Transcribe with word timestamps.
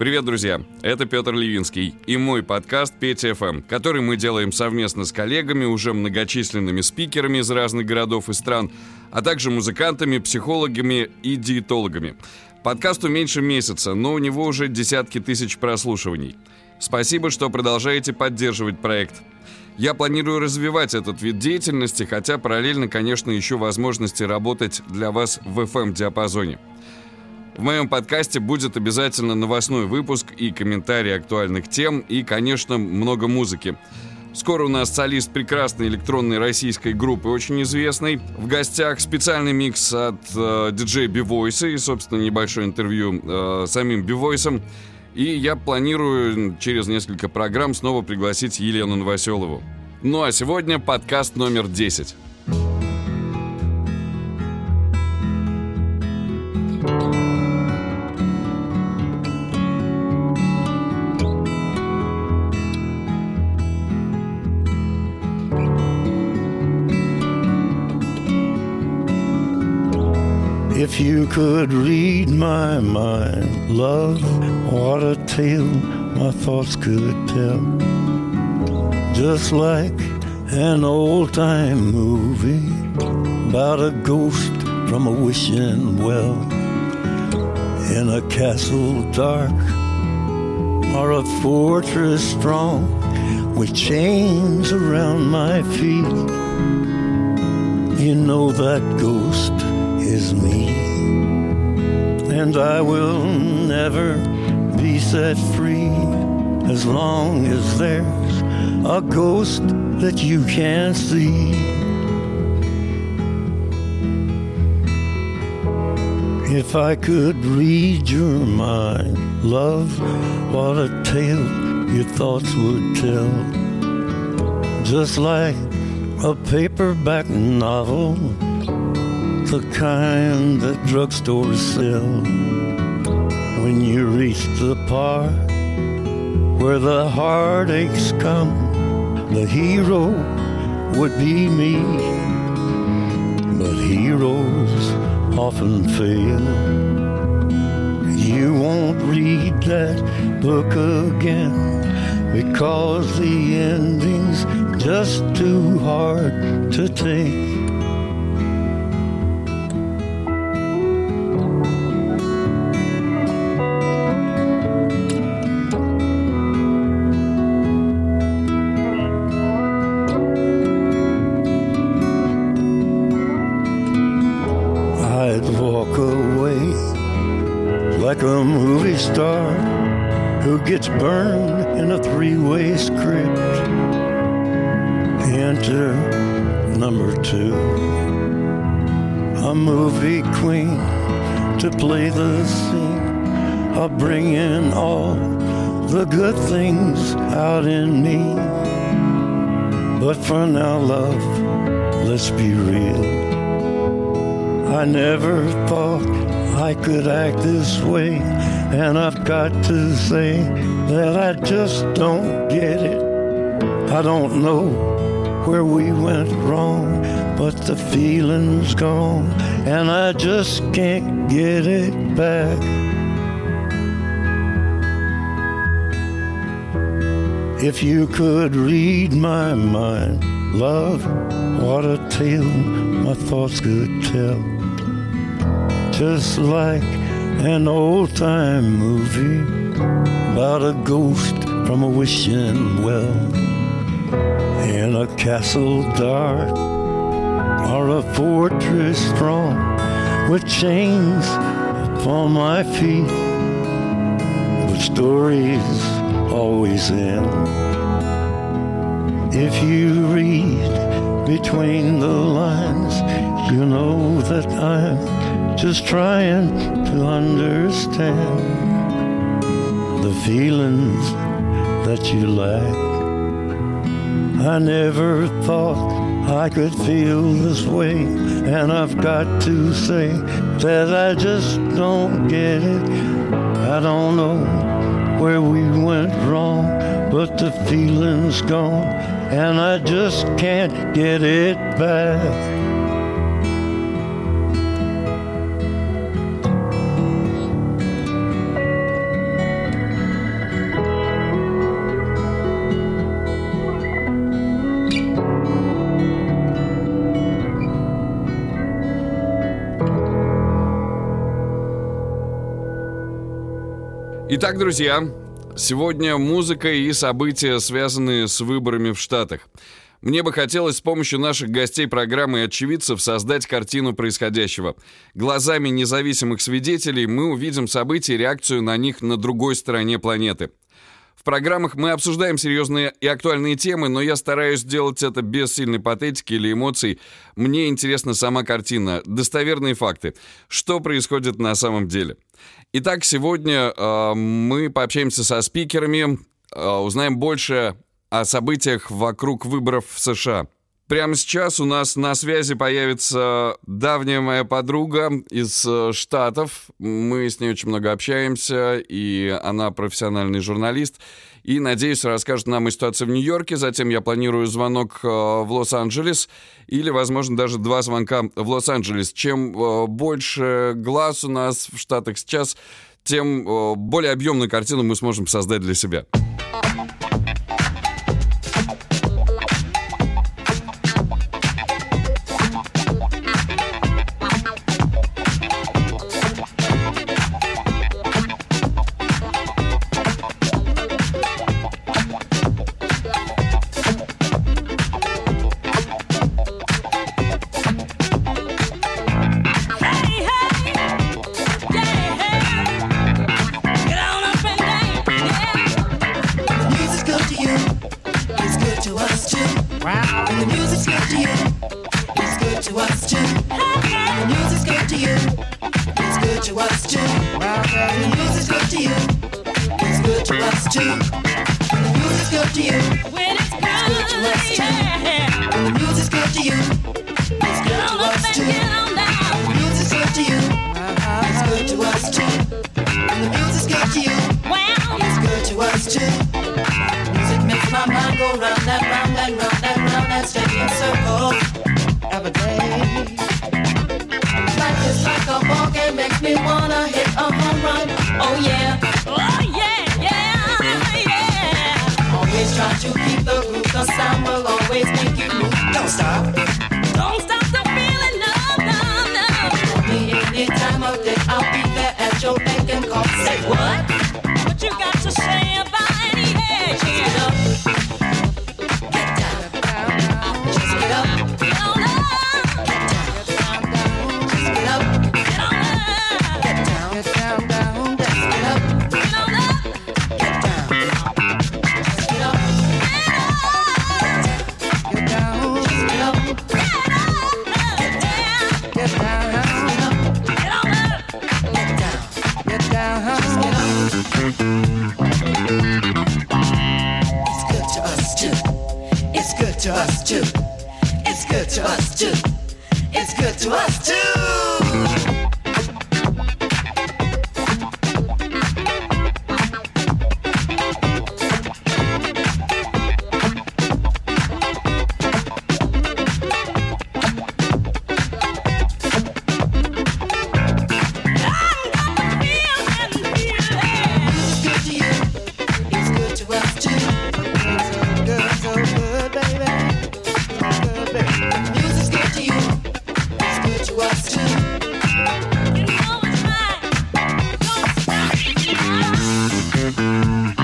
Привет, 0.00 0.24
друзья! 0.24 0.62
Это 0.80 1.04
Петр 1.04 1.34
Левинский 1.34 1.94
и 2.06 2.16
мой 2.16 2.42
подкаст 2.42 2.94
«Петя 2.98 3.34
ФМ», 3.34 3.60
который 3.60 4.00
мы 4.00 4.16
делаем 4.16 4.50
совместно 4.50 5.04
с 5.04 5.12
коллегами, 5.12 5.66
уже 5.66 5.92
многочисленными 5.92 6.80
спикерами 6.80 7.40
из 7.40 7.50
разных 7.50 7.84
городов 7.84 8.30
и 8.30 8.32
стран, 8.32 8.70
а 9.10 9.20
также 9.20 9.50
музыкантами, 9.50 10.16
психологами 10.16 11.10
и 11.22 11.36
диетологами. 11.36 12.16
Подкасту 12.62 13.10
меньше 13.10 13.42
месяца, 13.42 13.92
но 13.92 14.14
у 14.14 14.18
него 14.18 14.46
уже 14.46 14.68
десятки 14.68 15.20
тысяч 15.20 15.58
прослушиваний. 15.58 16.34
Спасибо, 16.78 17.28
что 17.28 17.50
продолжаете 17.50 18.14
поддерживать 18.14 18.78
проект. 18.78 19.20
Я 19.76 19.92
планирую 19.92 20.40
развивать 20.40 20.94
этот 20.94 21.20
вид 21.20 21.38
деятельности, 21.38 22.04
хотя 22.04 22.38
параллельно, 22.38 22.88
конечно, 22.88 23.38
ищу 23.38 23.58
возможности 23.58 24.22
работать 24.22 24.80
для 24.88 25.10
вас 25.10 25.40
в 25.44 25.60
FM-диапазоне. 25.60 26.58
В 27.60 27.62
моем 27.62 27.90
подкасте 27.90 28.40
будет 28.40 28.78
обязательно 28.78 29.34
новостной 29.34 29.84
выпуск 29.84 30.28
и 30.34 30.50
комментарии 30.50 31.12
актуальных 31.12 31.68
тем, 31.68 32.00
и, 32.00 32.22
конечно, 32.22 32.78
много 32.78 33.28
музыки. 33.28 33.76
Скоро 34.32 34.64
у 34.64 34.68
нас 34.68 34.94
солист 34.94 35.30
прекрасной 35.30 35.88
электронной 35.88 36.38
российской 36.38 36.94
группы, 36.94 37.28
очень 37.28 37.60
известной. 37.60 38.16
В 38.38 38.46
гостях 38.46 38.98
специальный 38.98 39.52
микс 39.52 39.92
от 39.92 40.22
э, 40.34 40.70
диджея 40.72 41.06
Бивойса 41.06 41.66
и, 41.66 41.76
собственно, 41.76 42.22
небольшое 42.22 42.66
интервью 42.66 43.20
э, 43.22 43.66
самим 43.66 44.04
Бивойсом. 44.04 44.62
И 45.14 45.24
я 45.24 45.54
планирую 45.54 46.56
через 46.58 46.88
несколько 46.88 47.28
программ 47.28 47.74
снова 47.74 48.00
пригласить 48.00 48.58
Елену 48.58 48.96
Новоселову. 48.96 49.62
Ну 50.02 50.22
а 50.22 50.32
сегодня 50.32 50.78
подкаст 50.78 51.36
номер 51.36 51.68
10. 51.68 52.16
You 71.20 71.26
could 71.26 71.70
read 71.70 72.30
my 72.30 72.80
mind, 72.80 73.70
love, 73.70 74.22
what 74.72 75.02
a 75.02 75.16
tale 75.26 75.66
my 75.66 76.30
thoughts 76.30 76.76
could 76.76 77.28
tell. 77.28 77.60
Just 79.12 79.52
like 79.52 80.00
an 80.50 80.82
old 80.82 81.34
time 81.34 81.92
movie 81.92 82.66
about 83.50 83.80
a 83.80 83.90
ghost 84.02 84.52
from 84.88 85.06
a 85.06 85.10
wishing 85.10 86.02
well 86.02 86.40
in 87.98 88.08
a 88.08 88.22
castle 88.30 89.02
dark 89.12 89.52
or 90.94 91.10
a 91.10 91.22
fortress 91.42 92.30
strong 92.30 92.80
with 93.54 93.74
chains 93.74 94.72
around 94.72 95.26
my 95.26 95.62
feet. 95.74 96.16
You 98.00 98.14
know 98.14 98.52
that 98.52 98.80
ghost 98.98 99.52
is 100.02 100.32
me, 100.32 100.89
and 102.40 102.56
I 102.56 102.80
will 102.80 103.22
never 103.22 104.16
be 104.78 104.98
set 104.98 105.36
free 105.54 105.92
as 106.72 106.86
long 106.86 107.46
as 107.46 107.78
there's 107.78 108.36
a 108.86 109.02
ghost 109.06 109.62
that 110.00 110.22
you 110.22 110.42
can't 110.46 110.96
see. 110.96 111.52
If 116.56 116.74
I 116.74 116.96
could 116.96 117.36
read 117.44 118.08
your 118.08 118.38
mind, 118.46 119.44
love, 119.44 120.00
what 120.50 120.78
a 120.78 120.88
tale 121.04 121.46
your 121.90 122.04
thoughts 122.04 122.54
would 122.54 122.96
tell. 122.96 123.30
Just 124.82 125.18
like 125.18 125.56
a 126.24 126.34
paperback 126.34 127.28
novel 127.28 128.16
the 129.50 129.68
kind 129.72 130.60
that 130.60 130.76
drugstores 130.86 131.56
sell. 131.56 132.22
When 133.64 133.80
you 133.80 134.06
reach 134.06 134.44
the 134.60 134.76
part 134.86 135.32
where 136.62 136.78
the 136.78 137.08
heartaches 137.08 138.12
come, 138.20 138.52
the 139.34 139.44
hero 139.44 140.10
would 140.96 141.18
be 141.18 141.48
me. 141.48 141.82
But 143.58 143.74
heroes 143.74 144.92
often 145.36 145.88
fail. 145.98 146.46
You 148.08 148.54
won't 148.54 149.02
read 149.02 149.60
that 149.64 150.40
book 150.40 150.70
again 150.76 151.54
because 152.32 153.18
the 153.18 153.56
ending's 153.56 154.44
just 154.80 155.24
too 155.34 155.80
hard 155.80 156.70
to 156.74 156.88
take. 156.88 157.49
In 197.66 198.02
me. 198.02 198.34
But 200.00 200.16
for 200.16 200.46
now, 200.46 200.78
love, 200.78 201.22
let's 202.06 202.30
be 202.30 202.52
real. 202.52 203.04
I 204.74 204.84
never 204.84 205.46
thought 205.66 206.06
I 206.56 206.74
could 206.74 207.06
act 207.06 207.38
this 207.38 207.80
way 207.82 208.20
and 208.72 208.96
I've 208.96 209.24
got 209.24 209.52
to 209.64 209.96
say 209.96 210.42
that 210.88 211.16
I 211.16 211.32
just 211.44 211.82
don't 211.94 212.48
get 212.48 212.80
it. 212.80 213.02
I 213.90 214.00
don't 214.00 214.42
know 214.42 214.68
where 215.44 215.64
we 215.64 215.90
went 215.90 216.30
wrong, 216.44 217.02
but 217.36 217.56
the 217.66 217.74
feeling's 217.74 218.76
gone, 218.76 219.26
and 219.66 219.90
I 219.90 220.12
just 220.12 220.60
can't 220.72 221.28
get 221.28 221.66
it 221.66 222.14
back. 222.14 222.58
If 227.62 227.82
you 227.82 228.06
could 228.06 228.56
read 228.56 229.12
my 229.12 229.52
mind, 229.52 230.24
love, 230.58 231.04
what 231.62 231.84
a 231.84 231.98
tale 232.08 232.42
my 232.42 233.12
thoughts 233.12 233.60
could 233.60 234.02
tell. 234.02 234.42
Just 235.92 236.38
like 236.38 236.82
an 236.82 237.68
old 237.68 238.16
time 238.16 238.78
movie 238.78 239.42
about 240.32 240.62
a 240.62 240.72
ghost 240.84 241.36
from 241.66 241.82
a 241.82 241.88
wishing 241.88 242.82
well 242.82 243.34
in 244.64 244.96
a 244.96 245.06
castle 245.18 245.82
dark 245.92 246.56
or 247.68 247.98
a 247.98 248.02
fortress 248.14 248.98
strong 249.10 250.30
with 250.30 250.48
chains 250.48 251.26
upon 251.26 252.32
my 252.32 252.62
feet. 252.62 253.10
with 254.70 254.80
stories 254.80 255.89
always 256.40 256.88
in. 256.88 257.24
if 259.46 259.54
you 259.62 260.06
read 260.06 260.72
between 261.26 262.00
the 262.00 262.16
lines. 262.42 262.94
You 263.52 263.66
know 263.66 264.22
that 264.30 264.46
I'm 264.46 265.56
just 265.56 265.86
trying 265.86 266.48
to 266.90 266.96
understand 267.20 268.40
the 270.04 270.14
feelings 270.26 271.04
that 271.86 272.02
you 272.12 272.26
lack. 272.26 272.76
I 274.54 274.58
never 274.58 275.28
thought 275.46 275.80
I 276.44 276.48
could 276.48 276.74
feel 276.88 277.34
this 277.46 277.62
way, 277.66 277.96
and 278.56 278.72
I've 278.72 278.96
got 279.10 279.42
to 279.42 279.74
say 279.74 280.08
that 280.64 280.88
I 281.06 281.14
just 281.14 281.56
don't 281.82 282.28
get 282.28 282.62
it. 282.62 282.82
I 283.74 283.78
don't 283.80 284.16
know 284.16 284.69
where 285.20 285.42
we 285.42 285.60
went 285.60 286.14
wrong, 286.26 286.64
but 287.10 287.36
the 287.36 287.52
feeling's 287.68 288.40
gone, 288.40 288.86
and 289.30 289.60
I 289.60 289.78
just 289.78 290.26
can't 290.38 290.94
get 290.94 291.22
it 291.22 291.56
back. 291.78 292.59
Итак, 314.32 314.58
друзья, 314.58 315.02
сегодня 315.56 316.16
музыка 316.16 316.70
и 316.72 316.92
события, 316.92 317.58
связанные 317.58 318.28
с 318.28 318.40
выборами 318.40 318.92
в 318.92 318.98
Штатах. 319.00 319.48
Мне 320.02 320.22
бы 320.22 320.32
хотелось 320.32 320.76
с 320.76 320.80
помощью 320.80 321.18
наших 321.18 321.50
гостей 321.50 321.88
программы 321.88 322.38
и 322.38 322.44
очевидцев 322.44 323.02
создать 323.02 323.48
картину 323.48 323.92
происходящего. 323.92 324.76
Глазами 325.14 325.68
независимых 325.70 326.40
свидетелей 326.40 327.08
мы 327.08 327.32
увидим 327.32 327.66
события 327.66 328.14
и 328.14 328.18
реакцию 328.18 328.62
на 328.62 328.76
них 328.76 329.02
на 329.02 329.16
другой 329.16 329.56
стороне 329.56 329.98
планеты. 329.98 330.50
В 331.20 331.22
программах 331.22 331.74
мы 331.74 331.90
обсуждаем 331.90 332.38
серьезные 332.38 332.94
и 332.98 333.06
актуальные 333.06 333.54
темы, 333.54 333.90
но 333.90 334.00
я 334.00 334.16
стараюсь 334.16 334.64
делать 334.64 335.02
это 335.02 335.20
без 335.20 335.52
сильной 335.54 335.78
патетики 335.78 336.32
или 336.32 336.50
эмоций. 336.50 336.98
Мне 337.36 337.68
интересна 337.68 338.14
сама 338.14 338.42
картина, 338.42 339.02
достоверные 339.04 339.74
факты, 339.74 340.14
что 340.48 340.80
происходит 340.80 341.38
на 341.38 341.54
самом 341.54 341.88
деле. 341.88 342.16
Итак, 342.72 343.04
сегодня 343.04 343.74
э, 343.76 344.14
мы 344.14 344.70
пообщаемся 344.70 345.22
со 345.22 345.42
спикерами, 345.42 346.18
э, 346.56 346.66
узнаем 346.66 347.18
больше 347.18 347.76
о 348.08 348.24
событиях 348.24 348.90
вокруг 348.90 349.44
выборов 349.44 349.84
в 349.90 350.00
США. 350.00 350.46
Прямо 350.90 351.14
сейчас 351.14 351.60
у 351.60 351.66
нас 351.66 351.94
на 351.94 352.16
связи 352.16 352.56
появится 352.56 353.56
давняя 353.64 354.20
моя 354.20 354.42
подруга 354.42 355.12
из 355.30 355.64
э, 355.64 355.92
Штатов. 355.92 356.64
Мы 356.80 357.30
с 357.30 357.38
ней 357.38 357.52
очень 357.52 357.68
много 357.68 357.92
общаемся, 357.92 358.76
и 358.76 359.28
она 359.28 359.70
профессиональный 359.70 360.40
журналист. 360.40 360.96
И, 361.44 361.60
надеюсь, 361.60 362.04
расскажет 362.04 362.48
нам 362.48 362.66
о 362.66 362.72
ситуации 362.72 363.04
в 363.04 363.08
Нью-Йорке. 363.08 363.56
Затем 363.56 363.88
я 363.88 364.00
планирую 364.00 364.48
звонок 364.48 364.98
э, 365.04 365.06
в 365.06 365.46
Лос-Анджелес 365.48 366.28
или, 366.66 366.90
возможно, 366.90 367.36
даже 367.36 367.58
два 367.58 367.82
звонка 367.82 368.24
в 368.34 368.48
Лос-Анджелес. 368.48 369.12
Чем 369.12 369.56
э, 369.56 369.86
больше 369.86 370.72
глаз 370.74 371.22
у 371.22 371.30
нас 371.30 371.68
в 371.72 371.78
Штатах 371.78 372.18
сейчас, 372.18 372.56
тем 373.04 373.44
более 373.76 374.10
объемную 374.10 374.50
картину 374.50 374.82
мы 374.82 374.96
сможем 374.96 375.28
создать 375.28 375.60
для 375.60 375.74
себя. 375.74 376.04
to. 420.70 420.84
Music's 421.98 422.30
good 422.30 422.48
to 422.54 422.62
you. 422.62 422.78
When 423.10 423.34
it's 423.34 423.50
good, 423.50 423.64
it's 423.66 423.90
good 423.90 424.06
to 424.08 424.18
us 424.30 424.44
too. 424.54 424.62
Yeah. 424.62 425.72
Music's 425.74 426.08
good 426.08 426.30
to 426.34 426.42
you. 426.46 426.58
It's 427.42 427.60
good 427.66 427.82
to 427.90 427.98
us 428.06 428.22
too. 428.30 428.46
Music's 429.50 429.90
good 429.90 430.10
to 430.14 430.22
you. 430.22 430.38
It's 431.26 431.42
good 431.50 431.66
to 431.70 431.76
us 431.90 432.02
too. 432.14 432.32
The 433.18 433.28
music's 433.34 433.66
good 433.66 433.88
to 433.94 434.00
you. 434.00 434.16
Wow. 434.46 434.98
It's 435.02 435.18
good 435.18 435.42
to 435.50 435.54
us 435.60 435.82
too. 435.90 436.10
Music 437.18 437.40
makes 437.50 437.70
my 437.72 437.86
mind 437.86 438.18
go 438.18 438.28
round 438.38 438.68
and 438.70 438.82
round 438.92 439.18
and 439.18 439.34
round 439.42 439.64
and 439.64 439.78
round 439.90 440.12
and 440.12 440.26
stay 440.26 440.46
in 440.54 440.68
circles 440.78 441.34
every 442.14 442.30
day. 442.30 442.58
Life 444.54 444.86
is 444.86 445.04
like 445.04 445.26
a 445.26 445.38
ball 445.48 445.70
game, 445.72 445.96
makes 445.96 446.22
me 446.22 446.36
wanna 446.36 446.86
hit 446.86 447.08
a 447.16 447.26
home 447.26 447.60
run. 447.64 447.88
Oh 448.22 448.38
yeah. 448.40 448.99
always 454.46 454.84
make. 454.84 455.16
Don't 455.72 455.88
stop. 455.88 456.34
Don't 456.34 457.20
stop 457.22 457.44
the 457.54 457.62
feeling. 457.74 458.20
Call 459.56 459.82
me 459.88 460.12
of 460.84 461.04
day, 461.04 461.14
I'll 461.28 461.40
be 461.52 461.62
there 461.74 461.94
at 461.98 462.22
your 462.22 462.36
beck 462.38 462.68
and 462.74 462.86
call. 462.86 463.04
Say 463.04 463.48
what? 463.48 463.89
soon. 539.72 540.39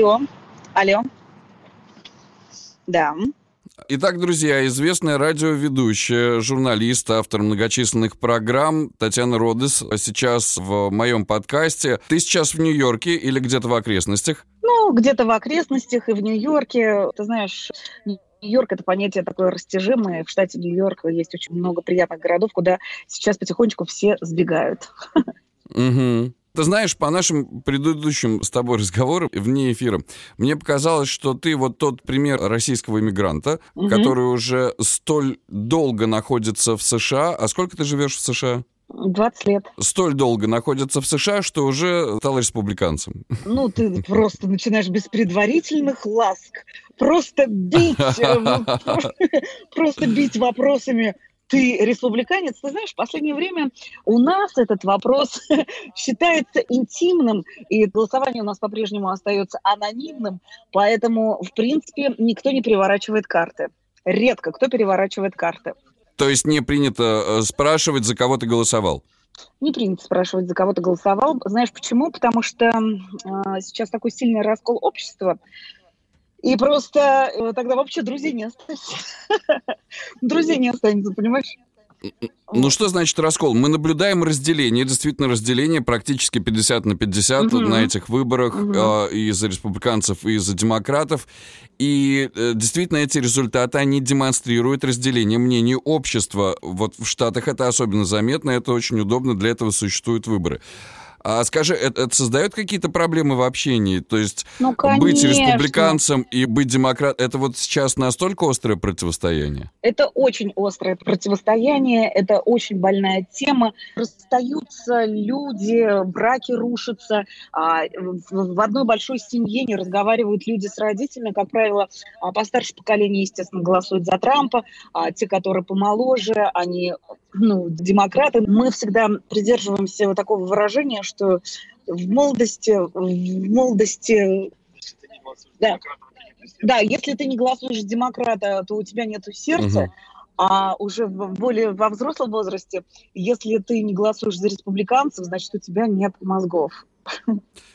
Алло, 0.00 0.18
алло. 0.72 1.02
Да. 2.86 3.14
Итак, 3.90 4.18
друзья, 4.18 4.66
известная 4.66 5.18
радиоведущая, 5.18 6.40
журналист, 6.40 7.10
автор 7.10 7.42
многочисленных 7.42 8.18
программ 8.18 8.92
Татьяна 8.96 9.36
Родес 9.36 9.84
сейчас 9.98 10.56
в 10.56 10.88
моем 10.88 11.26
подкасте. 11.26 12.00
Ты 12.08 12.18
сейчас 12.18 12.54
в 12.54 12.60
Нью-Йорке 12.60 13.14
или 13.14 13.40
где-то 13.40 13.68
в 13.68 13.74
окрестностях? 13.74 14.46
Ну, 14.62 14.90
где-то 14.94 15.26
в 15.26 15.30
окрестностях 15.30 16.08
и 16.08 16.14
в 16.14 16.22
Нью-Йорке. 16.22 17.08
Ты 17.14 17.24
знаешь, 17.24 17.70
Нью-Йорк– 18.06 18.72
это 18.72 18.82
понятие 18.82 19.22
такое 19.22 19.50
растяжимое. 19.50 20.24
В 20.24 20.30
штате 20.30 20.58
Нью-Йорк 20.58 21.04
есть 21.10 21.34
очень 21.34 21.54
много 21.54 21.82
приятных 21.82 22.20
городов, 22.20 22.52
куда 22.54 22.78
сейчас 23.06 23.36
потихонечку 23.36 23.84
все 23.84 24.16
сбегают. 24.22 24.90
Угу. 25.74 26.32
Ты 26.54 26.64
знаешь, 26.64 26.96
по 26.96 27.10
нашим 27.10 27.62
предыдущим 27.62 28.42
с 28.42 28.50
тобой 28.50 28.78
разговорам 28.78 29.30
вне 29.32 29.72
эфира, 29.72 30.00
мне 30.38 30.56
показалось, 30.56 31.08
что 31.08 31.34
ты 31.34 31.56
вот 31.56 31.78
тот 31.78 32.02
пример 32.02 32.40
российского 32.40 33.00
иммигранта, 33.00 33.60
угу. 33.74 33.88
который 33.88 34.24
уже 34.24 34.74
столь 34.80 35.38
долго 35.48 36.06
находится 36.06 36.76
в 36.76 36.82
США. 36.82 37.34
А 37.34 37.48
сколько 37.48 37.76
ты 37.76 37.84
живешь 37.84 38.16
в 38.16 38.20
США? 38.20 38.64
20 38.92 39.46
лет. 39.46 39.64
Столь 39.78 40.14
долго 40.14 40.46
находится 40.46 41.00
в 41.00 41.06
США, 41.06 41.42
что 41.42 41.64
уже 41.64 42.16
стал 42.18 42.38
республиканцем. 42.38 43.24
Ну, 43.44 43.68
ты 43.68 44.02
просто 44.02 44.48
начинаешь 44.48 44.88
без 44.88 45.08
предварительных 45.08 46.04
ласк. 46.06 46.64
Просто 46.98 47.46
бить, 47.46 47.96
э, 48.18 48.36
просто 49.74 50.06
бить 50.06 50.36
вопросами 50.36 51.14
ты 51.50 51.78
республиканец, 51.78 52.60
ты 52.60 52.70
знаешь, 52.70 52.92
в 52.92 52.94
последнее 52.94 53.34
время 53.34 53.70
у 54.04 54.18
нас 54.18 54.56
этот 54.56 54.84
вопрос 54.84 55.42
считается 55.96 56.60
интимным, 56.68 57.44
и 57.68 57.84
голосование 57.86 58.42
у 58.42 58.46
нас 58.46 58.58
по-прежнему 58.58 59.08
остается 59.08 59.58
анонимным, 59.64 60.40
поэтому, 60.72 61.42
в 61.42 61.52
принципе, 61.52 62.14
никто 62.18 62.50
не 62.52 62.62
переворачивает 62.62 63.26
карты. 63.26 63.68
Редко 64.04 64.52
кто 64.52 64.68
переворачивает 64.68 65.34
карты. 65.34 65.74
То 66.16 66.28
есть 66.28 66.46
не 66.46 66.60
принято 66.60 67.24
э, 67.26 67.42
спрашивать, 67.42 68.04
за 68.04 68.14
кого 68.14 68.36
ты 68.36 68.46
голосовал? 68.46 69.02
Не 69.60 69.72
принято 69.72 70.04
спрашивать, 70.04 70.48
за 70.48 70.54
кого 70.54 70.72
ты 70.72 70.82
голосовал. 70.82 71.40
Знаешь 71.44 71.72
почему? 71.72 72.10
Потому 72.12 72.42
что 72.42 72.66
э, 72.66 73.60
сейчас 73.60 73.90
такой 73.90 74.10
сильный 74.10 74.42
раскол 74.42 74.78
общества. 74.80 75.38
И 76.42 76.56
просто 76.56 77.30
э, 77.34 77.52
тогда 77.54 77.76
вообще 77.76 78.02
друзей 78.02 78.32
не 78.32 78.44
останется. 78.44 78.96
Друзей 80.20 80.56
не 80.56 80.70
останется, 80.70 81.12
понимаешь? 81.12 81.56
Ну 82.52 82.70
что 82.70 82.88
значит 82.88 83.18
раскол? 83.18 83.54
Мы 83.54 83.68
наблюдаем 83.68 84.24
разделение, 84.24 84.86
действительно 84.86 85.28
разделение 85.28 85.82
практически 85.82 86.38
50 86.38 86.86
на 86.86 86.96
50 86.96 87.52
угу. 87.52 87.60
на 87.60 87.84
этих 87.84 88.08
выборах 88.08 88.54
угу. 88.54 88.72
э, 88.74 89.12
и 89.12 89.30
за 89.32 89.48
республиканцев, 89.48 90.24
и 90.24 90.38
за 90.38 90.54
демократов. 90.54 91.28
И 91.78 92.30
э, 92.34 92.52
действительно 92.54 92.98
эти 92.98 93.18
результаты, 93.18 93.78
они 93.78 94.00
демонстрируют 94.00 94.82
разделение 94.82 95.38
мнений 95.38 95.76
общества. 95.76 96.56
Вот 96.62 96.94
в 96.98 97.04
Штатах 97.04 97.48
это 97.48 97.68
особенно 97.68 98.04
заметно, 98.06 98.50
это 98.50 98.72
очень 98.72 98.98
удобно, 98.98 99.38
для 99.38 99.50
этого 99.50 99.70
существуют 99.70 100.26
выборы. 100.26 100.60
А 101.22 101.44
скажи, 101.44 101.74
это, 101.74 102.02
это 102.02 102.14
создает 102.14 102.54
какие-то 102.54 102.88
проблемы 102.88 103.36
в 103.36 103.42
общении? 103.42 104.00
То 104.00 104.16
есть 104.16 104.46
ну, 104.58 104.74
быть 104.98 105.22
республиканцем 105.22 106.22
и 106.22 106.46
быть 106.46 106.68
демократом, 106.68 107.24
это 107.24 107.38
вот 107.38 107.56
сейчас 107.56 107.96
настолько 107.96 108.48
острое 108.48 108.76
противостояние? 108.76 109.70
Это 109.82 110.06
очень 110.06 110.52
острое 110.56 110.96
противостояние, 110.96 112.10
это 112.10 112.38
очень 112.38 112.78
больная 112.78 113.26
тема. 113.30 113.74
Расстаются 113.96 115.04
люди, 115.04 116.04
браки 116.04 116.52
рушатся. 116.52 117.24
А, 117.52 117.82
в 118.30 118.60
одной 118.60 118.84
большой 118.84 119.18
семье 119.18 119.64
не 119.64 119.76
разговаривают 119.76 120.46
люди 120.46 120.66
с 120.66 120.78
родителями. 120.78 121.32
Как 121.32 121.50
правило, 121.50 121.88
а, 122.20 122.32
постарше 122.32 122.74
поколение, 122.74 123.22
естественно, 123.22 123.62
голосуют 123.62 124.06
за 124.06 124.18
Трампа, 124.18 124.64
а 124.92 125.12
те, 125.12 125.26
которые 125.28 125.64
помоложе, 125.64 126.50
они 126.54 126.94
ну, 127.32 127.68
демократы. 127.68 128.40
Мы 128.40 128.70
всегда 128.70 129.08
придерживаемся 129.28 130.08
вот 130.08 130.16
такого 130.16 130.44
выражения, 130.46 131.02
что 131.02 131.40
в 131.86 132.08
молодости, 132.08 132.70
в 132.70 133.50
молодости, 133.50 134.52
да, 135.58 135.78
да, 136.62 136.78
если 136.78 137.14
ты 137.14 137.26
не 137.26 137.36
голосуешь 137.36 137.82
демократа, 137.82 138.64
то 138.66 138.76
у 138.76 138.82
тебя 138.82 139.04
нет 139.04 139.24
сердца, 139.32 139.82
угу. 139.82 139.92
а 140.36 140.74
уже 140.78 141.06
в 141.06 141.32
более 141.34 141.72
во 141.72 141.88
взрослом 141.88 142.30
возрасте, 142.30 142.82
если 143.14 143.58
ты 143.58 143.82
не 143.82 143.94
голосуешь 143.94 144.38
за 144.38 144.48
республиканцев, 144.48 145.24
значит 145.24 145.54
у 145.54 145.58
тебя 145.58 145.86
нет 145.86 146.14
мозгов. 146.20 146.86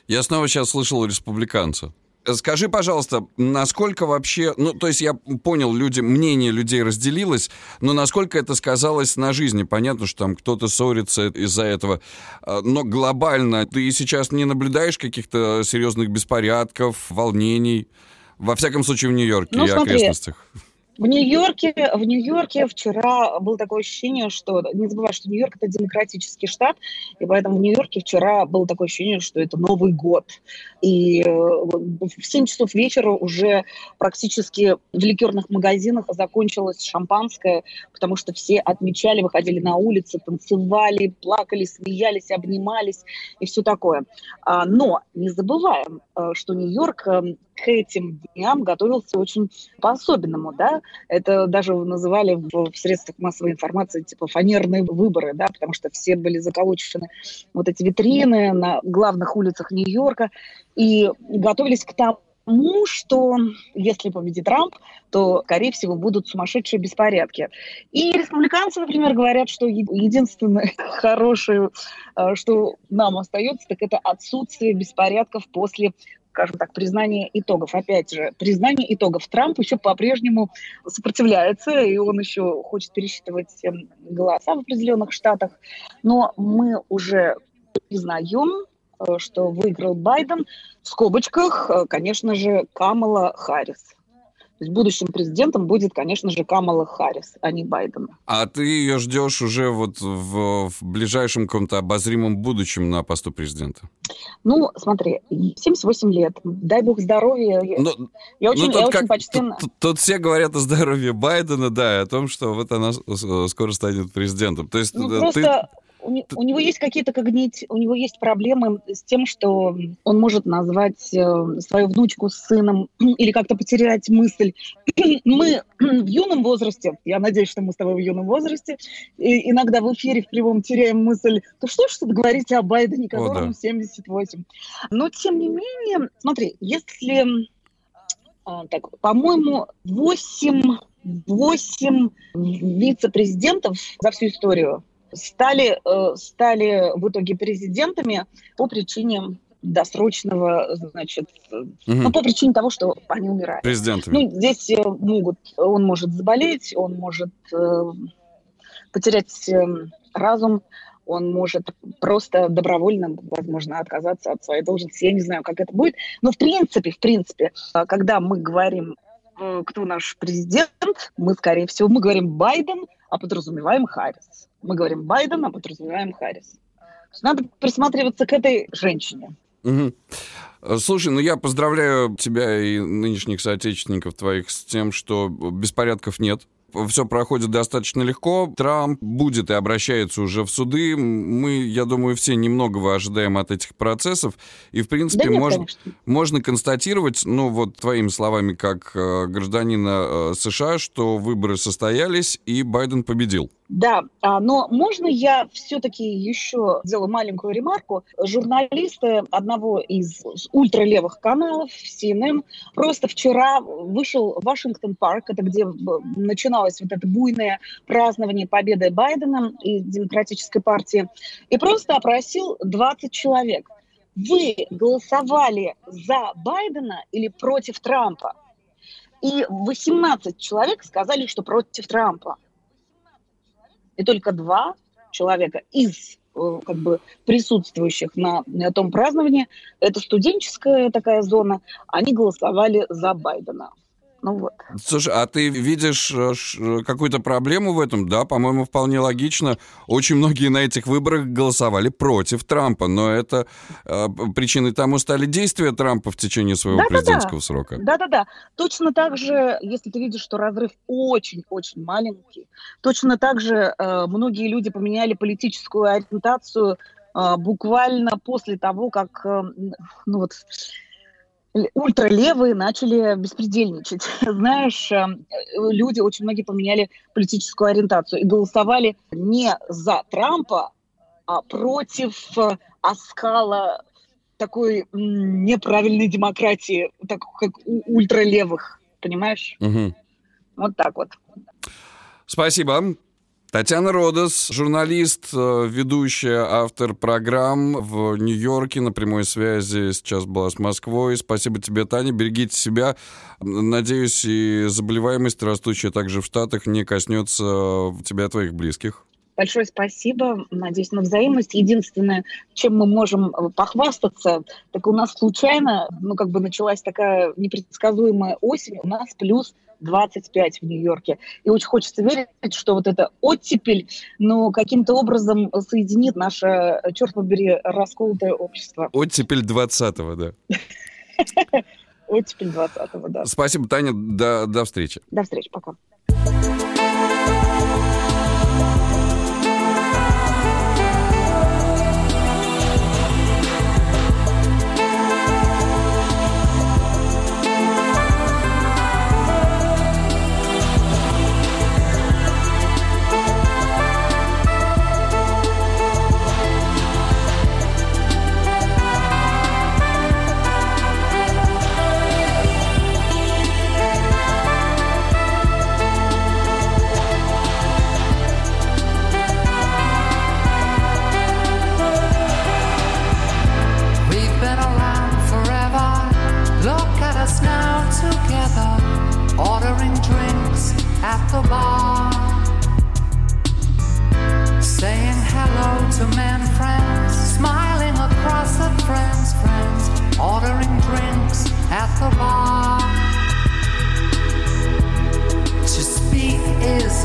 Я 0.08 0.24
снова 0.24 0.48
сейчас 0.48 0.70
слышал 0.70 1.06
республиканца. 1.06 1.94
Скажи, 2.34 2.70
пожалуйста, 2.70 3.28
насколько 3.38 4.06
вообще, 4.06 4.54
ну, 4.58 4.74
то 4.74 4.88
есть 4.88 5.02
я 5.02 5.14
понял, 5.14 5.74
люди, 5.74 6.02
мнение 6.02 6.52
людей 6.52 6.82
разделилось, 6.82 7.52
но 7.82 7.94
насколько 7.94 8.38
это 8.40 8.56
сказалось 8.56 9.16
на 9.16 9.32
жизни? 9.34 9.64
Понятно, 9.64 10.08
что 10.08 10.26
там 10.26 10.36
кто-то 10.36 10.68
ссорится 10.68 11.28
из-за 11.28 11.64
этого, 11.64 12.02
а, 12.42 12.62
но 12.62 12.84
глобально 12.84 13.66
ты 13.66 13.92
сейчас 13.92 14.32
не 14.32 14.46
наблюдаешь 14.46 14.98
каких-то 14.98 15.62
серьезных 15.64 16.10
беспорядков, 16.10 16.98
волнений? 17.10 17.88
Во 18.38 18.56
всяком 18.56 18.84
случае, 18.84 19.12
в 19.12 19.14
Нью-Йорке 19.14 19.58
ну, 19.58 19.66
и 19.66 19.70
смотри, 19.70 19.94
окрестностях. 19.94 20.46
В 20.98 21.06
Нью-Йорке, 21.08 21.74
в 21.94 22.04
Нью-Йорке 22.06 22.68
вчера 22.68 23.40
было 23.42 23.58
такое 23.58 23.82
ощущение, 23.82 24.30
что 24.30 24.62
не 24.74 24.88
забывай, 24.88 25.12
что 25.12 25.30
Нью-Йорк 25.30 25.58
это 25.60 25.68
демократический 25.68 26.48
штат, 26.48 26.78
и 27.20 27.26
поэтому 27.26 27.58
в 27.58 27.62
Нью-Йорке 27.62 28.00
вчера 28.00 28.46
было 28.46 28.66
такое 28.66 28.86
ощущение, 28.86 29.20
что 29.20 29.42
это 29.42 29.58
Новый 29.58 29.92
год. 29.92 30.26
И 30.82 31.22
э, 31.22 31.26
в 31.30 32.22
7 32.22 32.46
часов 32.46 32.74
вечера 32.74 33.12
уже 33.12 33.66
практически 33.98 34.78
в 34.94 35.00
ликерных 35.00 35.50
магазинах 35.50 36.06
закончилось 36.10 36.82
шампанское, 36.82 37.64
потому 37.92 38.16
что 38.16 38.34
все 38.34 38.60
отмечали, 38.60 39.22
выходили 39.22 39.60
на 39.60 39.76
улицы, 39.76 40.20
танцевали, 40.26 41.14
плакали, 41.22 41.66
смеялись, 41.66 42.32
обнимались 42.32 43.04
и 43.42 43.46
все 43.46 43.64
такое. 43.64 44.06
А, 44.42 44.66
но 44.66 45.02
не 45.14 45.30
забываем, 45.30 46.02
э, 46.16 46.32
что 46.34 46.54
Нью-Йорк 46.54 47.08
э, 47.08 47.36
к 47.56 47.68
этим 47.68 48.22
дням 48.36 48.64
готовился 48.64 49.18
очень 49.18 49.50
по-особенному, 49.82 50.54
да, 50.54 50.82
это 51.08 51.48
даже 51.48 51.74
называли 51.74 52.36
в, 52.36 52.72
в 52.72 52.78
средствах 52.78 53.18
массовой 53.18 53.52
информации 53.52 54.02
типа 54.02 54.28
фанерные 54.28 54.84
выборы, 54.84 55.34
да, 55.34 55.48
потому 55.48 55.74
что 55.74 55.90
все 55.90 56.16
были 56.16 56.40
заколочены 56.40 57.08
вот 57.54 57.68
эти 57.70 57.84
витрины 57.84 58.54
на 58.54 58.80
главных 58.84 59.36
улицах 59.36 59.72
Нью-Йорка 59.72 60.30
и 60.76 61.10
готовились 61.20 61.86
к 61.86 61.94
тому, 61.94 62.20
тому, 62.46 62.86
что 62.86 63.38
если 63.74 64.10
победит 64.10 64.46
Трамп, 64.46 64.76
то, 65.10 65.42
скорее 65.44 65.72
всего, 65.72 65.96
будут 65.96 66.28
сумасшедшие 66.28 66.80
беспорядки. 66.80 67.50
И 67.92 68.12
республиканцы, 68.12 68.80
например, 68.80 69.14
говорят, 69.14 69.50
что 69.50 69.66
единственное 69.66 70.72
хорошее, 70.78 71.70
э, 72.16 72.36
что 72.36 72.76
нам 72.90 73.18
остается, 73.18 73.68
так 73.68 73.80
это 73.82 73.98
отсутствие 73.98 74.74
беспорядков 74.74 75.48
после 75.50 75.94
скажем 76.36 76.58
так, 76.58 76.74
признание 76.74 77.30
итогов. 77.32 77.74
Опять 77.74 78.14
же, 78.14 78.34
признание 78.38 78.94
итогов. 78.94 79.26
Трамп 79.30 79.58
еще 79.58 79.78
по-прежнему 79.78 80.52
сопротивляется, 80.86 81.80
и 81.80 81.98
он 81.98 82.20
еще 82.20 82.62
хочет 82.64 82.92
пересчитывать 82.92 83.64
эм, 83.64 83.90
голоса 84.02 84.54
в 84.56 84.60
определенных 84.60 85.14
штатах. 85.14 85.52
Но 86.04 86.34
мы 86.36 86.82
уже 86.90 87.38
признаем, 87.88 88.66
э, 89.00 89.18
что 89.18 89.48
выиграл 89.48 89.96
Байден. 89.96 90.46
В 90.84 90.90
скобочках, 90.90 91.70
э, 91.70 91.86
конечно 91.88 92.36
же, 92.36 92.66
Камала 92.74 93.34
Харрис. 93.38 93.96
То 94.58 94.64
есть 94.64 94.74
будущим 94.74 95.08
президентом 95.08 95.68
будет, 95.68 95.94
конечно 95.94 96.30
же, 96.30 96.46
Камала 96.46 96.86
Харрис, 96.86 97.34
а 97.42 97.52
не 97.52 97.66
Байден. 97.66 98.08
А 98.26 98.46
ты 98.46 98.64
ее 98.64 99.00
ждешь 99.00 99.42
уже 99.42 99.70
вот 99.70 100.00
в, 100.00 100.70
в 100.70 100.78
ближайшем 100.82 101.46
каком-то 101.46 101.78
обозримом 101.78 102.38
будущем 102.38 102.90
на 102.90 103.04
посту 103.04 103.34
президента? 103.34 103.90
Ну, 104.46 104.70
смотри, 104.78 105.20
78 105.30 106.14
лет, 106.14 106.40
дай 106.46 106.82
бог 106.82 107.02
здоровья. 107.02 107.62
Но, 107.78 107.94
ну, 107.98 108.10
я 108.40 108.52
очень, 108.52 108.72
ну, 108.72 108.80
я 108.80 108.88
очень 108.88 109.08
почтенно... 109.08 109.58
Тут, 109.60 109.72
тут 109.80 110.00
все 110.00 110.20
говорят 110.20 110.56
о 110.56 110.60
здоровье 110.60 111.12
Байдена, 111.12 111.70
да, 111.70 112.00
и 112.00 112.04
о 112.04 112.06
том, 112.06 112.30
что 112.30 112.54
вот 112.54 112.72
она 112.72 112.94
скоро 113.48 113.72
станет 113.74 114.14
президентом. 114.14 114.70
То 114.70 114.78
есть 114.78 114.96
ну, 114.96 115.10
ты... 115.10 115.20
просто 115.20 115.70
у, 116.02 116.24
у 116.36 116.44
него 116.44 116.60
есть 116.60 116.80
какие-то 116.80 117.14
когнити... 117.14 117.66
у 117.70 117.78
него 117.78 117.96
есть 117.96 118.20
проблемы 118.20 118.80
с 118.88 119.04
тем, 119.04 119.26
что 119.26 119.76
он 120.04 120.20
может 120.20 120.46
назвать 120.46 121.14
э, 121.14 121.60
свою 121.60 121.88
внучку 121.88 122.30
с 122.30 122.36
сыном 122.36 122.90
или 123.00 123.32
как-то 123.32 123.56
потерять 123.56 124.10
мысль. 124.10 124.54
мы 125.26 125.64
в 125.80 126.06
юном 126.06 126.44
возрасте, 126.44 126.98
я 127.06 127.20
надеюсь, 127.20 127.50
что 127.50 127.62
мы 127.62 127.74
с 127.74 127.76
тобой 127.76 127.96
в 127.96 128.00
юном 128.00 128.26
возрасте, 128.26 128.78
и 129.18 129.50
иногда 129.50 129.82
в 129.82 129.94
эфире 129.94 130.22
в 130.22 130.30
прямом 130.30 130.62
теряем 130.62 131.04
мысль, 131.04 131.42
то 131.60 131.68
что 131.68 131.88
ж 131.88 131.98
тут 131.98 132.12
говорить 132.12 132.52
о 132.52 132.62
Байдене, 132.62 133.10
которому 133.10 133.50
О, 133.50 133.54
да. 133.54 133.54
78. 133.54 134.44
Но, 134.92 135.10
тем 135.10 135.40
не 135.40 135.50
менее, 135.50 136.10
смотри, 136.20 136.56
если... 136.60 137.50
А, 138.48 138.68
так, 138.68 139.00
по-моему, 139.00 139.66
8, 139.86 140.78
8 141.04 142.10
вице-президентов 142.36 143.76
за 144.00 144.12
всю 144.12 144.28
историю 144.28 144.84
стали, 145.16 145.80
э, 145.84 146.16
стали 146.16 146.92
в 146.96 147.10
итоге 147.10 147.36
президентами 147.36 148.26
по 148.58 148.68
причине 148.68 149.38
досрочного, 149.66 150.76
значит, 150.76 151.30
угу. 151.52 151.68
ну, 151.86 152.12
по 152.12 152.22
причине 152.22 152.54
того, 152.54 152.70
что 152.70 152.96
они 153.08 153.30
умирают. 153.30 153.64
Президентами. 153.64 154.14
Ну, 154.14 154.30
здесь 154.30 154.70
э, 154.70 154.82
могут, 154.84 155.38
он 155.58 155.84
может 155.84 156.12
заболеть, 156.12 156.74
он 156.76 156.96
может 156.96 157.32
э, 157.54 157.92
потерять 158.92 159.50
э, 159.50 159.88
разум, 160.14 160.62
он 161.06 161.32
может 161.32 161.70
просто 162.00 162.50
добровольно, 162.50 163.16
возможно, 163.30 163.80
отказаться 163.80 164.32
от 164.32 164.44
своей 164.44 164.64
должности. 164.64 165.06
Я 165.06 165.14
не 165.14 165.22
знаю, 165.22 165.44
как 165.44 165.60
это 165.60 165.72
будет. 165.72 165.96
Но 166.22 166.32
в 166.32 166.38
принципе, 166.38 166.92
в 166.92 167.00
принципе, 167.00 167.52
э, 167.74 167.86
когда 167.86 168.20
мы 168.20 168.38
говорим, 168.38 168.96
кто 169.66 169.84
наш 169.84 170.16
президент, 170.18 171.12
мы, 171.18 171.34
скорее 171.34 171.68
всего, 171.68 171.90
мы 171.90 172.00
говорим 172.00 172.38
Байден, 172.38 172.86
а 173.10 173.18
подразумеваем 173.18 173.86
Харрис. 173.86 174.48
Мы 174.66 174.76
говорим 174.76 175.04
Байден, 175.04 175.46
а 175.46 175.52
подразумеваем 175.52 176.12
Харрис. 176.12 176.56
Надо 177.22 177.44
присматриваться 177.60 178.26
к 178.26 178.34
этой 178.34 178.68
женщине. 178.72 179.36
Угу. 179.64 179.94
Слушай, 180.80 181.14
ну 181.14 181.20
я 181.20 181.38
поздравляю 181.38 182.16
тебя 182.18 182.62
и 182.62 182.80
нынешних 182.80 183.42
соотечественников 183.42 184.16
твоих 184.16 184.50
с 184.50 184.66
тем, 184.66 184.92
что 184.92 185.30
беспорядков 185.30 186.20
нет 186.20 186.48
все 186.88 187.06
проходит 187.06 187.50
достаточно 187.50 188.02
легко. 188.02 188.52
Трамп 188.56 189.02
будет 189.02 189.50
и 189.50 189.54
обращается 189.54 190.22
уже 190.22 190.44
в 190.44 190.50
суды. 190.50 190.96
Мы, 190.98 191.64
я 191.64 191.86
думаю, 191.86 192.16
все 192.16 192.36
немногого 192.36 192.96
ожидаем 192.96 193.38
от 193.38 193.52
этих 193.52 193.76
процессов. 193.76 194.34
И, 194.72 194.82
в 194.82 194.90
принципе, 194.90 195.26
да 195.26 195.30
нет, 195.32 195.40
можно, 195.40 195.66
можно 196.06 196.42
констатировать, 196.42 197.22
ну, 197.26 197.50
вот 197.50 197.78
твоими 197.78 198.10
словами, 198.10 198.54
как 198.54 198.92
э, 198.96 199.28
гражданина 199.28 200.06
э, 200.08 200.34
США, 200.38 200.78
что 200.78 201.18
выборы 201.18 201.58
состоялись, 201.58 202.40
и 202.46 202.64
Байден 202.64 203.04
победил. 203.04 203.50
Да, 203.68 204.04
а, 204.22 204.40
но 204.40 204.68
можно 204.70 205.08
я 205.08 205.48
все-таки 205.52 206.04
еще 206.04 206.82
сделаю 206.84 207.10
маленькую 207.10 207.54
ремарку? 207.54 208.04
Журналисты 208.24 209.24
одного 209.32 209.80
из 209.80 210.22
ультралевых 210.52 211.20
каналов, 211.20 211.72
CNN, 211.72 212.44
просто 212.76 213.08
вчера 213.08 213.62
вышел 213.62 214.40
в 214.40 214.44
Вашингтон 214.44 214.96
Парк, 214.96 215.32
это 215.32 215.42
где 215.42 215.66
начиналось 215.66 216.80
вот 216.80 216.92
это 216.92 217.08
буйное 217.08 217.60
празднование 217.88 218.48
победы 218.48 218.92
Байдена 218.92 219.52
и 219.64 219.80
Демократической 219.80 220.60
партии, 220.60 221.10
и 221.50 221.58
просто 221.58 221.96
опросил 221.96 222.58
20 222.64 223.12
человек. 223.12 223.68
Вы 224.16 224.56
голосовали 224.70 225.76
за 225.88 226.34
Байдена 226.36 227.04
или 227.12 227.30
против 227.30 227.80
Трампа? 227.80 228.36
И 229.22 229.44
18 229.50 230.38
человек 230.38 230.84
сказали, 230.84 231.26
что 231.26 231.42
против 231.42 231.88
Трампа 231.88 232.38
и 233.98 234.04
только 234.04 234.32
два 234.32 234.76
человека 235.12 235.62
из 235.72 236.18
э, 236.36 236.60
как 236.66 236.76
бы 236.78 237.00
присутствующих 237.26 238.16
на, 238.16 238.44
на 238.48 238.72
том 238.72 238.92
праздновании, 238.92 239.48
это 239.80 240.00
студенческая 240.00 240.92
такая 240.92 241.22
зона, 241.22 241.62
они 241.88 242.14
голосовали 242.14 242.86
за 242.90 243.14
Байдена. 243.14 243.72
Ну 244.26 244.40
вот. 244.40 244.54
Слушай, 244.84 245.14
а 245.14 245.28
ты 245.28 245.50
видишь 245.50 246.12
э, 246.12 246.34
какую-то 246.84 247.20
проблему 247.20 247.74
в 247.74 247.80
этом? 247.80 248.10
Да, 248.10 248.26
по-моему, 248.26 248.66
вполне 248.66 249.00
логично. 249.00 249.60
Очень 249.86 250.16
многие 250.16 250.48
на 250.48 250.58
этих 250.58 250.88
выборах 250.88 251.28
голосовали 251.28 251.90
против 251.90 252.44
Трампа, 252.44 252.88
но 252.88 253.12
это 253.12 253.46
э, 253.86 254.08
причиной 254.36 254.72
тому 254.72 254.98
стали 254.98 255.28
действия 255.28 255.74
Трампа 255.74 256.10
в 256.10 256.18
течение 256.18 256.56
своего 256.56 256.80
да, 256.80 256.86
президентского 256.86 257.40
да, 257.40 257.46
срока. 257.46 257.78
Да-да-да. 257.78 258.26
Точно 258.56 258.92
так 258.94 259.16
же, 259.16 259.60
если 259.62 259.92
ты 259.92 260.00
видишь, 260.00 260.22
что 260.22 260.38
разрыв 260.38 260.72
очень-очень 260.88 261.84
маленький, 261.84 262.48
точно 262.82 263.20
так 263.20 263.40
же 263.40 263.76
э, 263.78 264.06
многие 264.08 264.48
люди 264.48 264.72
поменяли 264.72 265.14
политическую 265.14 265.84
ориентацию 265.84 266.78
э, 267.14 267.36
буквально 267.38 268.18
после 268.18 268.58
того, 268.58 268.90
как, 268.90 269.24
э, 269.24 269.44
ну 270.08 270.18
вот, 270.18 270.32
ультралевые 271.74 272.54
начали 272.54 273.16
беспредельничать. 273.16 274.04
Знаешь, 274.22 274.92
э, 274.92 275.06
люди, 275.58 276.00
очень 276.00 276.26
многие 276.26 276.44
поменяли 276.44 276.90
политическую 277.14 277.72
ориентацию 277.72 278.22
и 278.22 278.26
голосовали 278.26 278.98
не 279.12 279.58
за 279.70 280.04
Трампа, 280.10 280.72
а 281.26 281.42
против 281.42 282.38
э, 282.38 282.58
оскала 282.82 283.84
такой 284.38 284.86
неправильной 284.92 286.08
демократии, 286.08 286.92
так 287.08 287.22
как 287.40 287.52
у 287.66 287.82
ультралевых, 287.98 288.80
понимаешь? 289.00 289.56
Угу. 289.62 289.96
Вот 290.58 290.76
так 290.76 290.96
вот. 290.98 291.10
Спасибо. 292.26 292.96
Татьяна 293.56 293.94
Родос, 293.94 294.50
журналист, 294.50 295.30
э, 295.34 295.68
ведущая, 295.70 296.46
автор 296.46 296.94
программ 296.94 297.78
в 297.78 298.18
Нью-Йорке 298.18 298.82
на 298.82 298.92
прямой 298.92 299.24
связи 299.24 299.94
сейчас 299.94 300.26
была 300.26 300.50
с 300.50 300.60
Москвой. 300.60 301.16
Спасибо 301.16 301.62
тебе, 301.62 301.86
Таня, 301.86 302.12
берегите 302.12 302.54
себя. 302.54 302.98
Надеюсь, 303.40 304.26
и 304.26 304.66
заболеваемость, 304.68 305.42
растущая 305.42 305.92
также 305.92 306.20
в 306.20 306.26
Штатах, 306.26 306.68
не 306.68 306.84
коснется 306.84 307.96
тебя, 308.04 308.28
твоих 308.28 308.54
близких. 308.54 309.06
Большое 309.38 309.66
спасибо. 309.66 310.46
Надеюсь 310.52 310.92
на 310.92 311.00
взаимность. 311.00 311.54
Единственное, 311.54 312.26
чем 312.54 312.76
мы 312.78 312.86
можем 312.86 313.32
похвастаться, 313.56 314.44
так 314.72 314.86
у 314.86 314.92
нас 314.92 315.14
случайно, 315.14 315.88
ну, 316.02 316.16
как 316.16 316.30
бы 316.30 316.42
началась 316.42 316.82
такая 316.82 317.32
непредсказуемая 317.38 318.38
осень, 318.42 318.80
у 318.84 318.88
нас 318.90 319.16
плюс 319.18 319.56
25 319.80 320.62
в 320.62 320.66
Нью-Йорке. 320.66 321.18
И 321.44 321.50
очень 321.50 321.68
хочется 321.68 322.04
верить, 322.04 322.54
что 322.54 322.74
вот 322.74 322.88
эта 322.88 323.10
оттепель, 323.22 323.88
ну, 324.20 324.52
каким-то 324.52 324.94
образом 324.96 325.52
соединит 325.68 326.16
наше, 326.16 326.82
черт 326.94 327.14
побери, 327.14 327.60
расколотое 327.64 328.34
общество. 328.34 328.90
Оттепель 328.92 329.44
20-го, 329.44 330.16
да. 330.16 330.32
Оттепель 332.08 332.50
20-го, 332.50 333.08
да. 333.10 333.26
Спасибо, 333.26 333.68
Таня. 333.68 333.92
До, 333.94 334.46
до 334.48 334.66
встречи. 334.66 335.02
До 335.12 335.24
встречи. 335.24 335.50
Пока. 335.50 335.76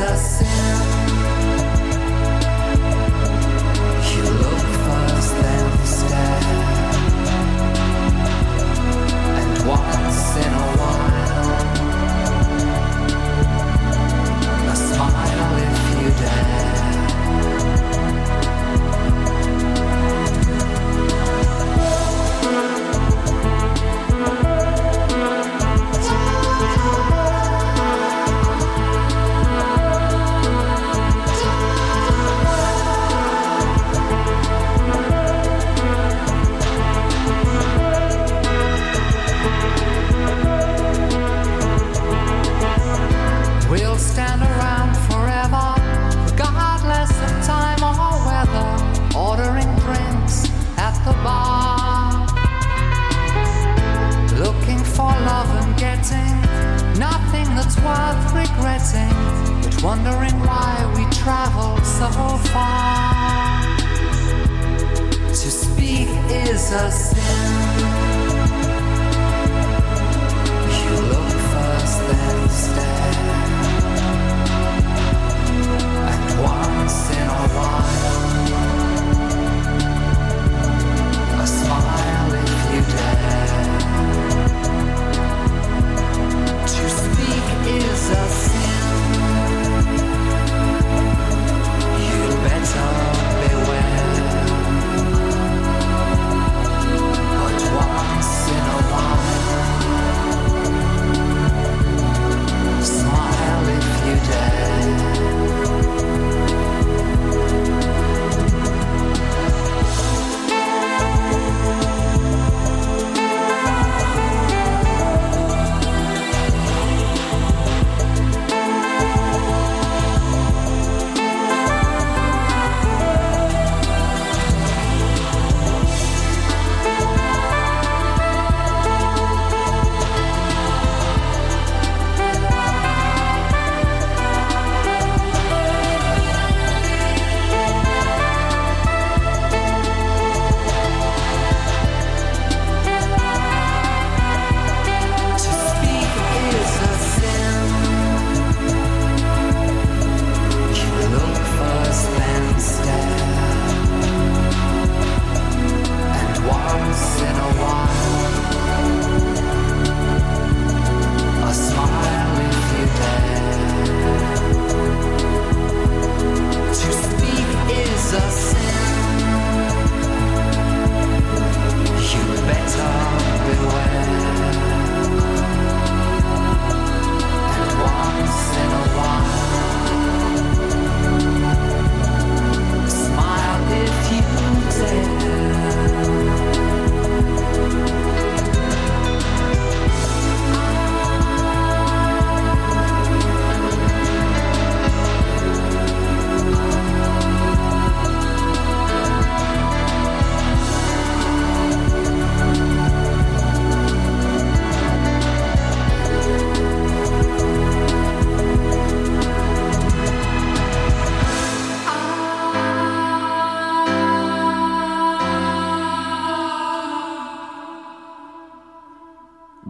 us 0.00 0.29
we 61.30 61.36
travel 61.36 61.76
so 61.84 62.08
far. 62.50 63.76
To 65.28 65.34
speak 65.34 66.08
is 66.28 66.72
a 66.72 66.90
sin. 66.90 68.09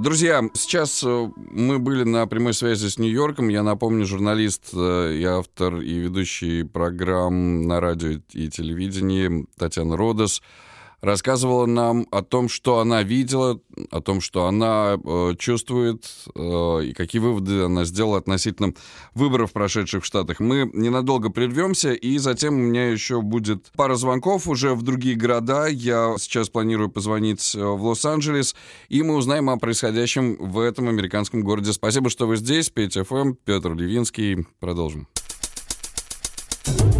Друзья, 0.01 0.43
сейчас 0.55 1.05
э, 1.05 1.31
мы 1.37 1.79
были 1.79 2.05
на 2.05 2.27
прямой 2.27 2.55
связи 2.55 2.89
с 2.89 2.97
Нью-Йорком. 2.97 3.49
Я 3.49 3.63
напомню, 3.63 4.07
журналист 4.07 4.71
э, 4.73 5.13
и 5.13 5.25
автор 5.25 5.77
и 5.77 5.93
ведущий 5.93 6.63
программ 6.63 7.69
на 7.69 7.81
радио 7.81 8.19
и 8.31 8.49
телевидении 8.49 9.45
Татьяна 9.59 9.99
Родос 9.99 10.41
рассказывала 11.01 11.67
нам 11.67 12.07
о 12.11 12.23
том, 12.23 12.49
что 12.49 12.79
она 12.79 13.03
видела, 13.03 13.61
о 13.91 14.01
том, 14.01 14.21
что 14.21 14.47
она 14.47 14.99
э, 15.03 15.35
чувствует 15.39 16.05
э, 16.35 16.85
и 16.85 16.93
какие 16.93 17.21
выводы 17.21 17.63
она 17.63 17.85
сделала 17.85 18.19
относительно 18.19 18.75
выборов, 19.15 19.53
прошедших 19.53 20.03
в 20.03 20.07
Штатах. 20.07 20.41
Мы 20.41 20.71
ненадолго 20.73 21.31
прервемся, 21.31 21.93
и 21.93 22.19
затем 22.19 22.55
у 22.55 22.59
меня 22.59 22.91
еще 22.91 23.23
будет 23.23 23.71
пара 23.77 23.95
звонков 23.95 24.49
уже 24.49 24.75
в 24.75 24.83
другие 24.83 25.17
города. 25.17 25.67
Я 25.67 26.15
сейчас 26.19 26.49
планирую 26.49 26.91
позвонить 26.91 27.55
э, 27.55 27.65
в 27.65 27.85
Лос-Анджелес, 27.85 28.55
и 28.89 29.03
мы 29.03 29.17
узнаем 29.17 29.51
о 29.51 29.59
происходящем 29.59 30.37
в 30.37 30.59
этом 30.59 30.89
американском 30.89 31.43
городе. 31.43 31.73
Спасибо, 31.73 32.11
что 32.11 32.27
вы 32.27 32.37
здесь. 32.37 32.71
Петь 32.71 32.95
ФМ, 32.95 33.35
Петр 33.45 33.75
Левинский. 33.75 34.47
Продолжим. 34.61 35.09
I 36.71 37.00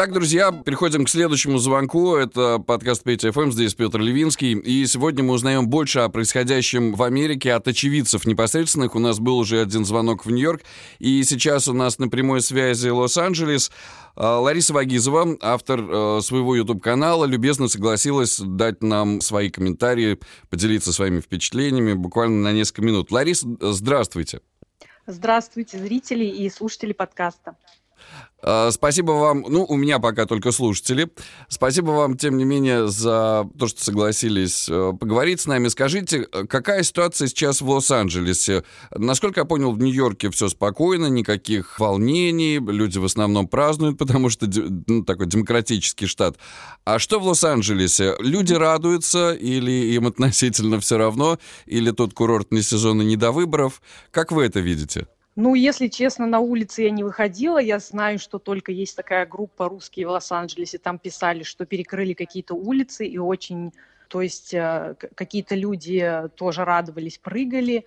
Итак, 0.00 0.14
друзья, 0.14 0.50
переходим 0.50 1.04
к 1.04 1.10
следующему 1.10 1.58
звонку. 1.58 2.16
Это 2.16 2.58
подкаст 2.58 3.02
Петя 3.02 3.32
ФМ, 3.32 3.50
здесь 3.50 3.74
Петр 3.74 4.00
Левинский. 4.00 4.54
И 4.54 4.86
сегодня 4.86 5.22
мы 5.22 5.34
узнаем 5.34 5.68
больше 5.68 5.98
о 5.98 6.08
происходящем 6.08 6.94
в 6.94 7.02
Америке 7.02 7.52
от 7.52 7.68
очевидцев 7.68 8.24
непосредственных. 8.24 8.94
У 8.94 8.98
нас 8.98 9.18
был 9.18 9.36
уже 9.36 9.60
один 9.60 9.84
звонок 9.84 10.24
в 10.24 10.30
Нью-Йорк. 10.30 10.62
И 11.00 11.22
сейчас 11.24 11.68
у 11.68 11.74
нас 11.74 11.98
на 11.98 12.08
прямой 12.08 12.40
связи 12.40 12.88
Лос-Анджелес. 12.88 13.70
А, 14.16 14.38
Лариса 14.38 14.72
Вагизова, 14.72 15.36
автор 15.42 15.80
э, 15.82 16.20
своего 16.22 16.56
YouTube-канала, 16.56 17.26
любезно 17.26 17.68
согласилась 17.68 18.40
дать 18.40 18.82
нам 18.82 19.20
свои 19.20 19.50
комментарии, 19.50 20.18
поделиться 20.48 20.94
своими 20.94 21.20
впечатлениями 21.20 21.92
буквально 21.92 22.40
на 22.40 22.52
несколько 22.54 22.80
минут. 22.80 23.12
Лариса, 23.12 23.46
здравствуйте. 23.60 24.40
Здравствуйте, 25.06 25.76
зрители 25.76 26.24
и 26.24 26.48
слушатели 26.48 26.94
подкаста. 26.94 27.56
А, 28.42 28.70
Спасибо 28.70 29.12
вам, 29.12 29.44
ну, 29.48 29.64
у 29.64 29.76
меня 29.76 29.98
пока 29.98 30.26
только 30.26 30.52
слушатели. 30.52 31.10
Спасибо 31.48 31.90
вам, 31.90 32.16
тем 32.16 32.38
не 32.38 32.44
менее, 32.44 32.88
за 32.88 33.48
то, 33.58 33.66
что 33.66 33.82
согласились 33.82 34.68
э, 34.68 34.92
поговорить 34.98 35.40
с 35.40 35.46
нами. 35.46 35.68
Скажите, 35.68 36.26
э, 36.32 36.46
какая 36.46 36.82
ситуация 36.82 37.28
сейчас 37.28 37.60
в 37.60 37.68
Лос-Анджелесе? 37.68 38.64
Насколько 38.94 39.40
я 39.40 39.44
понял, 39.44 39.72
в 39.72 39.78
Нью-Йорке 39.78 40.30
все 40.30 40.48
спокойно, 40.48 41.06
никаких 41.06 41.78
волнений, 41.78 42.58
люди 42.58 42.98
в 42.98 43.04
основном 43.04 43.48
празднуют, 43.48 43.98
потому 43.98 44.30
что 44.30 44.48
ну, 44.86 45.04
такой 45.04 45.26
демократический 45.26 46.06
штат. 46.06 46.36
А 46.84 46.98
что 46.98 47.20
в 47.20 47.26
Лос-Анджелесе? 47.26 48.16
Люди 48.20 48.54
радуются 48.54 49.32
или 49.32 49.70
им 49.94 50.06
относительно 50.06 50.80
все 50.80 50.96
равно, 50.96 51.38
или 51.66 51.90
тут 51.90 52.14
курортный 52.14 52.62
сезон 52.62 53.02
и 53.02 53.04
не 53.04 53.16
до 53.16 53.32
выборов? 53.32 53.82
Как 54.10 54.32
вы 54.32 54.44
это 54.44 54.60
видите? 54.60 55.06
Ну, 55.40 55.54
если 55.54 55.88
честно, 55.88 56.26
на 56.26 56.38
улице 56.40 56.82
я 56.82 56.90
не 56.90 57.02
выходила. 57.02 57.58
Я 57.58 57.78
знаю, 57.78 58.18
что 58.18 58.38
только 58.38 58.72
есть 58.72 58.94
такая 58.94 59.24
группа 59.24 59.70
русские 59.70 60.06
в 60.06 60.10
Лос-Анджелесе. 60.10 60.76
Там 60.76 60.98
писали, 60.98 61.44
что 61.44 61.64
перекрыли 61.64 62.12
какие-то 62.12 62.54
улицы 62.54 63.06
и 63.06 63.16
очень... 63.16 63.72
То 64.08 64.20
есть 64.20 64.52
э, 64.52 64.96
какие-то 65.14 65.54
люди 65.54 66.04
тоже 66.34 66.64
радовались, 66.64 67.16
прыгали. 67.16 67.86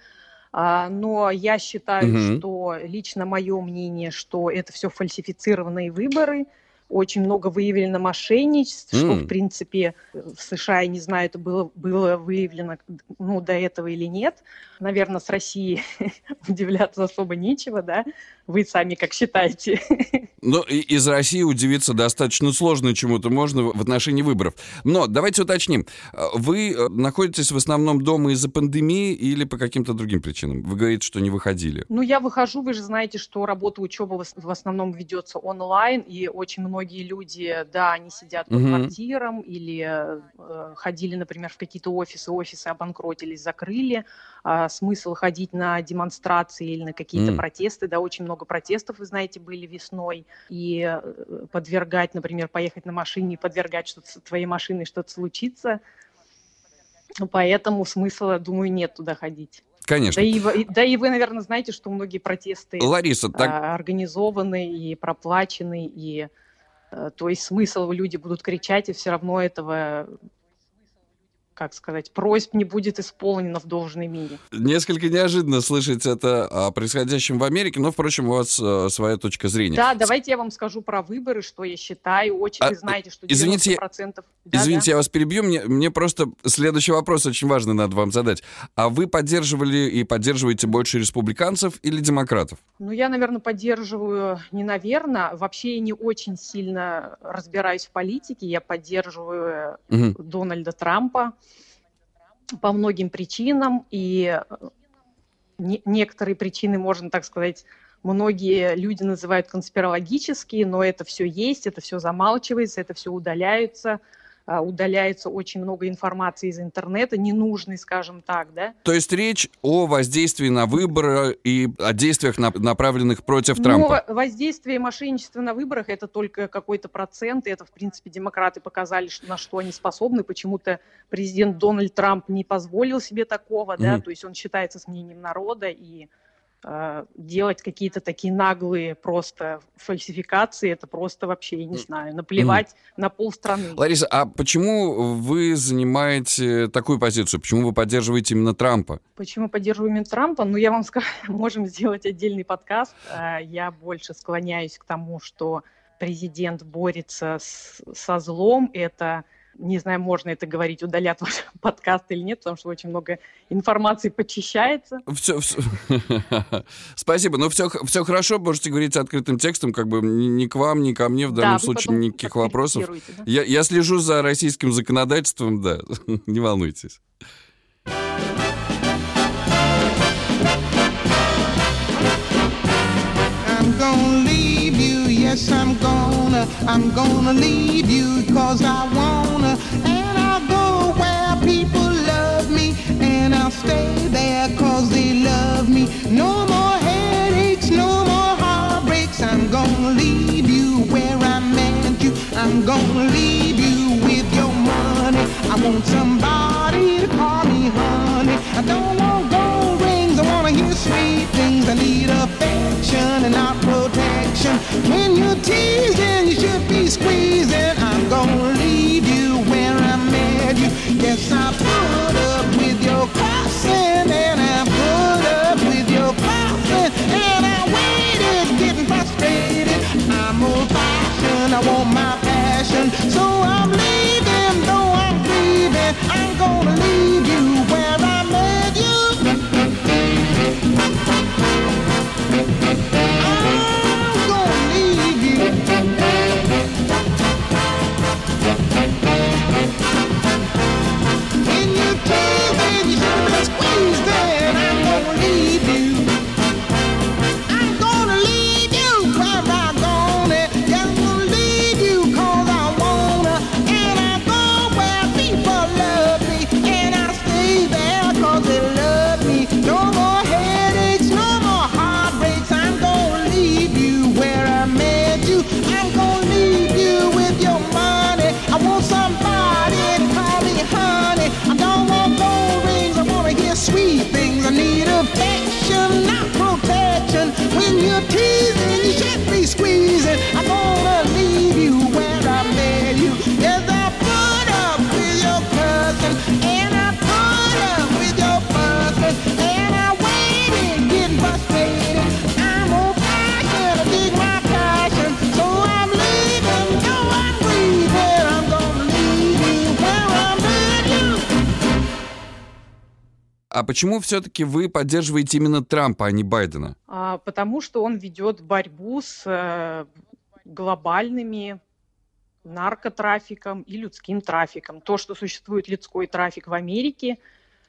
А, 0.51 0.89
Но 0.89 1.29
я 1.29 1.59
считаю, 1.59 2.07
Мгм. 2.07 2.37
что 2.37 2.75
лично 2.81 3.25
мое 3.25 3.61
мнение, 3.61 4.09
что 4.09 4.49
это 4.49 4.73
все 4.73 4.89
фальсифицированные 4.89 5.91
выборы. 5.91 6.47
Очень 6.89 7.23
много 7.23 7.47
выявлено 7.47 7.97
мошенничеств, 7.99 8.95
что, 8.95 9.13
М. 9.13 9.23
в 9.25 9.27
принципе, 9.27 9.95
в 10.13 10.35
США, 10.39 10.81
я 10.81 10.87
не 10.87 10.99
знаю, 10.99 11.25
это 11.27 11.39
было, 11.39 11.71
было 11.75 12.17
выявлено 12.17 12.77
ну, 13.17 13.41
до 13.41 13.53
этого 13.53 13.87
или 13.87 14.05
нет. 14.05 14.43
Наверное, 14.79 15.19
с 15.19 15.29
Россией 15.29 15.81
удивляться 16.47 17.03
особо 17.03 17.35
нечего, 17.35 17.81
да? 17.81 18.05
Вы 18.47 18.65
сами 18.65 18.95
как 18.95 19.13
считаете? 19.13 19.81
Ну, 20.45 20.61
из 20.63 21.07
России 21.07 21.41
удивиться 21.41 21.93
достаточно 21.93 22.51
сложно 22.51 22.93
чему-то 22.93 23.29
можно 23.29 23.63
в 23.63 23.79
отношении 23.79 24.23
выборов. 24.23 24.55
Но 24.83 25.07
давайте 25.07 25.43
уточним. 25.43 25.87
Э, 26.11 26.25
Вы 26.33 26.73
э, 26.73 26.89
находитесь 26.89 27.49
в 27.53 27.55
основном 27.55 28.03
дома 28.03 28.33
из-за 28.33 28.49
пандемии 28.49 29.13
или 29.13 29.45
по 29.45 29.57
каким-то 29.57 29.93
другим 29.93 30.21
причинам? 30.21 30.61
Вы 30.63 30.75
говорите, 30.75 31.07
что 31.07 31.21
не 31.21 31.29
выходили. 31.29 31.85
Ну, 31.87 32.01
я 32.01 32.19
выхожу, 32.19 32.61
вы 32.61 32.73
же 32.73 32.81
знаете, 32.81 33.19
что 33.19 33.45
работа, 33.45 33.81
учеба 33.81 34.15
в 34.15 34.19
ос- 34.19 34.33
в 34.35 34.49
основном 34.49 34.91
ведется 34.91 35.39
онлайн, 35.39 36.01
и 36.01 36.27
очень 36.27 36.63
многие 36.67 37.03
люди, 37.03 37.55
да, 37.71 37.93
они 37.93 38.09
сидят 38.09 38.49
по 38.49 38.55
Мгм. 38.55 38.67
квартирам 38.67 39.39
или 39.39 39.87
э, 40.37 40.73
ходили, 40.75 41.15
например, 41.15 41.51
в 41.53 41.57
какие-то 41.57 41.89
офисы, 41.95 42.29
офисы 42.33 42.67
обанкротились, 42.67 43.41
закрыли. 43.41 44.03
А 44.43 44.67
смысл 44.67 45.13
ходить 45.13 45.53
на 45.53 45.81
демонстрации 45.81 46.69
или 46.73 46.83
на 46.83 46.91
какие-то 46.91 47.31
М. 47.31 47.37
протесты, 47.37 47.87
да, 47.87 48.01
очень 48.01 48.25
много 48.25 48.32
протестов, 48.35 48.99
вы 48.99 49.05
знаете, 49.05 49.39
были 49.39 49.65
весной, 49.65 50.25
и 50.49 50.81
э, 50.81 51.45
подвергать, 51.51 52.13
например, 52.13 52.47
поехать 52.47 52.85
на 52.85 52.91
машине 52.91 53.35
и 53.35 53.37
подвергать 53.37 53.87
что-то 53.87 54.07
с 54.07 54.13
твоей 54.21 54.45
машиной 54.45 54.85
что-то 54.85 55.11
случится. 55.11 55.79
Поэтому 57.31 57.85
смысла, 57.85 58.39
думаю, 58.39 58.71
нет 58.71 58.95
туда 58.95 59.15
ходить. 59.15 59.63
Конечно. 59.85 60.21
Да 60.21 60.27
и, 60.27 60.39
вы- 60.39 60.65
да 60.69 60.83
и 60.83 60.97
вы, 60.97 61.09
наверное, 61.09 61.41
знаете, 61.41 61.71
что 61.71 61.89
многие 61.89 62.17
протесты 62.17 62.79
Лариса, 62.81 63.29
так 63.29 63.49
а, 63.49 63.75
организованы 63.75 64.73
и 64.73 64.95
проплачены, 64.95 65.85
и 65.85 66.29
э, 66.91 67.11
то 67.15 67.29
есть 67.29 67.43
смысл 67.43 67.91
люди 67.91 68.17
будут 68.17 68.41
кричать, 68.41 68.89
и 68.89 68.93
все 68.93 69.11
равно 69.11 69.41
этого, 69.41 70.07
как 71.53 71.73
сказать, 71.73 72.11
просьб 72.11 72.53
не 72.53 72.63
будет 72.63 72.99
исполнено 72.99 73.59
в 73.59 73.65
должной 73.65 74.07
мере. 74.07 74.37
несколько 74.51 75.09
неожиданно 75.09 75.61
слышать 75.61 76.05
это 76.05 76.45
о 76.47 76.71
происходящем 76.71 77.39
в 77.39 77.43
Америке, 77.43 77.79
но, 77.79 77.91
впрочем, 77.91 78.29
у 78.29 78.33
вас 78.33 78.59
э, 78.61 78.89
своя 78.89 79.17
точка 79.17 79.47
зрения. 79.47 79.75
Да, 79.75 79.93
давайте 79.93 80.31
я 80.31 80.37
вам 80.37 80.51
скажу 80.51 80.81
про 80.81 81.01
выборы, 81.01 81.41
что 81.41 81.63
я 81.63 81.77
считаю. 81.77 82.37
Очень 82.37 82.63
А, 82.63 82.69
вы 82.69 82.75
знаете, 82.75 83.09
что 83.09 83.25
90%... 83.27 83.31
извините, 83.33 83.77
Да, 84.45 84.57
Извините, 84.57 84.85
да. 84.85 84.91
я 84.91 84.97
вас 84.97 85.09
перебью. 85.09 85.43
Мне, 85.43 85.61
мне 85.63 85.91
просто 85.91 86.31
следующий 86.45 86.91
вопрос 86.91 87.25
очень 87.25 87.47
важный 87.47 87.73
надо 87.73 87.95
вам 87.95 88.11
задать. 88.11 88.43
А 88.75 88.89
вы 88.89 89.07
поддерживали 89.07 89.89
и 89.89 90.03
поддерживаете 90.03 90.67
больше 90.67 90.99
республиканцев 90.99 91.75
или 91.83 91.99
демократов? 91.99 92.59
Ну, 92.79 92.91
я, 92.91 93.09
наверное, 93.09 93.39
поддерживаю, 93.39 94.39
не 94.51 94.63
наверное, 94.63 95.35
вообще 95.35 95.75
я 95.75 95.79
не 95.81 95.93
очень 95.93 96.37
сильно 96.37 97.17
разбираюсь 97.21 97.85
в 97.85 97.91
политике, 97.91 98.47
я 98.47 98.61
поддерживаю 98.61 99.77
Мгм. 99.89 100.15
Дональда 100.17 100.71
Трампа 100.71 101.33
по 102.57 102.71
многим 102.71 103.09
причинам, 103.09 103.85
и 103.91 104.39
э, 104.49 104.69
не- 105.57 105.81
некоторые 105.85 106.35
причины, 106.35 106.77
можно 106.77 107.09
так 107.09 107.25
сказать, 107.25 107.65
многие 108.03 108.75
люди 108.75 109.03
называют 109.03 109.47
конспирологические, 109.47 110.65
но 110.65 110.83
это 110.83 111.03
все 111.03 111.25
есть, 111.25 111.67
это 111.67 111.81
все 111.81 111.99
замалчивается, 111.99 112.81
это 112.81 112.93
все 112.93 113.11
удаляется, 113.11 113.99
удаляется 114.45 115.29
очень 115.29 115.61
много 115.61 115.87
информации 115.87 116.49
из 116.49 116.59
интернета, 116.59 117.17
ненужной, 117.17 117.77
скажем 117.77 118.21
так, 118.21 118.53
да. 118.53 118.73
То 118.83 118.91
есть 118.93 119.11
речь 119.13 119.49
о 119.61 119.85
воздействии 119.85 120.49
на 120.49 120.65
выборы 120.65 121.37
и 121.43 121.69
о 121.79 121.93
действиях, 121.93 122.37
на- 122.37 122.51
направленных 122.51 123.23
против 123.23 123.61
Трампа. 123.61 124.03
Но 124.07 124.13
воздействие 124.13 124.79
мошенничества 124.79 125.41
на 125.41 125.53
выборах 125.53 125.89
это 125.89 126.07
только 126.07 126.47
какой-то 126.47 126.89
процент, 126.89 127.47
и 127.47 127.51
это, 127.51 127.63
в 127.65 127.71
принципе, 127.71 128.09
демократы 128.09 128.59
показали, 128.59 129.09
на 129.27 129.37
что 129.37 129.59
они 129.59 129.71
способны. 129.71 130.23
Почему-то 130.23 130.79
президент 131.09 131.57
Дональд 131.57 131.93
Трамп 131.93 132.27
не 132.27 132.43
позволил 132.43 132.99
себе 132.99 133.25
такого, 133.25 133.77
да, 133.77 133.93
Мгм. 133.93 134.01
то 134.01 134.09
есть 134.09 134.25
он 134.25 134.33
считается 134.33 134.77
с 134.79 134.87
мнением 134.87 135.21
народа, 135.21 135.67
и 135.69 136.07
делать 137.15 137.61
какие-то 137.61 137.99
такие 137.99 138.33
наглые 138.33 138.95
просто 138.95 139.59
фальсификации, 139.75 140.71
это 140.71 140.87
просто 140.87 141.27
вообще, 141.27 141.59
я 141.59 141.65
не 141.65 141.77
знаю, 141.77 142.15
наплевать 142.15 142.75
на 142.97 143.09
полстраны. 143.09 143.73
Лариса, 143.75 144.07
а 144.07 144.25
почему 144.25 145.13
вы 145.15 145.55
занимаете 145.55 146.67
такую 146.67 146.99
позицию? 146.99 147.39
Почему 147.41 147.65
вы 147.67 147.73
поддерживаете 147.73 148.33
именно 148.35 148.53
Трампа? 148.53 148.99
Почему 149.15 149.49
поддерживаю 149.49 149.89
именно 149.91 150.05
Трампа? 150.05 150.45
Ну, 150.45 150.57
я 150.57 150.71
вам 150.71 150.83
скажу, 150.83 151.07
можем 151.27 151.65
сделать 151.67 152.05
отдельный 152.05 152.45
подкаст. 152.45 152.95
А, 153.11 153.39
Я 153.39 153.71
больше 153.71 154.13
склоняюсь 154.13 154.77
к 154.77 154.85
тому, 154.85 155.19
что 155.19 155.63
президент 155.99 156.63
борется 156.63 157.37
с- 157.39 157.81
со 157.93 158.19
злом. 158.19 158.69
Это, 158.73 159.23
не 159.57 159.79
знаю, 159.79 159.99
можно 159.99 160.29
это 160.29 160.45
говорить, 160.45 160.83
удалят 160.83 161.21
ваш 161.21 161.45
подкаст 161.61 162.05
или 162.09 162.21
нет, 162.21 162.39
потому 162.39 162.57
что 162.57 162.69
очень 162.69 162.89
много 162.89 163.19
информации 163.49 164.09
почищается. 164.09 164.99
Все, 165.15 165.39
Спасибо, 166.95 167.37
но 167.37 167.49
все, 167.49 167.69
все 167.85 168.03
хорошо, 168.03 168.39
можете 168.39 168.69
говорить 168.69 168.95
открытым 168.95 169.37
текстом, 169.37 169.73
как 169.73 169.87
бы 169.87 170.01
ни, 170.01 170.27
ни 170.27 170.47
к 170.47 170.55
вам, 170.55 170.81
ни 170.83 170.93
ко 170.93 171.09
мне 171.09 171.27
в 171.27 171.31
Да, 171.31 171.41
данном 171.43 171.57
вы 171.57 171.63
случае 171.63 171.95
никаких 171.97 172.35
вопросов. 172.35 172.89
да? 172.89 173.23
Я, 173.25 173.43
я 173.43 173.63
слежу 173.63 173.99
за 173.99 174.21
российским 174.21 174.71
законодательством, 174.71 175.61
да, 175.61 175.79
не 176.25 176.39
волнуйтесь. 176.39 176.99
I'm 183.55 183.77
gonna 183.77 184.23
leave 184.25 184.75
you, 184.75 184.99
yes, 185.09 185.51
I'm 185.51 185.75
gonna, 185.77 186.47
I'm 186.67 186.89
gonna 186.93 187.33
leave 187.33 187.89
you 187.89 188.23
cause 188.33 188.61
I 188.63 188.89
wanna. 188.93 189.32
I'll 193.43 193.51
stay 193.51 194.07
there 194.07 194.47
cause 194.57 194.89
they 194.89 195.19
love 195.19 195.67
me. 195.67 195.83
No 196.09 196.47
more 196.47 196.77
headaches, 196.77 197.69
no 197.69 198.05
more 198.05 198.35
heartbreaks. 198.39 199.21
I'm 199.21 199.51
gonna 199.51 199.89
leave 199.89 200.49
you 200.49 200.85
where 200.93 201.17
I 201.17 201.41
you. 201.99 202.13
I'm 202.37 202.65
gonna 202.65 203.11
leave 203.11 203.59
you 203.59 204.01
with 204.07 204.33
your 204.33 204.47
money. 204.47 205.25
I 205.51 205.55
want 205.61 205.85
somebody 205.87 207.01
to 207.01 207.07
call 207.17 207.43
me 207.43 207.67
honey. 207.67 208.37
I 208.59 208.61
don't 208.61 208.95
want 208.97 209.29
gold 209.29 209.81
rings, 209.81 210.17
I 210.19 210.23
wanna 210.23 210.51
hear 210.51 210.71
sweet 210.71 211.27
things. 211.35 211.67
I 211.67 211.73
need 211.73 212.09
affection 212.09 213.25
and 213.27 213.33
not 213.33 213.57
protection. 213.61 214.55
When 214.89 215.17
you're 215.17 215.41
teasing, 215.43 216.27
you 216.29 216.35
should 216.43 216.65
be 216.69 216.87
squeezing. 216.87 217.75
I'm 217.89 218.07
gonna 218.07 218.53
leave 218.63 219.05
you 219.05 219.39
where 219.51 219.75
I 219.91 219.97
met 219.97 220.55
you. 220.57 220.69
Yes, 220.95 221.29
I 221.29 221.51
put 221.57 222.12
почему 313.73 313.99
все-таки 314.01 314.43
вы 314.43 314.69
поддерживаете 314.69 315.37
именно 315.37 315.65
Трампа, 315.65 316.05
а 316.05 316.11
не 316.11 316.23
Байдена? 316.23 316.75
А, 316.85 317.17
потому 317.17 317.59
что 317.59 317.83
он 317.83 317.97
ведет 317.97 318.39
борьбу 318.39 319.01
с 319.01 319.23
э, 319.25 319.85
глобальными 320.45 321.59
наркотрафиком 322.43 323.63
и 323.63 323.77
людским 323.77 324.21
трафиком. 324.21 324.79
То, 324.79 324.97
что 324.97 325.15
существует 325.15 325.69
людской 325.69 326.05
трафик 326.05 326.45
в 326.45 326.53
Америке, 326.53 327.17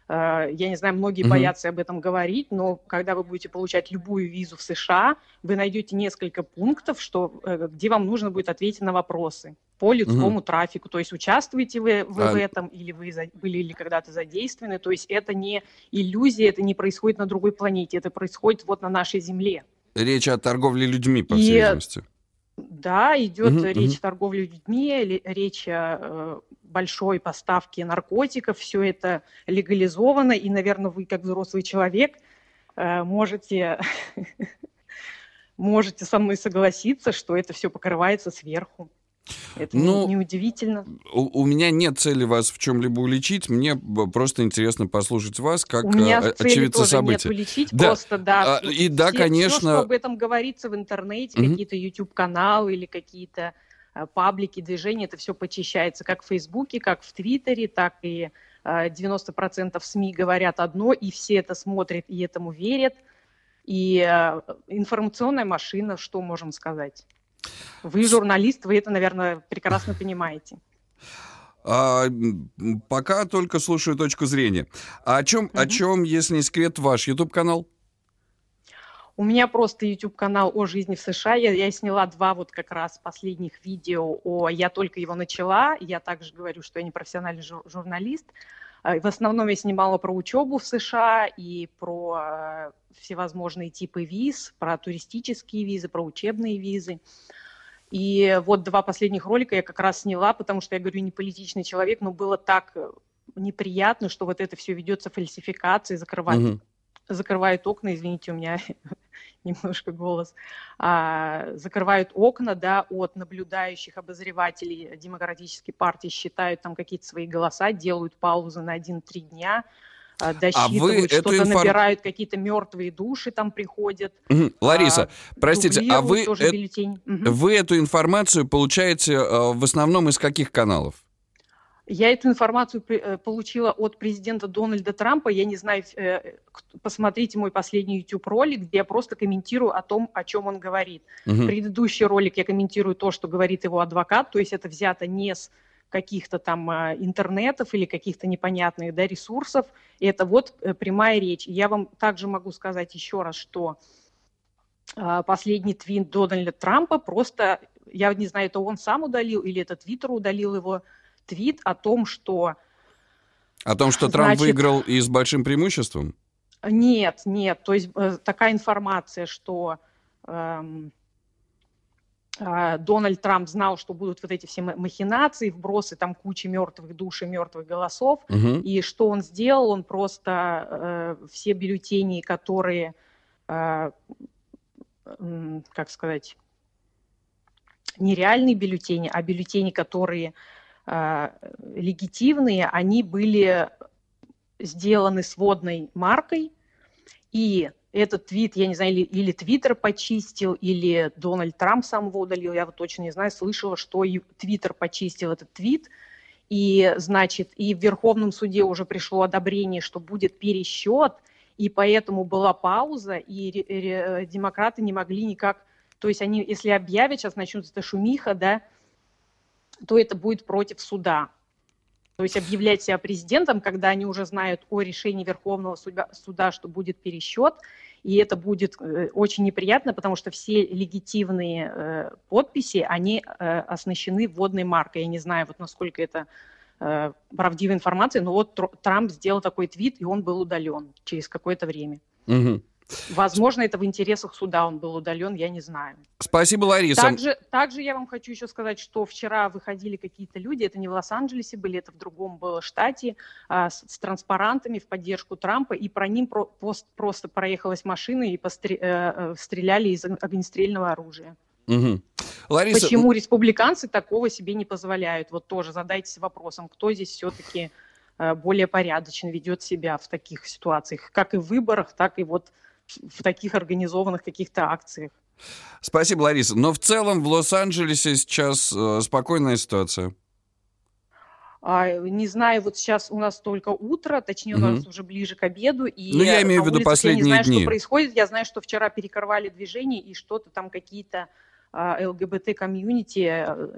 я 0.08 0.68
не 0.68 0.76
знаю, 0.76 0.94
многие 0.94 1.22
Мгм. 1.22 1.30
боятся 1.30 1.70
об 1.70 1.78
этом 1.78 2.00
говорить, 2.00 2.48
но 2.50 2.76
когда 2.76 3.14
вы 3.14 3.24
будете 3.24 3.48
получать 3.48 3.90
любую 3.90 4.30
визу 4.30 4.56
в 4.56 4.62
США, 4.62 5.16
вы 5.42 5.56
найдете 5.56 5.96
несколько 5.96 6.42
пунктов, 6.42 7.00
что, 7.00 7.40
э, 7.44 7.68
где 7.72 7.88
вам 7.88 8.04
нужно 8.06 8.30
будет 8.30 8.48
ответить 8.50 8.82
на 8.82 8.92
вопросы 8.92 9.56
по 9.78 9.92
людскому 9.92 10.40
трафику. 10.42 10.88
То 10.88 10.98
есть 10.98 11.12
участвуете 11.12 11.80
вы, 11.80 12.04
вы 12.04 12.22
А- 12.24 12.32
в 12.32 12.36
этом, 12.36 12.66
или 12.68 12.92
вы 12.92 13.12
за- 13.12 13.28
были 13.34 13.58
ли 13.62 13.72
когда-то 13.72 14.12
задействованы. 14.12 14.78
То 14.78 14.90
есть 14.90 15.06
это 15.08 15.32
не 15.34 15.62
иллюзия, 15.90 16.48
это 16.48 16.62
не 16.62 16.74
происходит 16.74 17.18
на 17.18 17.26
другой 17.26 17.52
планете, 17.52 17.96
это 17.96 18.10
происходит 18.10 18.64
вот 18.66 18.82
на 18.82 18.88
нашей 18.90 19.20
Земле. 19.20 19.64
Речь 19.94 20.28
о 20.28 20.36
торговле 20.38 20.86
людьми, 20.86 21.22
по 21.22 21.34
И- 21.34 21.38
всей 21.40 21.62
видимости. 21.62 22.02
Да, 22.56 23.16
идет 23.20 23.52
Мгм, 23.52 23.64
речь 23.64 23.76
мгм. 23.90 23.98
о 23.98 24.00
торговле 24.02 24.42
людьми, 24.46 25.20
речь 25.24 25.66
о 25.66 25.98
э, 26.00 26.53
большой 26.74 27.20
поставке 27.20 27.84
наркотиков, 27.86 28.58
все 28.58 28.82
это 28.82 29.22
легализовано, 29.46 30.32
и, 30.32 30.50
наверное, 30.50 30.90
вы, 30.90 31.06
как 31.06 31.22
взрослый 31.22 31.62
человек, 31.62 32.16
э, 32.76 33.02
можете, 33.04 33.78
можете 35.56 36.04
со 36.04 36.18
мной 36.18 36.36
согласиться, 36.36 37.12
что 37.12 37.36
это 37.36 37.52
все 37.52 37.70
покрывается 37.70 38.30
сверху. 38.30 38.90
Это 39.56 39.74
не- 39.78 39.84
Ну, 39.84 40.06
неудивительно. 40.08 40.84
У, 41.14 41.42
у 41.42 41.46
меня 41.46 41.70
нет 41.70 41.98
цели 41.98 42.24
вас 42.24 42.50
в 42.50 42.58
чем-либо 42.58 43.00
уличить, 43.00 43.48
мне 43.48 43.74
просто 44.12 44.42
интересно 44.42 44.86
послушать 44.86 45.38
вас, 45.38 45.64
как 45.64 45.84
У 45.84 45.92
меня 45.92 46.18
э, 46.18 46.32
цели 46.32 46.48
очевидца 46.50 46.78
тоже 46.80 46.90
событий. 46.90 47.28
нет 47.28 47.34
уличить, 47.38 47.68
Да. 47.72 47.86
просто 47.86 48.18
да. 48.18 48.58
А, 48.58 48.66
и 48.66 48.88
да, 48.88 49.08
все- 49.08 49.16
конечно. 49.18 49.58
Все, 49.58 49.58
что 49.60 49.78
об 49.80 49.92
этом 49.92 50.18
говорится 50.18 50.68
в 50.68 50.74
интернете, 50.74 51.40
Мгм. 51.40 51.52
какие-то 51.52 51.76
YouTube-каналы 51.76 52.74
или 52.74 52.84
какие-то 52.84 53.40
э, 53.40 53.52
паблики, 54.14 54.60
движения, 54.60 55.04
это 55.04 55.16
все 55.16 55.34
почищается 55.34 56.04
как 56.04 56.22
в 56.22 56.26
Фейсбуке, 56.26 56.80
как 56.80 57.02
в 57.02 57.12
Твиттере, 57.12 57.68
так 57.68 57.94
и 58.02 58.30
э, 58.64 58.88
90% 58.88 59.78
СМИ 59.80 60.12
говорят 60.12 60.60
одно, 60.60 60.92
и 60.92 61.10
все 61.10 61.36
это 61.36 61.54
смотрят 61.54 62.04
и 62.08 62.20
этому 62.22 62.50
верят. 62.50 62.94
И 63.64 63.98
э, 64.06 64.40
информационная 64.66 65.44
машина, 65.44 65.96
что 65.96 66.20
можем 66.20 66.52
сказать? 66.52 67.06
Вы 67.82 68.06
журналист, 68.08 68.64
вы 68.64 68.78
это, 68.78 68.90
наверное, 68.90 69.44
прекрасно 69.48 69.94
понимаете. 69.94 70.58
А, 71.64 72.04
пока 72.88 73.24
только 73.24 73.58
слушаю 73.58 73.96
точку 73.96 74.26
зрения. 74.26 74.66
А 75.04 75.18
о 75.18 75.24
чем, 75.24 75.50
о 75.54 75.62
Мгм. 75.62 75.68
чем, 75.68 76.02
если 76.02 76.36
не 76.36 76.42
секрет, 76.42 76.78
ваш 76.78 77.08
YouTube-канал? 77.08 77.66
У 79.16 79.22
меня 79.22 79.46
просто 79.46 79.86
YouTube-канал 79.86 80.50
о 80.54 80.66
жизни 80.66 80.96
в 80.96 81.00
США. 81.00 81.34
Я, 81.34 81.52
я 81.52 81.70
сняла 81.70 82.04
два 82.06 82.34
вот 82.34 82.50
как 82.50 82.72
раз 82.72 82.98
последних 82.98 83.64
видео 83.64 84.18
о... 84.24 84.48
Я 84.48 84.70
только 84.70 84.98
его 84.98 85.14
начала. 85.14 85.76
Я 85.78 86.00
также 86.00 86.34
говорю, 86.34 86.62
что 86.62 86.80
я 86.80 86.84
не 86.84 86.90
профессиональный 86.90 87.42
жур- 87.42 87.62
журналист. 87.64 88.26
А, 88.82 88.98
В 88.98 89.06
основном 89.06 89.46
я 89.46 89.54
снимала 89.54 89.98
про 89.98 90.12
учебу 90.12 90.58
в 90.58 90.66
США 90.66 91.26
и 91.26 91.68
про 91.78 92.18
э, 92.18 92.70
всевозможные 92.98 93.70
типы 93.70 94.04
виз, 94.04 94.52
про 94.58 94.76
туристические 94.78 95.64
визы, 95.64 95.88
про 95.88 96.02
учебные 96.02 96.58
визы. 96.58 96.98
И 97.92 98.40
вот 98.44 98.64
два 98.64 98.82
последних 98.82 99.26
ролика 99.26 99.54
я 99.54 99.62
как 99.62 99.78
раз 99.78 100.00
сняла, 100.00 100.32
потому 100.32 100.60
что 100.60 100.74
я 100.74 100.80
говорю, 100.80 101.00
не 101.00 101.12
политичный 101.12 101.62
человек, 101.62 102.00
но 102.00 102.10
было 102.10 102.36
так 102.36 102.72
э, 102.74 102.90
неприятно, 103.36 104.08
что 104.08 104.26
вот 104.26 104.40
это 104.40 104.56
все 104.56 104.72
ведется 104.72 105.08
фальсификацией, 105.08 105.98
закрывать 105.98 106.40
Мгм. 106.40 106.60
закрывают 107.08 107.64
окна, 107.68 107.94
извините, 107.94 108.32
у 108.32 108.34
меня 108.34 108.58
немножко 109.62 109.92
голос, 109.92 110.34
а, 110.78 111.48
закрывают 111.54 112.10
окна, 112.14 112.54
да, 112.54 112.86
от 112.88 113.14
наблюдающих 113.16 113.96
обозревателей 113.96 114.96
демократической 114.96 115.72
партии, 115.72 116.08
считают 116.08 116.62
там 116.62 116.74
какие-то 116.74 117.06
свои 117.06 117.26
голоса, 117.26 117.72
делают 117.72 118.14
паузы 118.16 118.62
на 118.62 118.72
1-3 118.72 119.20
дня, 119.20 119.64
а, 120.18 120.32
досчитывают, 120.32 120.80
вы 120.80 121.04
эту 121.06 121.14
что-то 121.14 121.42
инфор- 121.42 121.64
набирают, 121.64 122.00
какие-то 122.00 122.36
мертвые 122.38 122.90
души 122.90 123.30
там 123.30 123.52
приходят. 123.52 124.12
Лариса, 124.60 125.02
а, 125.02 125.40
простите, 125.40 125.82
а 125.90 126.00
вы, 126.00 126.24
э-. 126.24 126.52
Мгм. 127.04 127.32
вы 127.32 127.56
эту 127.56 127.78
информацию 127.78 128.48
получаете 128.48 129.14
э, 129.14 129.52
в 129.52 129.62
основном 129.62 130.08
из 130.08 130.18
каких 130.18 130.50
каналов? 130.50 131.03
Я 131.86 132.10
эту 132.10 132.28
информацию 132.28 132.82
э, 132.88 133.18
получила 133.18 133.70
от 133.70 133.98
президента 133.98 134.48
Дональда 134.48 134.94
Трампа. 134.94 135.28
Я 135.28 135.44
не 135.44 135.56
знаю, 135.56 135.84
э, 135.96 136.36
посмотрите 136.80 137.38
мой 137.38 137.50
последний 137.50 137.98
YouTube-ролик, 137.98 138.60
где 138.60 138.78
я 138.78 138.84
просто 138.84 139.16
комментирую 139.16 139.76
о 139.76 139.82
том, 139.82 140.10
о 140.14 140.24
чем 140.24 140.46
он 140.46 140.58
говорит. 140.58 141.02
Мгм. 141.26 141.46
Предыдущий 141.46 142.06
ролик 142.06 142.38
я 142.38 142.44
комментирую 142.44 142.94
то, 142.94 143.10
что 143.10 143.28
говорит 143.28 143.64
его 143.64 143.80
адвокат, 143.80 144.30
то 144.30 144.38
есть 144.38 144.54
это 144.54 144.68
взято 144.68 145.06
не 145.06 145.34
с 145.34 145.50
каких-то 145.90 146.38
там 146.38 146.70
а, 146.70 146.94
интернетов 146.94 147.74
или 147.74 147.84
каких-то 147.84 148.26
непонятных 148.26 148.94
да, 148.94 149.06
ресурсов. 149.06 149.66
И 150.00 150.06
это 150.06 150.24
вот 150.24 150.54
э, 150.62 150.72
прямая 150.72 151.20
речь. 151.20 151.46
Я 151.46 151.68
вам 151.68 151.86
также 151.98 152.28
могу 152.28 152.50
сказать 152.50 152.94
еще 152.94 153.22
раз, 153.22 153.36
что 153.36 153.78
а, 154.96 155.22
последний 155.22 155.74
твит 155.74 156.10
Дональда 156.10 156.52
Трампа 156.52 156.98
просто, 156.98 157.60
я 157.92 158.12
не 158.14 158.26
знаю, 158.26 158.46
это 158.46 158.58
он 158.60 158.78
сам 158.78 159.02
удалил 159.02 159.42
или 159.42 159.60
это 159.60 159.76
Твиттер 159.76 160.10
удалил 160.10 160.54
его 160.54 160.82
твит 161.26 161.60
о 161.64 161.74
том, 161.74 162.06
что 162.06 162.54
О 163.64 163.74
том, 163.76 163.90
что 163.92 164.08
Трамп 164.08 164.36
Значит- 164.36 164.40
выиграл 164.42 164.80
и 164.80 165.00
с 165.00 165.08
большим 165.08 165.42
преимуществом? 165.44 166.14
Нет, 166.62 167.22
нет. 167.24 167.62
То 167.64 167.74
есть 167.74 167.90
э, 167.94 168.18
такая 168.24 168.52
информация, 168.52 169.26
что 169.26 169.78
эм, 170.26 170.92
а, 172.40 172.78
Дональд 172.78 173.20
Трамп 173.20 173.48
знал, 173.48 173.76
что 173.76 173.94
будут 173.94 174.20
вот 174.22 174.32
эти 174.32 174.46
все 174.46 174.62
ма- 174.62 174.74
махинации, 174.76 175.50
вбросы, 175.50 175.94
там 175.96 176.14
куча 176.14 176.48
мертвых 176.48 176.96
душ 176.96 177.22
и 177.22 177.26
мертвых 177.26 177.66
голосов. 177.66 178.20
Мгм. 178.28 178.60
И 178.62 178.80
что 178.82 179.08
он 179.08 179.22
сделал? 179.22 179.70
Он 179.70 179.84
просто 179.84 181.16
э, 181.20 181.26
все 181.30 181.52
бюллетени, 181.52 182.22
которые, 182.22 182.94
э, 183.48 183.90
м, 185.20 185.64
как 185.70 185.90
сказать, 185.90 186.36
нереальные 187.98 188.54
бюллетени, 188.54 189.08
а 189.12 189.22
бюллетени, 189.22 189.70
которые 189.70 190.28
э, 190.28 190.32
легитимные, 190.86 192.66
они 192.66 193.02
были 193.02 193.70
сделаны 194.58 195.22
с 195.22 195.36
водной 195.36 195.90
маркой, 195.94 196.52
и 197.32 197.70
этот 197.92 198.26
твит, 198.26 198.56
я 198.56 198.66
не 198.66 198.74
знаю, 198.74 198.92
или, 198.92 199.02
или 199.02 199.32
Твиттер 199.32 199.74
почистил, 199.74 200.54
или 200.54 201.12
Дональд 201.16 201.56
Трамп 201.56 201.84
сам 201.84 202.08
его 202.08 202.20
удалил, 202.20 202.52
я 202.52 202.66
вот 202.66 202.76
точно 202.76 203.02
не 203.02 203.12
знаю, 203.12 203.30
слышала, 203.30 203.76
что 203.76 204.04
Твиттер 204.36 204.74
почистил 204.74 205.32
этот 205.32 205.52
твит, 205.52 205.88
и, 206.50 206.92
значит, 206.98 207.52
и 207.56 207.74
в 207.74 207.78
Верховном 207.78 208.32
суде 208.32 208.62
уже 208.62 208.84
пришло 208.84 209.22
одобрение, 209.22 209.80
что 209.80 210.00
будет 210.00 210.38
пересчет, 210.38 211.14
и 211.56 211.68
поэтому 211.68 212.24
была 212.24 212.52
пауза, 212.52 213.16
и 213.16 214.26
демократы 214.26 214.82
не 214.82 214.92
могли 214.92 215.24
никак, 215.24 215.64
то 215.98 216.08
есть 216.08 216.20
они, 216.20 216.44
если 216.46 216.70
объявят, 216.70 217.20
сейчас 217.20 217.36
начнется 217.36 217.80
шумиха, 217.80 218.34
да, 218.34 218.62
то 219.86 219.98
это 219.98 220.16
будет 220.16 220.46
против 220.46 220.80
суда. 220.80 221.30
То 222.16 222.22
есть 222.22 222.36
объявлять 222.36 222.82
себя 222.82 222.96
президентом, 222.98 223.60
когда 223.60 223.88
они 223.88 224.06
уже 224.06 224.24
знают 224.24 224.62
о 224.70 224.80
решении 224.80 225.24
Верховного 225.24 225.74
суда, 225.74 226.08
суда, 226.12 226.52
что 226.52 226.68
будет 226.68 226.96
пересчет, 226.96 227.54
и 228.04 228.16
это 228.16 228.36
будет 228.36 228.76
э, 228.80 229.08
очень 229.14 229.42
неприятно, 229.42 229.92
потому 229.92 230.14
что 230.14 230.30
все 230.30 230.64
легитимные 230.64 231.72
э, 231.74 232.10
подписи, 232.28 232.86
они 232.88 233.24
э, 233.26 233.58
оснащены 233.60 234.28
вводной 234.28 234.62
маркой. 234.62 235.02
Я 235.02 235.08
не 235.08 235.18
знаю, 235.18 235.46
вот 235.46 235.58
насколько 235.58 236.02
это 236.02 236.26
э, 236.78 237.12
правдивая 237.36 237.74
информация, 237.74 238.22
но 238.22 238.32
вот 238.32 238.56
Тр- 238.56 238.76
Трамп 238.80 239.10
сделал 239.10 239.40
такой 239.40 239.66
твит, 239.66 240.00
и 240.00 240.04
он 240.04 240.22
был 240.22 240.40
удален 240.40 240.92
через 241.04 241.28
какое-то 241.28 241.66
время. 241.66 241.98
Мгм. 242.26 242.62
Возможно, 243.10 243.62
это 243.62 243.78
в 243.78 243.84
интересах 243.84 244.34
суда 244.34 244.66
он 244.66 244.78
был 244.78 244.94
удален, 244.94 245.34
я 245.34 245.48
не 245.48 245.60
знаю. 245.60 245.96
Спасибо, 246.18 246.66
Лариса. 246.66 247.00
Также, 247.00 247.38
также 247.50 247.82
я 247.82 247.94
вам 247.94 248.06
хочу 248.06 248.30
еще 248.32 248.46
сказать, 248.46 248.78
что 248.78 249.04
вчера 249.06 249.48
выходили 249.48 249.96
какие-то 249.96 250.38
люди, 250.38 250.64
это 250.64 250.78
не 250.78 250.86
в 250.88 250.92
Лос-Анджелесе 250.92 251.56
были, 251.56 251.78
это 251.78 251.92
в 251.92 251.96
другом 251.98 252.36
было 252.36 252.60
штате, 252.60 253.16
а, 253.48 253.70
с, 253.70 253.84
с 253.86 253.98
транспарантами 253.98 254.78
в 254.78 254.86
поддержку 254.86 255.34
Трампа, 255.36 255.72
и 255.72 255.88
про 255.88 256.08
ним 256.08 256.26
про- 256.26 256.44
пост- 256.44 256.86
просто 256.94 257.28
проехалась 257.28 257.84
машина 257.84 258.24
и 258.24 258.36
постре- 258.36 258.78
э, 258.80 259.32
э, 259.32 259.34
стреляли 259.38 259.88
из 259.88 260.04
ог- 260.04 260.18
огнестрельного 260.22 260.92
оружия. 260.92 261.36
Мгм. 261.66 262.02
Лариса, 262.50 262.80
Почему 262.82 263.12
республиканцы 263.12 263.88
такого 263.88 264.28
себе 264.28 264.52
не 264.52 264.66
позволяют? 264.66 265.30
Вот 265.30 265.46
тоже 265.46 265.72
задайтесь 265.72 266.18
вопросом, 266.18 266.68
кто 266.68 266.92
здесь 266.92 267.08
все-таки 267.08 267.70
более 268.44 268.66
порядочно 268.66 269.28
ведет 269.28 269.62
себя 269.62 269.96
в 269.96 270.06
таких 270.06 270.46
ситуациях, 270.46 271.10
как 271.12 271.34
и 271.34 271.38
в 271.38 271.46
выборах, 271.46 271.94
так 271.94 272.18
и 272.18 272.22
вот 272.24 272.52
в 272.86 273.22
таких 273.22 273.54
организованных 273.54 274.22
каких-то 274.22 274.70
акциях. 274.70 275.10
Спасибо, 275.80 276.22
Лариса. 276.22 276.56
Но 276.56 276.72
в 276.72 276.78
целом 276.78 277.22
в 277.22 277.28
Лос-Анджелесе 277.28 278.16
сейчас 278.16 278.72
э, 278.72 279.00
спокойная 279.00 279.56
ситуация. 279.56 280.14
А, 281.66 281.96
не 281.96 282.26
знаю, 282.26 282.60
вот 282.60 282.76
сейчас 282.76 283.10
у 283.10 283.18
нас 283.18 283.40
только 283.40 283.70
утро, 283.70 284.20
точнее, 284.20 284.56
у 284.56 284.58
нас 284.58 284.86
уже 284.86 285.02
ближе 285.02 285.34
к 285.34 285.42
обеду. 285.44 285.86
И 285.86 286.12
Ну, 286.12 286.22
я 286.22 286.42
имею 286.42 286.62
в 286.62 286.66
виду 286.66 286.82
последние 286.82 287.20
Я 287.20 287.24
не 287.24 287.30
знаю, 287.30 287.44
дни. 287.44 287.56
что 287.60 287.64
происходит. 287.64 288.14
Я 288.14 288.26
знаю, 288.26 288.44
что 288.44 288.60
вчера 288.60 288.90
перекрывали 288.90 289.48
движение, 289.48 290.00
и 290.02 290.12
что-то 290.12 290.50
там 290.50 290.68
какие-то 290.68 291.28
ЛГБТ-комьюнити, 291.74 293.20
э, 293.20 293.68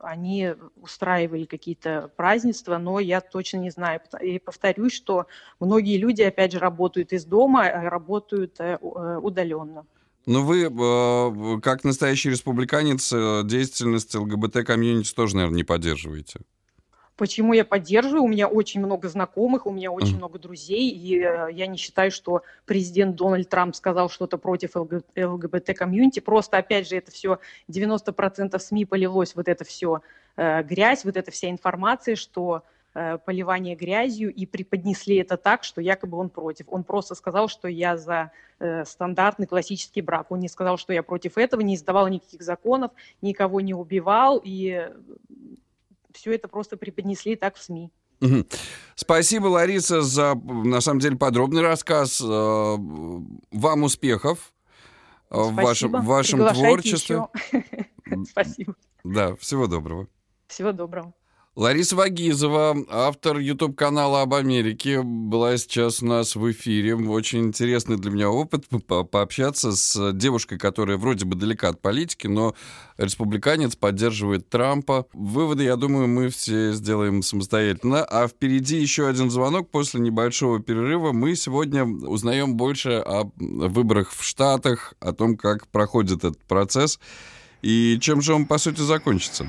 они 0.00 0.54
устраивали 0.76 1.44
какие-то 1.44 2.10
празднества, 2.16 2.78
но 2.78 3.00
я 3.00 3.20
точно 3.20 3.58
не 3.58 3.70
знаю. 3.70 4.00
И 4.20 4.38
повторюсь, 4.38 4.92
что 4.92 5.26
многие 5.60 5.96
люди, 5.98 6.22
опять 6.22 6.52
же, 6.52 6.58
работают 6.58 7.12
из 7.12 7.24
дома, 7.24 7.66
а 7.66 7.90
работают 7.90 8.56
э, 8.60 8.78
э, 8.80 9.18
удаленно. 9.22 9.86
Но 10.26 10.42
вы, 10.42 10.62
э, 10.64 11.60
как 11.60 11.84
настоящий 11.84 12.30
республиканец, 12.30 13.12
э, 13.12 13.42
деятельность 13.44 14.14
ЛГБТ-комьюнити 14.14 15.14
тоже, 15.14 15.36
наверное, 15.36 15.56
не 15.56 15.64
поддерживаете. 15.64 16.40
Почему 17.16 17.52
я 17.52 17.64
поддерживаю? 17.64 18.24
У 18.24 18.28
меня 18.28 18.48
очень 18.48 18.80
много 18.80 19.08
знакомых, 19.08 19.66
у 19.66 19.70
меня 19.70 19.92
очень 19.92 20.10
Мгм. 20.14 20.18
много 20.18 20.38
друзей, 20.40 20.90
и 20.90 21.20
э, 21.20 21.48
я 21.52 21.66
не 21.68 21.76
считаю, 21.76 22.10
что 22.10 22.42
президент 22.66 23.14
Дональд 23.14 23.48
Трамп 23.48 23.76
сказал 23.76 24.10
что-то 24.10 24.36
против 24.36 24.74
ЛГ- 24.74 25.04
ЛГБТ-комьюнити. 25.16 26.18
Просто, 26.20 26.58
опять 26.58 26.88
же, 26.88 26.96
это 26.96 27.12
все 27.12 27.38
90% 27.68 28.58
СМИ 28.58 28.84
полилось, 28.84 29.34
вот 29.36 29.48
это 29.48 29.64
все 29.64 30.00
грязь, 30.36 31.04
вот 31.04 31.16
эта 31.16 31.30
вся 31.30 31.48
информация, 31.48 32.16
что 32.16 32.64
э, 32.94 33.18
поливание 33.24 33.76
грязью, 33.76 34.34
и 34.34 34.46
преподнесли 34.46 35.16
это 35.16 35.36
так, 35.36 35.62
что 35.62 35.80
якобы 35.80 36.18
он 36.18 36.28
против. 36.28 36.66
Он 36.70 36.82
просто 36.82 37.14
сказал, 37.14 37.46
что 37.46 37.68
я 37.68 37.96
за 37.96 38.32
э, 38.58 38.84
стандартный 38.84 39.46
классический 39.46 40.02
брак. 40.02 40.32
Он 40.32 40.40
не 40.40 40.48
сказал, 40.48 40.76
что 40.76 40.92
я 40.92 41.04
против 41.04 41.38
этого, 41.38 41.60
не 41.60 41.76
издавал 41.76 42.08
никаких 42.08 42.42
законов, 42.42 42.90
никого 43.22 43.60
не 43.60 43.74
убивал, 43.74 44.40
и 44.42 44.90
все 46.14 46.32
это 46.32 46.48
просто 46.48 46.76
преподнесли 46.76 47.36
так 47.36 47.56
в 47.56 47.62
СМИ. 47.62 47.90
Спасибо, 48.94 49.46
Лариса, 49.48 50.00
за, 50.02 50.34
на 50.34 50.80
самом 50.80 51.00
деле, 51.00 51.16
подробный 51.16 51.62
рассказ. 51.62 52.20
Э, 52.20 52.24
Вам 52.26 53.82
успехов 53.82 54.54
э, 55.30 55.36
в 55.36 55.54
вашем, 55.54 55.92
в 55.92 56.04
вашем 56.04 56.48
творчестве. 56.48 57.26
Спасибо. 58.30 58.76
Да, 59.02 59.36
всего 59.36 59.66
доброго. 59.66 60.08
Всего 60.46 60.72
доброго. 60.72 61.12
Лариса 61.56 61.94
Вагизова, 61.94 62.76
автор 62.90 63.38
YouTube-канала 63.38 64.22
об 64.22 64.34
Америке, 64.34 65.02
была 65.02 65.56
сейчас 65.56 66.02
у 66.02 66.06
нас 66.06 66.34
в 66.34 66.50
эфире. 66.50 66.96
Очень 66.96 67.44
интересный 67.44 67.96
для 67.96 68.10
меня 68.10 68.28
опыт 68.28 68.64
по- 68.88 69.04
пообщаться 69.04 69.70
с 69.70 70.12
девушкой, 70.14 70.58
которая 70.58 70.96
вроде 70.96 71.26
бы 71.26 71.36
далека 71.36 71.68
от 71.68 71.80
политики, 71.80 72.26
но 72.26 72.56
республиканец, 72.98 73.76
поддерживает 73.76 74.48
Трампа. 74.48 75.06
Выводы, 75.12 75.62
я 75.62 75.76
думаю, 75.76 76.08
мы 76.08 76.28
все 76.28 76.72
сделаем 76.72 77.22
самостоятельно. 77.22 78.04
А 78.04 78.26
впереди 78.26 78.80
еще 78.80 79.06
один 79.06 79.30
звонок. 79.30 79.70
После 79.70 80.00
небольшого 80.00 80.58
перерыва 80.58 81.12
мы 81.12 81.36
сегодня 81.36 81.84
узнаем 81.84 82.56
больше 82.56 83.00
о 83.06 83.30
выборах 83.36 84.10
в 84.10 84.24
Штатах, 84.24 84.94
о 84.98 85.12
том, 85.12 85.36
как 85.36 85.68
проходит 85.68 86.24
этот 86.24 86.42
процесс 86.48 86.98
и 87.62 87.96
чем 88.00 88.20
же 88.20 88.34
он, 88.34 88.46
по 88.46 88.58
сути, 88.58 88.80
закончится. 88.80 89.48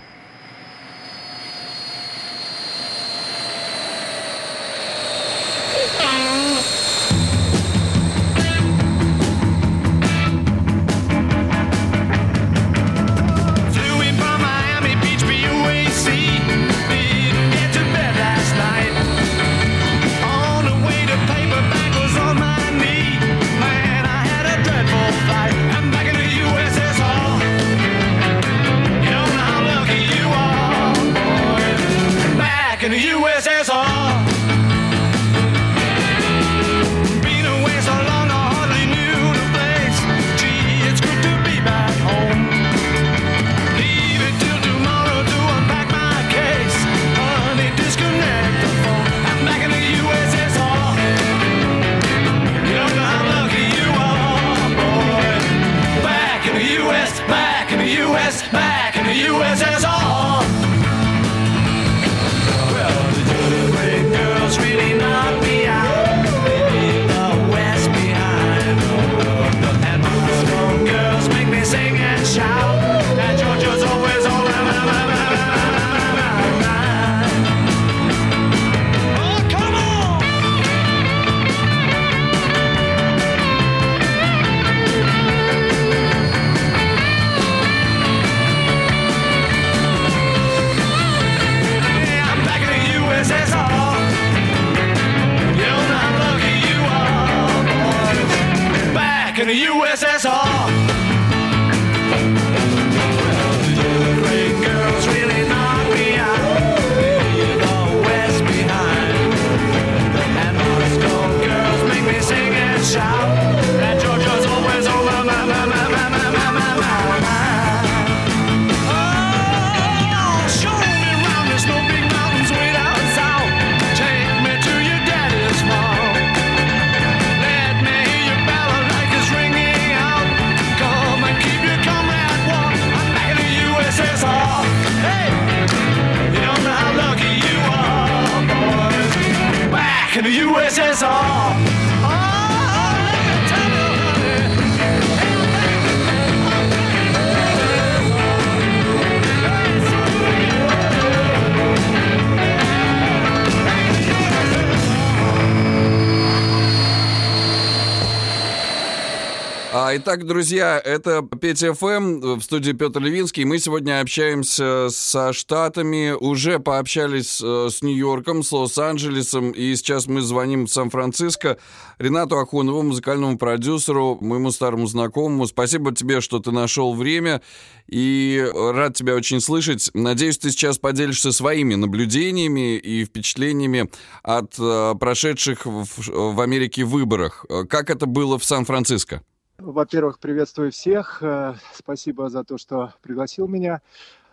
Итак, 160.06 160.28
друзья, 160.28 160.80
это 160.86 161.24
Петя 161.24 161.74
ФМ 161.74 162.38
в 162.38 162.42
студии 162.44 162.74
Петр 162.74 163.02
Левинский. 163.02 163.44
Мы 163.44 163.58
сегодня 163.58 164.02
общаемся 164.02 164.90
со 164.92 165.34
Штатами, 165.34 166.12
уже 166.12 166.60
пообщались 166.60 167.42
э, 167.44 167.70
с 167.72 167.82
Нью-Йорком, 167.82 168.44
с 168.44 168.52
Лос-Анджелесом, 168.52 169.50
и 169.50 169.76
сейчас 169.76 170.06
мы 170.06 170.22
звоним 170.22 170.66
в 170.66 170.72
Сан-Франциско 170.72 171.58
Ренату 171.98 172.38
Ахунову, 172.38 172.84
музыкальному 172.84 173.40
продюсеру, 173.40 174.20
моему 174.22 174.52
старому 174.52 174.86
знакомому. 174.86 175.48
Спасибо 175.48 175.92
тебе, 175.92 176.22
что 176.22 176.38
ты 176.38 176.52
нашел 176.52 176.94
время, 176.94 177.42
и 177.88 178.48
рад 178.54 178.96
тебя 178.96 179.16
очень 179.16 179.42
слышать. 179.42 179.90
Надеюсь, 179.96 180.38
ты 180.38 180.52
сейчас 180.52 180.78
поделишься 180.78 181.32
своими 181.32 181.74
наблюдениями 181.74 182.78
и 182.78 183.06
впечатлениями 183.06 183.90
от 184.22 184.54
э, 184.60 184.94
прошедших 185.00 185.66
в, 185.66 185.88
в 185.98 186.42
Америке 186.42 186.84
выборах. 186.84 187.44
Э, 187.50 187.64
Как 187.64 187.90
это 187.90 188.06
было 188.06 188.38
в 188.38 188.46
Сан-Франциско? 188.46 189.24
Во-первых, 189.58 190.20
приветствую 190.20 190.74
всех. 190.74 191.24
Э, 191.24 191.56
Спасибо 191.74 192.28
за 192.30 192.44
то, 192.44 192.58
что 192.58 192.94
пригласил 193.02 193.48
меня. 193.48 193.82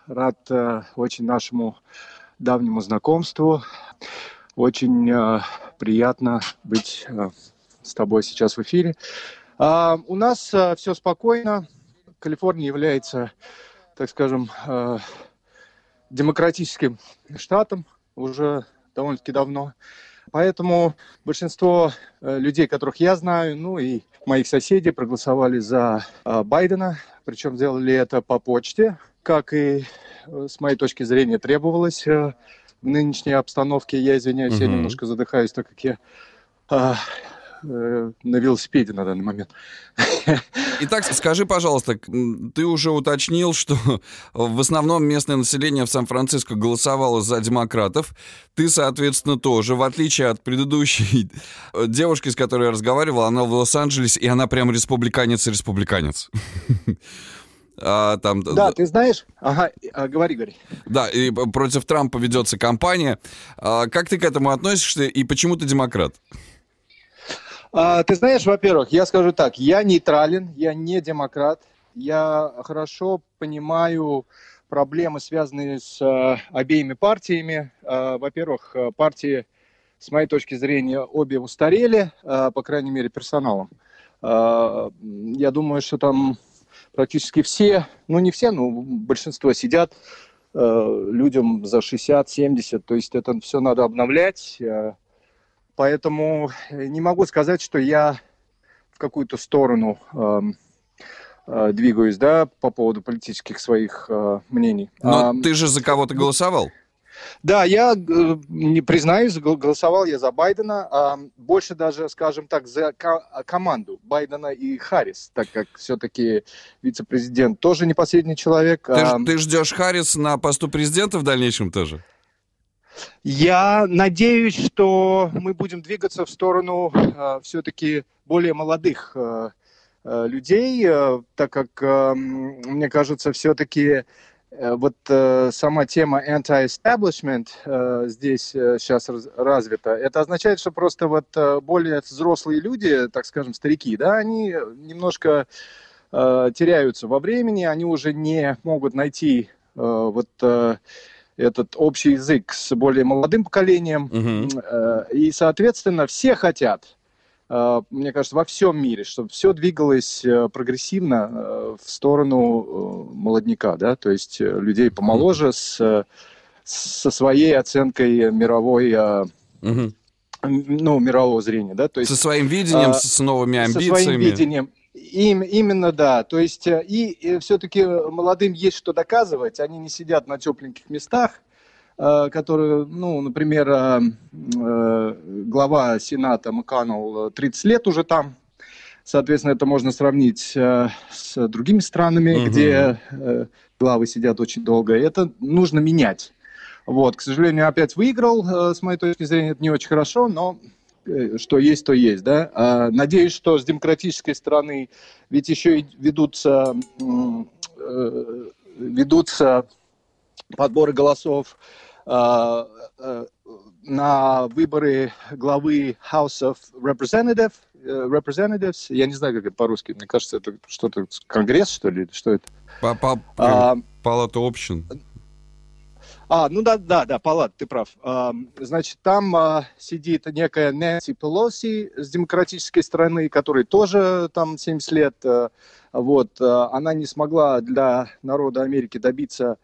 Рад 0.08 0.50
э, 0.50 0.82
очень 0.96 1.24
нашему 1.24 1.78
давнему 2.40 2.80
знакомству. 2.80 3.62
Очень 4.56 5.08
э, 5.08 5.40
приятно 5.78 6.40
быть 6.64 7.06
с 7.82 7.94
тобой 7.94 8.24
сейчас 8.24 8.56
в 8.56 8.62
эфире. 8.62 8.96
А, 9.58 9.96
У 10.08 10.16
нас 10.16 10.52
все 10.76 10.94
спокойно. 10.94 11.68
Калифорния 12.18 12.66
является, 12.66 13.30
так 13.96 14.10
скажем, 14.10 14.50
демократическим 16.10 16.98
штатом 17.36 17.86
уже 18.16 18.66
довольно-таки 18.94 19.30
давно. 19.30 19.74
Поэтому 20.30 20.94
большинство 21.24 21.92
э, 22.20 22.38
людей, 22.38 22.66
которых 22.66 22.96
я 22.96 23.16
знаю, 23.16 23.56
ну 23.56 23.78
и 23.78 24.02
моих 24.24 24.46
соседей, 24.46 24.90
проголосовали 24.92 25.58
за 25.58 26.06
э, 26.24 26.42
Байдена. 26.42 26.98
Причем 27.24 27.56
сделали 27.56 27.92
это 27.92 28.22
по 28.22 28.38
почте, 28.38 28.98
как 29.22 29.52
и, 29.52 29.84
э, 30.26 30.46
с 30.48 30.60
моей 30.60 30.76
точки 30.76 31.02
зрения, 31.02 31.38
требовалось 31.38 32.06
в 32.06 32.34
нынешней 32.82 33.32
обстановке. 33.32 33.98
Я 33.98 34.16
извиняюсь, 34.16 34.60
я 34.60 34.66
Мгм. 34.66 34.76
немножко 34.76 35.06
задыхаюсь, 35.06 35.52
так 35.52 35.68
как 35.68 35.80
я 35.80 35.98
а, 36.68 36.96
э, 37.64 38.12
на 38.22 38.36
велосипеде 38.36 38.92
на 38.92 39.04
данный 39.04 39.24
момент. 39.24 39.50
Итак, 40.80 41.04
скажи, 41.04 41.46
пожалуйста, 41.46 41.98
ты 42.54 42.64
уже 42.64 42.90
уточнил, 42.90 43.52
что 43.52 43.76
в 44.32 44.60
основном 44.60 45.04
местное 45.04 45.36
население 45.36 45.84
в 45.84 45.90
Сан-Франциско 45.90 46.54
голосовало 46.54 47.20
за 47.20 47.40
демократов. 47.40 48.14
Ты, 48.54 48.68
соответственно, 48.68 49.38
тоже, 49.38 49.74
в 49.74 49.82
отличие 49.82 50.28
от 50.28 50.42
предыдущей 50.42 51.30
э, 51.72 51.86
девушки, 51.86 52.28
с 52.28 52.36
которой 52.36 52.66
я 52.66 52.70
разговаривал, 52.72 53.22
она 53.22 53.44
в 53.44 53.52
Лос-Анджелесе, 53.52 54.20
и 54.20 54.26
она 54.26 54.46
прям 54.46 54.70
республиканец 54.70 55.46
и 55.46 55.50
республиканец. 55.50 56.30
А, 57.80 58.16
там, 58.18 58.42
Да, 58.42 58.70
ты 58.70 58.86
знаешь... 58.86 59.24
Ага, 59.40 59.70
а, 59.92 60.06
говори, 60.06 60.34
говори. 60.36 60.56
да, 60.86 61.08
и 61.08 61.30
против 61.30 61.84
Трампа 61.84 62.18
ведется 62.18 62.58
кампания. 62.58 63.18
А, 63.56 63.86
Как 63.86 64.08
ты 64.08 64.18
к 64.18 64.24
этому 64.24 64.50
относишься 64.50 65.04
и 65.04 65.24
почему 65.24 65.56
ты 65.56 65.64
демократ? 65.64 66.14
А, 67.74 68.02
ты 68.02 68.14
знаешь, 68.16 68.44
во-первых, 68.44 68.92
я 68.92 69.06
скажу 69.06 69.32
так, 69.32 69.58
я 69.58 69.82
нейтрален, 69.82 70.52
я 70.56 70.74
не 70.74 71.00
демократ, 71.00 71.62
я 71.94 72.52
хорошо 72.64 73.22
понимаю 73.38 74.26
проблемы, 74.68 75.20
связанные 75.20 75.80
с 75.80 76.00
э, 76.02 76.36
обеими 76.50 76.92
партиями. 76.92 77.72
Э, 77.82 78.18
во-первых, 78.18 78.76
э, 78.76 78.90
партии, 78.94 79.46
с 79.98 80.10
моей 80.10 80.26
точки 80.26 80.54
зрения, 80.54 81.00
обе 81.00 81.38
устарели, 81.38 82.12
э, 82.22 82.50
по 82.52 82.62
крайней 82.62 82.90
мере, 82.90 83.08
персоналом. 83.08 83.70
Э, 84.20 84.90
я 85.00 85.50
думаю, 85.50 85.80
что 85.80 85.96
там 85.96 86.36
практически 86.94 87.40
все, 87.40 87.86
ну 88.06 88.18
не 88.18 88.32
все, 88.32 88.50
но 88.50 88.70
большинство 88.70 89.54
сидят 89.54 89.94
э, 90.52 91.08
людям 91.10 91.64
за 91.64 91.78
60-70, 91.78 92.80
то 92.80 92.94
есть 92.94 93.14
это 93.14 93.40
все 93.40 93.60
надо 93.60 93.84
обновлять. 93.84 94.58
э, 94.60 94.92
Поэтому 95.76 96.50
э, 96.70 96.86
не 96.86 97.00
могу 97.00 97.26
сказать, 97.26 97.60
что 97.62 97.78
я 97.78 98.20
в 98.90 98.98
какую-то 98.98 99.36
сторону 99.36 99.98
эм, 100.12 100.56
э, 101.46 101.70
двигаюсь, 101.72 102.18
да, 102.18 102.46
по 102.60 102.70
поводу 102.70 103.02
политических 103.02 103.58
своих 103.58 104.06
э, 104.08 104.40
мнений. 104.50 104.90
Но 105.02 105.28
Ам, 105.30 105.42
ты 105.42 105.54
же 105.54 105.66
за 105.68 105.82
кого-то 105.82 106.14
голосовал. 106.14 106.70
Да, 107.42 107.64
я 107.64 107.92
э, 107.92 108.36
не 108.48 108.80
признаюсь, 108.80 109.38
гол- 109.38 109.56
голосовал 109.56 110.04
я 110.04 110.18
за 110.18 110.32
Байдена, 110.32 110.88
ам, 110.90 111.30
больше 111.36 111.74
даже, 111.74 112.08
скажем 112.08 112.48
так, 112.48 112.66
за 112.66 112.92
ко- 112.92 113.26
а, 113.30 113.42
команду 113.44 114.00
Байдена 114.02 114.48
и 114.48 114.78
Харрис, 114.78 115.30
так 115.34 115.48
как 115.52 115.66
все-таки 115.76 116.44
вице-президент 116.82 117.60
тоже 117.60 117.86
не 117.86 117.94
последний 117.94 118.36
человек. 118.36 118.86
Ты, 118.86 118.92
Ам, 118.92 119.24
ты 119.24 119.38
ждешь 119.38 119.72
Харрис 119.72 120.16
на 120.16 120.38
посту 120.38 120.68
президента 120.68 121.18
в 121.18 121.22
дальнейшем 121.22 121.70
тоже? 121.70 122.04
Я 123.22 123.86
надеюсь, 123.88 124.56
что 124.66 125.30
мы 125.32 125.54
будем 125.54 125.82
двигаться 125.82 126.24
в 126.24 126.30
сторону 126.30 126.92
все-таки 127.42 128.04
более 128.26 128.54
молодых 128.54 129.12
э, 129.14 129.50
э, 130.04 130.26
людей, 130.28 130.86
э, 130.86 131.22
так 131.34 131.52
как, 131.52 131.68
э, 131.82 132.14
мне 132.14 132.88
кажется, 132.88 133.32
все-таки 133.32 134.04
вот 134.50 134.94
э, 135.08 135.50
сама 135.50 135.86
тема 135.86 136.22
anti-establishment 136.22 137.48
э, 137.64 138.04
здесь 138.08 138.48
сейчас 138.50 139.08
развита. 139.36 139.90
Это 139.90 140.20
означает, 140.20 140.60
что 140.60 140.70
просто 140.72 141.08
вот 141.08 141.26
э, 141.36 141.60
более 141.60 142.00
взрослые 142.00 142.60
люди, 142.60 143.08
так 143.08 143.24
скажем, 143.24 143.54
старики, 143.54 143.96
да, 143.96 144.18
они 144.18 144.54
немножко 144.76 145.46
э, 146.12 146.50
теряются 146.54 147.08
во 147.08 147.18
времени, 147.18 147.64
они 147.64 147.86
уже 147.86 148.12
не 148.12 148.58
могут 148.62 148.92
найти 148.92 149.48
э, 149.74 149.80
вот 149.80 150.28
э, 150.42 150.76
этот 151.36 151.74
общий 151.76 152.12
язык 152.12 152.52
с 152.52 152.74
более 152.74 153.04
молодым 153.04 153.44
поколением. 153.44 154.10
Э, 154.64 155.04
И, 155.12 155.32
соответственно, 155.32 156.06
все 156.06 156.34
хотят, 156.34 156.96
э, 157.48 157.82
мне 157.90 158.12
кажется, 158.12 158.36
во 158.36 158.44
всем 158.44 158.76
мире, 158.80 159.04
чтобы 159.04 159.28
все 159.30 159.52
двигалось 159.52 160.24
э, 160.24 160.48
прогрессивно 160.52 161.76
в 161.82 161.90
сторону 161.90 163.08
молодняка, 163.14 163.76
да, 163.76 163.96
то 163.96 164.10
есть 164.10 164.40
людей 164.40 164.90
помоложе 164.90 165.52
с, 165.52 166.04
со 166.64 167.10
своей 167.10 167.56
оценкой 167.56 168.30
мировой, 168.30 168.92
м, 169.62 169.92
ну, 170.42 170.98
мирового 170.98 171.40
зрения, 171.40 171.74
да, 171.74 171.88
то 171.88 172.00
есть 172.00 172.10
Со 172.10 172.16
своим 172.20 172.46
видением, 172.46 172.90
а, 172.90 172.94
с 172.94 173.20
новыми 173.20 173.56
со 173.58 173.64
амбициями. 173.64 174.02
своим 174.02 174.20
видением. 174.20 174.70
Им, 175.12 175.42
именно 175.42 175.92
да. 175.92 176.24
То 176.24 176.38
есть 176.38 176.66
э, 176.66 176.82
и, 176.86 177.38
все-таки 177.38 177.84
молодым 177.84 178.52
есть 178.52 178.76
что 178.76 178.92
доказывать. 178.92 179.60
Они 179.60 179.78
не 179.78 179.88
сидят 179.88 180.26
на 180.26 180.38
тепленьких 180.38 180.88
местах, 180.90 181.40
э, 181.98 182.28
которые, 182.30 182.86
ну, 182.86 183.20
например, 183.20 183.68
э, 183.70 184.00
э, 184.32 185.14
глава 185.46 185.98
Сената 185.98 186.50
МакКоннелл 186.52 187.28
э, 187.28 187.30
30 187.30 187.64
лет 187.64 187.86
уже 187.86 188.04
там. 188.04 188.34
Соответственно, 189.04 189.52
это 189.52 189.66
можно 189.66 189.90
сравнить 189.92 190.52
э, 190.56 190.88
с 191.10 191.48
другими 191.48 191.80
странами, 191.80 192.36
Мгм. 192.36 192.50
где 192.50 192.98
э, 193.10 193.46
главы 193.80 194.06
сидят 194.06 194.40
очень 194.40 194.64
долго. 194.64 194.96
И 194.96 195.02
это 195.02 195.30
нужно 195.40 195.80
менять. 195.80 196.32
Вот, 196.86 197.16
к 197.16 197.20
сожалению, 197.20 197.68
опять 197.68 197.96
выиграл. 197.96 198.70
э, 198.70 198.74
С 198.74 198.82
моей 198.82 198.98
точки 198.98 199.24
зрения, 199.24 199.50
это 199.50 199.62
не 199.62 199.70
очень 199.70 199.88
хорошо, 199.88 200.28
но 200.28 200.56
э, 200.62 200.66
что 201.36 201.58
есть, 201.58 201.84
то 201.84 201.92
есть, 201.92 202.22
да. 202.22 202.50
А, 202.54 202.90
Надеюсь, 202.90 203.32
что 203.32 203.58
с 203.58 203.64
демократической 203.64 204.34
стороны 204.34 204.88
ведь 205.30 205.48
еще 205.48 205.80
и 205.80 205.86
ведутся, 205.98 206.76
э, 207.00 208.50
ведутся 208.78 209.66
подборы 210.56 210.92
голосов 210.92 211.56
а, 212.06 212.68
э, 212.98 213.26
на 213.84 214.46
выборы 214.48 215.12
главы 215.32 215.96
House 216.12 216.42
of 216.42 216.56
Representative, 216.80 217.52
э, 217.82 217.88
Representatives. 217.88 218.86
Я 218.88 219.06
не 219.06 219.14
знаю, 219.14 219.34
как 219.34 219.46
это 219.46 219.56
по-русски. 219.56 219.92
Мне 219.92 220.06
кажется, 220.06 220.36
это 220.36 220.56
что-то 220.66 221.06
Конгресс, 221.26 221.70
что 221.70 221.90
ли? 221.90 222.08
Что 222.12 222.32
это? 222.32 222.44
А, 223.36 223.76
Палата 224.02 224.38
общин. 224.38 224.86
А, 226.34 226.48
ну 226.48 226.62
да, 226.62 226.78
да, 226.78 227.04
да, 227.04 227.18
палат, 227.18 227.52
ты 227.58 227.66
прав. 227.66 227.90
А, 228.02 228.32
Значит, 228.58 228.96
там 229.02 229.36
а, 229.36 229.66
сидит 229.76 230.24
некая 230.24 230.72
Нэнси 230.72 231.12
Пелоси 231.12 231.92
с 231.94 232.08
демократической 232.08 232.80
стороны, 232.80 233.28
которой 233.28 233.64
тоже 233.64 234.30
там 234.32 234.56
70 234.56 234.92
лет. 234.92 235.14
а, 235.26 235.50
Вот, 235.92 236.40
а, 236.40 236.70
она 236.72 236.94
не 236.94 237.04
смогла 237.04 237.60
для 237.60 238.06
народа 238.22 238.62
Америки 238.62 238.96
добиться 238.96 239.58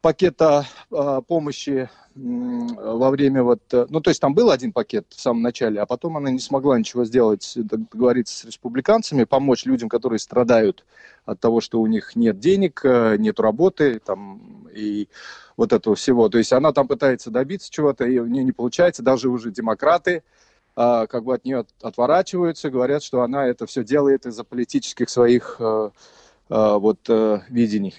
пакета 0.00 0.66
а, 0.90 1.20
помощи 1.20 1.88
м, 2.16 2.74
во 2.74 3.10
время 3.10 3.42
вот, 3.42 3.62
э, 3.72 3.86
ну 3.88 4.00
то 4.00 4.10
есть 4.10 4.20
там 4.20 4.34
был 4.34 4.50
один 4.50 4.72
пакет 4.72 5.06
в 5.10 5.20
самом 5.20 5.42
начале, 5.42 5.80
а 5.80 5.86
потом 5.86 6.16
она 6.16 6.30
не 6.30 6.38
смогла 6.38 6.78
ничего 6.78 7.04
сделать, 7.04 7.52
договориться 7.56 8.36
с 8.36 8.44
республиканцами, 8.44 9.24
помочь 9.24 9.64
людям, 9.64 9.88
которые 9.88 10.18
страдают 10.18 10.84
от 11.24 11.40
того, 11.40 11.60
что 11.60 11.80
у 11.80 11.86
них 11.86 12.16
нет 12.16 12.38
денег, 12.38 12.80
э, 12.84 13.16
нет 13.18 13.38
работы, 13.40 14.00
там 14.00 14.68
и 14.74 15.08
вот 15.56 15.72
этого 15.72 15.96
всего. 15.96 16.28
То 16.28 16.38
есть 16.38 16.52
она 16.52 16.72
там 16.72 16.88
пытается 16.88 17.30
добиться 17.30 17.70
чего-то, 17.70 18.04
и 18.04 18.18
у 18.18 18.26
нее 18.26 18.44
не 18.44 18.52
получается, 18.52 19.02
даже 19.02 19.28
уже 19.28 19.50
демократы 19.50 20.22
а, 20.76 21.06
как 21.06 21.24
бы 21.24 21.34
от 21.34 21.44
нее 21.44 21.58
от- 21.58 21.74
отворачиваются, 21.82 22.70
говорят, 22.70 23.02
что 23.02 23.22
она 23.22 23.46
это 23.46 23.66
все 23.66 23.84
делает 23.84 24.24
из-за 24.26 24.44
политических 24.44 25.10
своих 25.10 25.56
э, 25.58 25.90
э, 26.48 26.74
вот 26.78 27.00
э, 27.08 27.40
видений. 27.48 27.94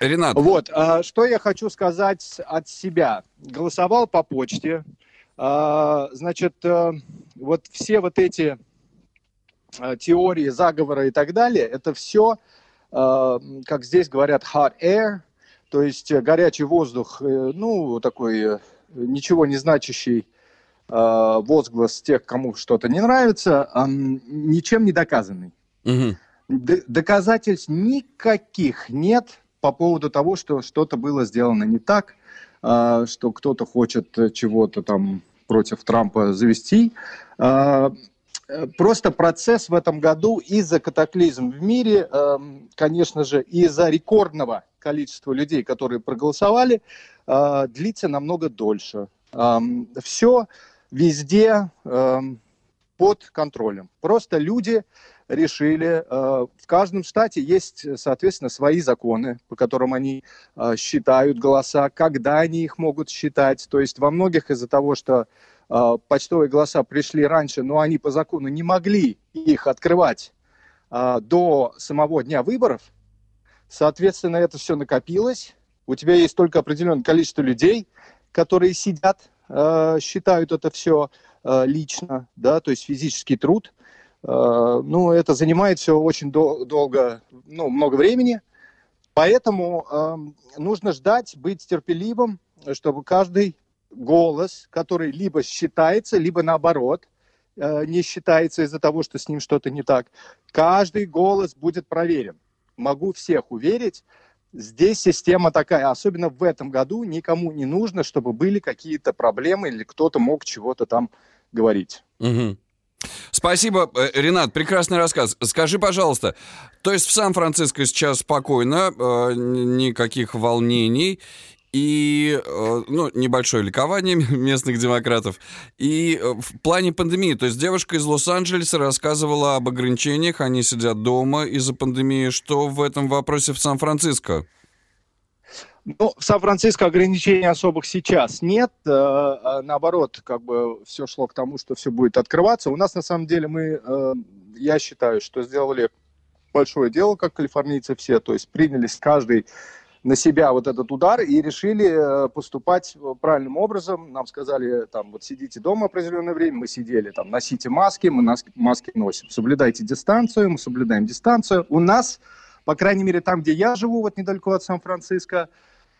Ренат, 0.00 0.36
вот, 0.36 0.70
а, 0.72 1.02
что 1.02 1.24
я 1.24 1.38
хочу 1.38 1.70
сказать 1.70 2.40
от 2.46 2.68
себя. 2.68 3.22
Голосовал 3.38 4.06
по 4.06 4.22
почте. 4.22 4.84
А, 5.36 6.08
Значит, 6.12 6.54
э, 6.64 6.92
вот 7.34 7.66
все 7.70 8.00
вот 8.00 8.18
эти 8.18 8.58
э, 9.78 9.96
теории 9.98 10.48
заговора 10.48 11.06
и 11.06 11.10
так 11.10 11.32
далее, 11.32 11.64
это 11.64 11.92
все, 11.94 12.36
как 12.90 13.84
здесь 13.84 14.08
говорят, 14.08 14.44
hot 14.44 14.72
air, 14.80 15.20
то 15.70 15.82
есть 15.82 16.10
э, 16.10 16.20
горячий 16.20 16.64
воздух, 16.64 17.20
э, 17.20 17.24
ну, 17.24 18.00
такой 18.00 18.40
э, 18.40 18.58
ничего 18.94 19.46
не 19.46 19.56
значащий 19.56 20.20
э, 20.20 20.24
возглас 20.88 22.00
тех, 22.00 22.24
кому 22.24 22.54
что-то 22.54 22.88
не 22.88 23.00
нравится, 23.00 23.68
ам, 23.72 24.20
ничем 24.26 24.84
не 24.84 24.92
доказанный. 24.92 25.52
Д- 26.48 26.84
доказательств 26.86 27.68
никаких 27.68 28.88
нет 28.88 29.40
по 29.66 29.72
поводу 29.72 30.10
того, 30.10 30.36
что 30.36 30.62
что-то 30.62 30.96
было 30.96 31.24
сделано 31.24 31.64
не 31.64 31.80
так, 31.80 32.14
а, 32.62 33.04
что 33.06 33.32
кто-то 33.32 33.66
хочет 33.66 34.32
чего-то 34.32 34.82
там 34.82 35.22
против 35.48 35.82
Трампа 35.82 36.32
завести. 36.32 36.92
А, 37.38 37.92
Просто 38.78 39.10
процесс 39.10 39.68
в 39.68 39.74
этом 39.74 39.98
году 39.98 40.38
из-за 40.38 40.78
катаклизм 40.78 41.50
в 41.50 41.60
мире, 41.60 42.08
эм, 42.12 42.68
конечно 42.76 43.24
же, 43.24 43.42
из-за 43.42 43.88
рекордного 43.88 44.62
количества 44.78 45.32
людей, 45.32 45.64
которые 45.64 45.98
проголосовали, 45.98 46.80
длится 47.26 48.06
намного 48.06 48.48
дольше. 48.48 49.08
Все 50.00 50.46
везде 50.92 51.72
под 52.96 53.30
контролем. 53.32 53.90
Просто 54.00 54.38
люди 54.38 54.84
решили, 55.28 56.04
э, 56.08 56.46
в 56.56 56.66
каждом 56.66 57.02
штате 57.02 57.40
есть, 57.40 57.98
соответственно, 57.98 58.48
свои 58.48 58.80
законы, 58.80 59.38
по 59.48 59.56
которым 59.56 59.94
они 59.94 60.24
э, 60.56 60.76
считают 60.76 61.38
голоса, 61.38 61.90
когда 61.90 62.38
они 62.40 62.62
их 62.62 62.78
могут 62.78 63.08
считать. 63.10 63.66
То 63.68 63.80
есть 63.80 63.98
во 63.98 64.10
многих 64.10 64.50
из-за 64.50 64.68
того, 64.68 64.94
что 64.94 65.26
э, 65.68 65.98
почтовые 66.08 66.48
голоса 66.48 66.82
пришли 66.84 67.26
раньше, 67.26 67.62
но 67.62 67.80
они 67.80 67.98
по 67.98 68.10
закону 68.10 68.48
не 68.48 68.62
могли 68.62 69.18
их 69.32 69.66
открывать 69.66 70.32
до 70.88 71.74
самого 71.78 72.22
дня 72.22 72.44
выборов, 72.44 72.80
соответственно, 73.68 74.36
это 74.36 74.56
все 74.56 74.76
накопилось. 74.76 75.56
У 75.84 75.96
тебя 75.96 76.14
есть 76.14 76.36
только 76.36 76.60
определенное 76.60 77.02
количество 77.02 77.42
людей, 77.42 77.88
которые 78.30 78.72
сидят, 78.72 79.28
считают 80.00 80.52
это 80.52 80.70
все 80.70 81.10
лично, 81.44 82.28
да, 82.36 82.60
то 82.60 82.70
есть 82.70 82.84
физический 82.84 83.36
труд. 83.36 83.74
Э, 84.22 84.80
Ну, 84.84 85.12
это 85.12 85.34
занимает 85.34 85.78
все 85.78 85.98
очень 85.98 86.30
дол- 86.30 86.64
долго, 86.64 87.22
ну, 87.44 87.68
много 87.68 87.96
времени. 87.96 88.40
Поэтому 89.14 89.86
эм, 89.90 90.36
нужно 90.58 90.92
ждать, 90.92 91.36
быть 91.38 91.66
терпеливым, 91.66 92.38
чтобы 92.74 93.02
каждый 93.02 93.56
голос, 93.90 94.66
который 94.70 95.10
либо 95.10 95.42
считается, 95.42 96.18
либо 96.18 96.42
наоборот 96.42 97.08
э, 97.56 97.86
не 97.86 98.02
считается 98.02 98.62
из-за 98.62 98.78
того, 98.78 99.02
что 99.02 99.18
с 99.18 99.28
ним 99.28 99.40
что-то 99.40 99.70
не 99.70 99.82
так, 99.82 100.08
каждый 100.52 101.06
голос 101.06 101.54
будет 101.54 101.88
проверен. 101.88 102.38
Могу 102.76 103.14
всех 103.14 103.50
уверить, 103.50 104.04
здесь 104.52 105.00
система 105.00 105.50
такая, 105.50 105.88
особенно 105.90 106.28
в 106.28 106.42
этом 106.42 106.70
году 106.70 107.04
никому 107.04 107.52
не 107.52 107.64
нужно, 107.64 108.02
чтобы 108.02 108.34
были 108.34 108.58
какие-то 108.58 109.14
проблемы 109.14 109.68
или 109.68 109.84
кто-то 109.84 110.18
мог 110.18 110.44
чего-то 110.44 110.84
там 110.84 111.10
говорить. 111.52 112.04
Мгм. 112.18 112.58
Спасибо, 113.30 113.90
э, 113.94 114.10
Ренат, 114.14 114.52
прекрасный 114.52 114.98
рассказ. 114.98 115.36
Скажи, 115.42 115.78
пожалуйста, 115.78 116.34
то 116.82 116.92
есть 116.92 117.06
в 117.06 117.12
Сан-Франциско 117.12 117.84
сейчас 117.84 118.20
спокойно, 118.20 118.92
э, 118.96 119.32
никаких 119.34 120.34
волнений 120.34 121.20
и, 121.72 122.40
э, 122.42 122.82
ну, 122.88 123.10
небольшое 123.14 123.62
ликование 123.62 124.14
местных 124.30 124.78
демократов. 124.78 125.38
И 125.78 126.18
в 126.22 126.58
плане 126.60 126.92
пандемии, 126.92 127.34
то 127.34 127.46
есть 127.46 127.58
девушка 127.58 127.96
из 127.96 128.04
Лос-Анджелеса 128.04 128.78
рассказывала 128.78 129.56
об 129.56 129.68
ограничениях, 129.68 130.40
они 130.40 130.62
сидят 130.62 131.02
дома 131.02 131.44
из-за 131.44 131.74
пандемии. 131.74 132.30
Что 132.30 132.68
в 132.68 132.80
этом 132.80 133.08
вопросе 133.08 133.52
в 133.52 133.58
Сан-Франциско? 133.58 134.46
Ну, 135.86 136.12
в 136.18 136.24
Сан-Франциско 136.24 136.86
ограничений 136.86 137.46
особых 137.46 137.86
сейчас 137.86 138.42
нет. 138.42 138.72
Э, 138.84 138.90
э, 138.90 139.60
Наоборот, 139.62 140.20
как 140.24 140.42
бы 140.42 140.82
все 140.84 141.06
шло 141.06 141.28
к 141.28 141.32
тому, 141.32 141.58
что 141.58 141.76
все 141.76 141.92
будет 141.92 142.16
открываться. 142.16 142.70
У 142.70 142.76
нас, 142.76 142.96
на 142.96 143.02
самом 143.02 143.28
деле, 143.28 143.46
мы, 143.46 143.80
э, 143.80 144.14
я 144.56 144.80
считаю, 144.80 145.20
что 145.20 145.42
сделали 145.42 145.88
большое 146.52 146.90
дело, 146.90 147.14
как 147.14 147.34
калифорнийцы 147.34 147.94
все. 147.94 148.18
То 148.18 148.32
есть 148.32 148.48
принялись 148.48 148.96
каждый 148.96 149.46
на 150.02 150.16
себя 150.16 150.52
вот 150.52 150.66
этот 150.66 150.90
удар 150.90 151.20
и 151.20 151.40
решили 151.40 152.24
э, 152.24 152.28
поступать 152.30 152.96
правильным 153.20 153.56
образом. 153.56 154.12
Нам 154.12 154.26
сказали, 154.26 154.86
там, 154.86 155.12
вот 155.12 155.22
сидите 155.22 155.60
дома 155.60 155.86
определенное 155.86 156.34
время, 156.34 156.58
мы 156.58 156.66
сидели, 156.66 157.12
там, 157.12 157.30
носите 157.30 157.68
маски, 157.68 158.08
мы 158.08 158.34
маски 158.56 158.90
носим. 158.96 159.30
Соблюдайте 159.30 159.84
дистанцию, 159.84 160.50
мы 160.50 160.58
соблюдаем 160.58 161.06
дистанцию. 161.06 161.64
У 161.68 161.78
нас, 161.78 162.18
по 162.64 162.74
крайней 162.74 163.04
мере, 163.04 163.20
там, 163.20 163.42
где 163.42 163.52
я 163.52 163.76
живу, 163.76 164.02
вот 164.02 164.16
недалеко 164.16 164.50
от 164.50 164.64
Сан-Франциско, 164.64 165.42
а, 165.42 165.48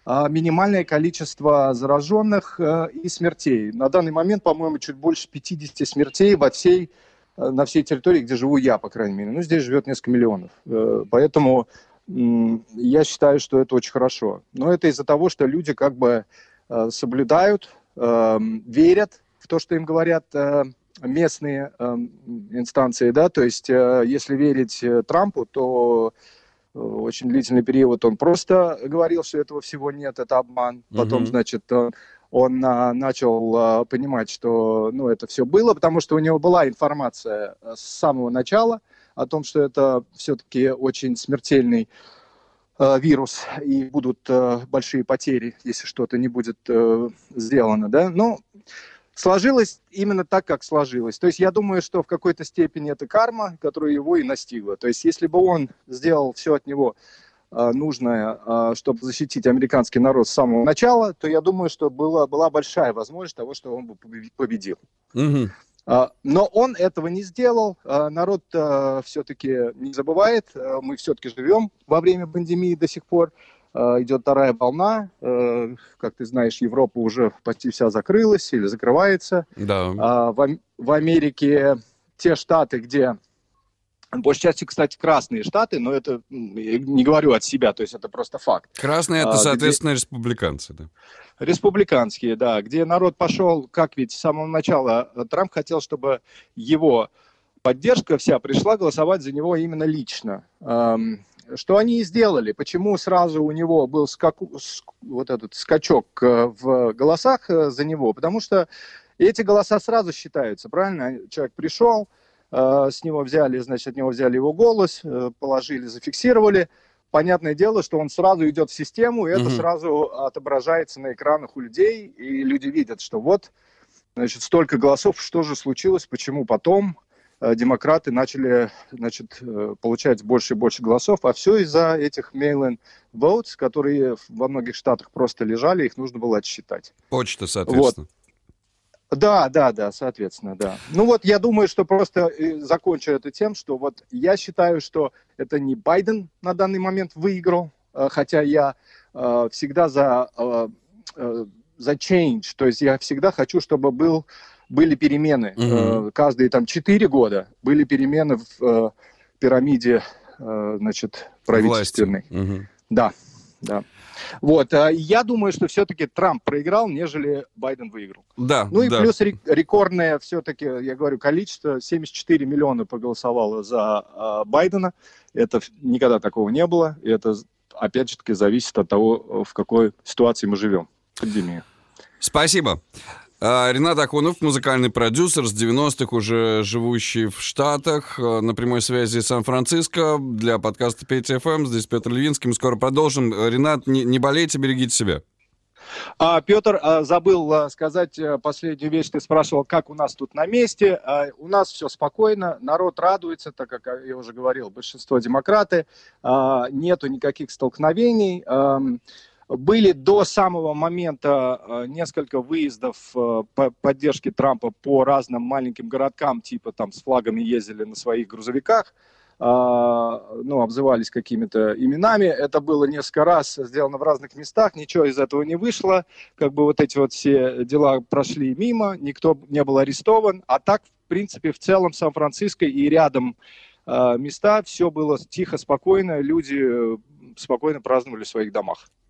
минимальное 0.07 0.85
количество 0.85 1.75
зараженных 1.75 2.61
э, 2.61 2.89
и 2.93 3.09
смертей. 3.09 3.73
На 3.73 3.89
данный 3.89 4.13
момент, 4.13 4.45
по-моему, 4.45 4.79
чуть 4.79 4.95
больше 4.95 5.29
50 5.29 5.87
смертей 5.87 6.37
во 6.37 6.51
всей, 6.51 6.91
э, 7.37 7.51
на 7.51 7.65
всей 7.65 7.83
территории, 7.83 8.21
где 8.21 8.37
живу 8.37 8.57
я, 8.57 8.79
по 8.79 8.89
крайней 8.89 9.15
мере. 9.15 9.33
Ну, 9.33 9.43
здесь 9.43 9.65
живет 9.65 9.89
несколько 9.89 10.13
миллионов. 10.13 10.51
Э, 10.67 11.03
Поэтому 11.11 11.67
я 12.07 13.03
считаю, 13.03 13.41
что 13.41 13.59
это 13.59 13.75
очень 13.75 13.91
хорошо. 13.91 14.43
Но 14.53 14.73
это 14.73 14.87
из-за 14.87 15.03
того, 15.03 15.29
что 15.29 15.45
люди 15.45 15.75
как 15.75 15.97
бы 15.97 16.25
соблюдают, 16.91 17.69
верят 17.97 19.23
в 19.41 19.49
то, 19.49 19.59
что 19.59 19.75
им 19.75 19.85
говорят 19.85 20.25
местные 21.03 21.73
инстанции, 22.53 23.11
да, 23.11 23.29
то 23.29 23.43
есть 23.43 23.69
если 23.69 24.37
верить 24.37 24.85
Трампу, 25.09 25.47
то 25.47 26.15
очень 26.77 27.29
длительный 27.29 27.63
период 27.63 28.05
он 28.05 28.17
просто 28.17 28.79
говорил, 28.85 29.23
что 29.23 29.39
этого 29.39 29.61
всего 29.61 29.91
нет, 29.91 30.19
это 30.19 30.39
обман. 30.39 30.85
Потом, 30.95 31.23
Мгм. 31.23 31.27
значит, 31.27 31.65
э, 31.71 31.91
он 32.31 32.65
а, 32.65 32.93
начал 32.93 33.57
а, 33.57 33.85
понимать, 33.85 34.29
что 34.29 34.91
ну, 34.93 35.09
это 35.09 35.27
все 35.27 35.45
было, 35.45 35.75
потому 35.75 36.01
что 36.01 36.17
у 36.17 36.19
него 36.19 36.39
была 36.39 36.69
информация 36.69 37.57
э, 37.63 37.75
с 37.77 37.81
самого 37.81 38.31
начала 38.31 38.81
о 39.15 39.27
том, 39.27 39.45
что 39.45 39.63
это 39.63 40.05
все-таки 40.13 40.71
очень 40.71 41.17
смертельный 41.17 41.89
э, 42.79 43.01
вирус 43.01 43.47
и 43.63 43.85
будут 43.85 44.19
э, 44.29 44.61
большие 44.69 45.05
потери, 45.05 45.55
если 45.65 45.87
что-то 45.87 46.19
не 46.19 46.29
будет 46.29 46.59
э, 46.69 47.09
сделано, 47.35 47.89
да. 47.89 48.11
Но 48.11 48.39
сложилось 49.17 49.81
именно 49.91 50.25
так, 50.25 50.45
как 50.45 50.63
сложилось. 50.63 51.19
То 51.19 51.27
есть 51.27 51.41
я 51.41 51.51
думаю, 51.51 51.83
что 51.83 52.03
в 52.03 52.07
какой-то 52.07 52.45
степени 52.45 52.93
это 52.93 53.09
карма, 53.09 53.57
которая 53.61 53.91
его 53.93 54.17
и 54.17 54.23
настигла. 54.23 54.77
То 54.77 54.87
есть 54.87 55.05
если 55.05 55.27
бы 55.27 55.43
он 55.43 55.71
сделал 55.89 56.33
все 56.35 56.55
от 56.55 56.67
него 56.67 56.95
э, 57.51 57.71
нужное, 57.73 58.39
э, 58.47 58.75
чтобы 58.77 59.01
защитить 59.01 59.47
американский 59.47 59.99
народ 59.99 60.29
с 60.29 60.33
самого 60.33 60.65
начала, 60.65 61.15
то 61.15 61.27
я 61.29 61.41
думаю, 61.41 61.71
что 61.71 61.89
была, 61.91 62.27
была 62.27 62.51
большая 62.51 62.93
возможность 62.93 63.37
того, 63.37 63.55
что 63.55 63.75
он 63.75 63.87
бы 63.87 63.95
побе- 63.95 64.31
победил. 64.37 64.77
А, 65.89 66.11
Но 66.25 66.47
он 66.47 66.75
этого 66.77 67.07
не 67.07 67.23
сделал. 67.23 67.79
А, 67.85 68.11
Народ 68.11 68.43
все-таки 69.05 69.73
не 69.77 69.93
забывает. 69.93 70.49
А, 70.55 70.81
Мы 70.83 70.97
все-таки 70.97 71.29
живем 71.29 71.71
во 71.87 72.01
время 72.01 72.27
пандемии 72.27 72.75
до 72.75 72.89
сих 72.89 73.05
пор. 73.07 73.33
А, 73.77 74.01
Идет 74.03 74.23
вторая 74.23 74.53
волна. 74.55 75.11
А, 75.21 75.75
Как 75.99 76.15
ты 76.15 76.25
знаешь, 76.25 76.59
Европа 76.63 76.99
уже 76.99 77.33
почти 77.45 77.71
вся 77.71 77.91
закрылась 77.91 78.53
или 78.53 78.67
закрывается. 78.67 79.47
Да. 79.57 79.93
А, 79.99 80.33
В 80.33 80.41
Ам- 80.41 80.61
в 80.79 80.91
Америке 80.93 81.77
те 82.17 82.35
штаты, 82.35 82.79
где 82.79 83.17
большей 84.13 84.41
части, 84.43 84.65
кстати, 84.65 84.97
красные 84.97 85.43
штаты, 85.43 85.79
но 85.79 85.93
это 85.93 86.23
не 86.31 87.05
говорю 87.05 87.33
от 87.33 87.45
себя, 87.45 87.73
то 87.75 87.83
есть 87.83 87.93
это 87.95 88.09
просто 88.09 88.39
факт. 88.39 88.71
Красные 88.79 89.21
это, 89.23 89.31
а, 89.31 89.35
где- 89.35 89.43
соответственно, 89.43 89.91
республиканцы. 89.93 90.73
Да. 90.73 90.85
Республиканские, 91.39 92.35
да, 92.37 92.63
где 92.63 92.85
народ 92.87 93.17
пошел, 93.17 93.69
как 93.71 93.97
ведь 93.99 94.13
с 94.13 94.17
самого 94.17 94.47
начала 94.47 95.11
э, 95.15 95.25
Трамп 95.29 95.53
хотел, 95.53 95.81
чтобы 95.83 96.21
его 96.55 97.11
поддержка 97.63 98.17
вся 98.17 98.39
пришла 98.39 98.77
голосовать 98.79 99.21
за 99.23 99.33
него 99.33 99.55
именно 99.57 99.85
лично. 99.85 100.45
Что 101.55 101.77
они 101.77 102.01
и 102.01 102.05
сделали? 102.05 102.53
Почему 102.53 102.97
сразу 102.97 103.43
у 103.45 103.51
него 103.53 103.87
был 103.87 104.07
скаку- 104.07 104.57
ск- 104.57 104.93
вот 105.03 105.31
этот 105.31 105.55
скачок 105.55 106.23
э, 106.23 106.47
в 106.47 106.93
голосах 106.93 107.49
э, 107.51 107.71
за 107.71 107.85
него? 107.85 108.13
Потому 108.13 108.41
что 108.41 108.69
эти 109.19 109.43
голоса 109.43 109.79
сразу 109.79 110.13
считаются, 110.13 110.69
правильно? 110.69 111.29
Человек 111.29 111.53
пришел, 111.55 112.09
э, 112.51 112.89
с 112.91 113.05
него 113.05 113.23
взяли, 113.23 113.59
значит, 113.59 113.89
от 113.89 113.97
него 113.97 114.09
взяли 114.09 114.35
его 114.35 114.53
голос, 114.53 115.03
положили, 115.39 115.87
зафиксировали. 115.87 116.69
Понятное 117.13 117.55
дело, 117.55 117.83
что 117.83 117.99
он 117.99 118.09
сразу 118.09 118.49
идет 118.49 118.71
в 118.71 118.75
систему, 118.75 119.27
и 119.27 119.31
это 119.31 119.45
Мгм. 119.45 119.53
сразу 119.53 120.13
отображается 120.13 121.01
на 121.01 121.13
экранах 121.13 121.57
у 121.57 121.61
людей, 121.61 122.09
и 122.09 122.43
люди 122.43 122.67
видят, 122.67 123.01
что 123.01 123.21
вот, 123.21 123.53
значит, 124.17 124.43
столько 124.43 124.77
голосов, 124.79 125.21
что 125.21 125.43
же 125.43 125.55
случилось, 125.55 126.07
почему 126.07 126.45
потом 126.45 126.99
демократы 127.41 128.11
начали, 128.13 128.71
значит, 128.93 129.39
э, 129.43 129.75
получать 129.81 130.23
больше 130.23 130.55
и 130.55 130.57
больше 130.57 130.83
голосов, 130.83 131.21
а 131.25 131.33
все 131.33 131.57
из-за 131.59 131.95
этих 131.95 132.35
mail-in 132.35 132.79
votes, 133.13 133.57
которые 133.57 134.17
во 134.29 134.49
многих 134.49 134.75
штатах 134.75 135.11
просто 135.11 135.45
лежали, 135.45 135.85
их 135.85 135.97
нужно 135.97 136.19
было 136.19 136.39
отсчитать. 136.39 136.95
Почта, 137.11 137.47
соответственно. 137.47 138.07
Да, 139.11 139.49
да, 139.49 139.73
да, 139.73 139.93
соответственно, 139.93 140.57
да. 140.57 140.79
Ну 140.91 141.05
вот 141.05 141.25
я 141.25 141.39
думаю, 141.39 141.69
что 141.69 141.85
просто 141.85 142.29
э, 142.29 142.59
закончу 142.61 143.13
это 143.13 143.31
тем, 143.31 143.55
что 143.55 143.77
вот 143.77 144.03
я 144.11 144.37
считаю, 144.37 144.81
что 144.81 145.13
это 145.37 145.61
не 145.61 145.77
Байден 145.77 146.29
на 146.43 146.55
данный 146.55 146.81
момент 146.81 147.13
выиграл, 147.15 147.71
э, 147.95 148.09
хотя 148.11 148.43
я 148.43 148.75
э, 149.15 149.49
всегда 149.53 149.89
за, 149.89 150.31
э, 150.37 150.69
э, 151.17 151.47
за 151.77 151.93
change, 151.93 152.55
то 152.57 152.67
есть 152.67 152.81
я 152.81 152.99
всегда 152.99 153.31
хочу, 153.31 153.61
чтобы 153.61 153.93
был, 153.93 154.27
были 154.69 154.95
перемены. 154.95 155.55
Э, 155.57 156.11
каждые 156.13 156.51
там 156.51 156.67
четыре 156.67 157.09
года 157.09 157.49
были 157.63 157.85
перемены 157.85 158.39
в 158.39 158.63
э, 158.63 158.91
пирамиде, 159.39 160.03
э, 160.39 160.77
значит, 160.79 161.31
правительственной. 161.45 162.25
Власти. 162.29 162.53
Мгм. 162.53 162.69
Да, 162.91 163.13
да. 163.61 163.85
Вот, 164.41 164.73
э, 164.73 164.91
я 164.95 165.23
думаю, 165.23 165.53
что 165.53 165.67
все-таки 165.69 166.07
Трамп 166.07 166.43
проиграл, 166.43 166.89
нежели 166.89 167.45
Байден 167.55 167.91
выиграл. 167.91 168.25
Да, 168.37 168.69
Ну 168.71 168.83
и 168.83 168.89
да. 168.89 169.01
плюс 169.01 169.21
рек- 169.21 169.39
рекордное 169.47 170.19
все-таки, 170.19 170.65
я 170.65 170.95
говорю, 170.97 171.19
количество, 171.19 171.81
74 171.81 172.45
миллиона 172.47 172.87
проголосовало 172.87 173.63
за 173.63 173.99
а, 173.99 174.45
Байдена. 174.45 174.93
Это 175.35 175.61
никогда 175.83 176.19
такого 176.19 176.49
не 176.49 176.67
было. 176.67 176.97
И 177.03 177.11
это, 177.11 177.35
опять 177.75 178.11
же 178.11 178.17
таки, 178.17 178.33
зависит 178.33 178.77
от 178.79 178.89
того, 178.89 179.45
в 179.45 179.53
какой 179.53 179.93
ситуации 180.03 180.47
мы 180.47 180.57
живем. 180.57 180.89
Пандемия. 181.21 181.63
Спасибо. 182.19 182.81
А, 183.39 183.71
Ренат 183.71 183.99
Акунов, 183.99 184.41
музыкальный 184.41 184.89
продюсер 184.89 185.47
с 185.47 185.53
90-х, 185.53 186.17
уже 186.17 186.63
живущий 186.65 187.27
в 187.27 187.43
Штатах, 187.43 188.19
а, 188.19 188.41
на 188.41 188.55
прямой 188.55 188.81
связи 188.81 189.19
из 189.19 189.27
Сан-Франциско 189.27 190.17
для 190.19 190.59
подкаста 190.59 191.05
Петя 191.05 191.39
ФМ. 191.39 191.67
Здесь 191.67 191.87
Петр 191.87 192.11
Левинский. 192.11 192.49
Мы 192.49 192.55
скоро 192.55 192.77
продолжим. 192.77 193.35
Э, 193.35 193.51
Ренат, 193.51 193.87
не, 193.87 194.05
не 194.05 194.19
болейте, 194.19 194.57
берегите 194.57 194.95
себя. 194.95 195.23
А, 196.19 196.41
Петр, 196.41 196.81
а, 196.81 197.05
забыл 197.05 197.69
сказать 197.69 198.19
последнюю 198.43 198.91
вещь. 198.91 199.11
Ты 199.11 199.21
спрашивал, 199.21 199.65
как 199.65 199.91
у 199.91 199.95
нас 199.95 200.15
тут 200.15 200.33
на 200.33 200.47
месте. 200.47 200.99
У 201.37 201.47
нас 201.47 201.71
все 201.71 201.91
спокойно, 201.91 202.57
народ 202.63 202.99
радуется, 202.99 203.53
так 203.53 203.69
как 203.69 203.87
я 204.07 204.17
уже 204.17 204.33
говорил, 204.33 204.71
большинство 204.71 205.19
демократы. 205.19 205.85
Нету 206.25 207.07
никаких 207.09 207.51
столкновений. 207.51 208.43
Были 209.49 209.93
до 209.93 210.25
самого 210.25 210.75
момента 210.75 211.55
а, 211.57 211.87
несколько 211.87 212.41
выездов 212.41 212.97
по 213.13 213.47
поддержки 213.81 214.31
Трампа 214.31 214.73
по 214.83 215.05
разным 215.05 215.43
маленьким 215.43 215.89
городкам, 215.89 216.41
типа 216.41 216.73
там 216.73 216.93
с 216.93 217.03
флагами 217.03 217.43
ездили 217.43 217.85
на 217.85 217.95
своих 217.95 218.29
грузовиках 218.29 218.93
а, 219.39 220.23
ну, 220.43 220.63
обзывались 220.63 221.11
какими-то 221.11 221.75
именами. 221.75 222.25
Это 222.25 222.61
было 222.61 222.85
несколько 222.85 223.25
раз 223.25 223.57
сделано 223.57 223.99
в 223.99 224.03
разных 224.03 224.35
местах, 224.35 224.75
ничего 224.75 225.05
из 225.05 225.19
этого 225.19 225.43
не 225.43 225.57
вышло. 225.57 226.07
Как 226.37 226.53
бы 226.53 226.65
вот 226.65 226.81
эти 226.81 226.97
вот 226.97 227.13
все 227.13 227.65
дела 227.65 228.01
прошли 228.01 228.55
мимо, 228.55 228.97
никто 228.99 229.39
не 229.49 229.63
был 229.63 229.79
арестован. 229.79 230.43
А 230.47 230.59
так, 230.59 230.83
в 230.85 231.09
принципе, 231.09 231.53
в 231.53 231.59
целом 231.59 231.93
Сан-Франциско 231.93 232.65
и 232.65 232.89
рядом 232.89 233.37
а, 233.85 234.17
места 234.17 234.63
все 234.63 234.91
было 234.91 235.19
тихо, 235.19 235.59
спокойно, 235.59 236.21
люди 236.21 236.59
э, 236.59 236.97
спокойно 237.37 237.83
праздновали 237.83 238.25
в 238.25 238.29
своих 238.29 238.53
домах. 238.53 238.89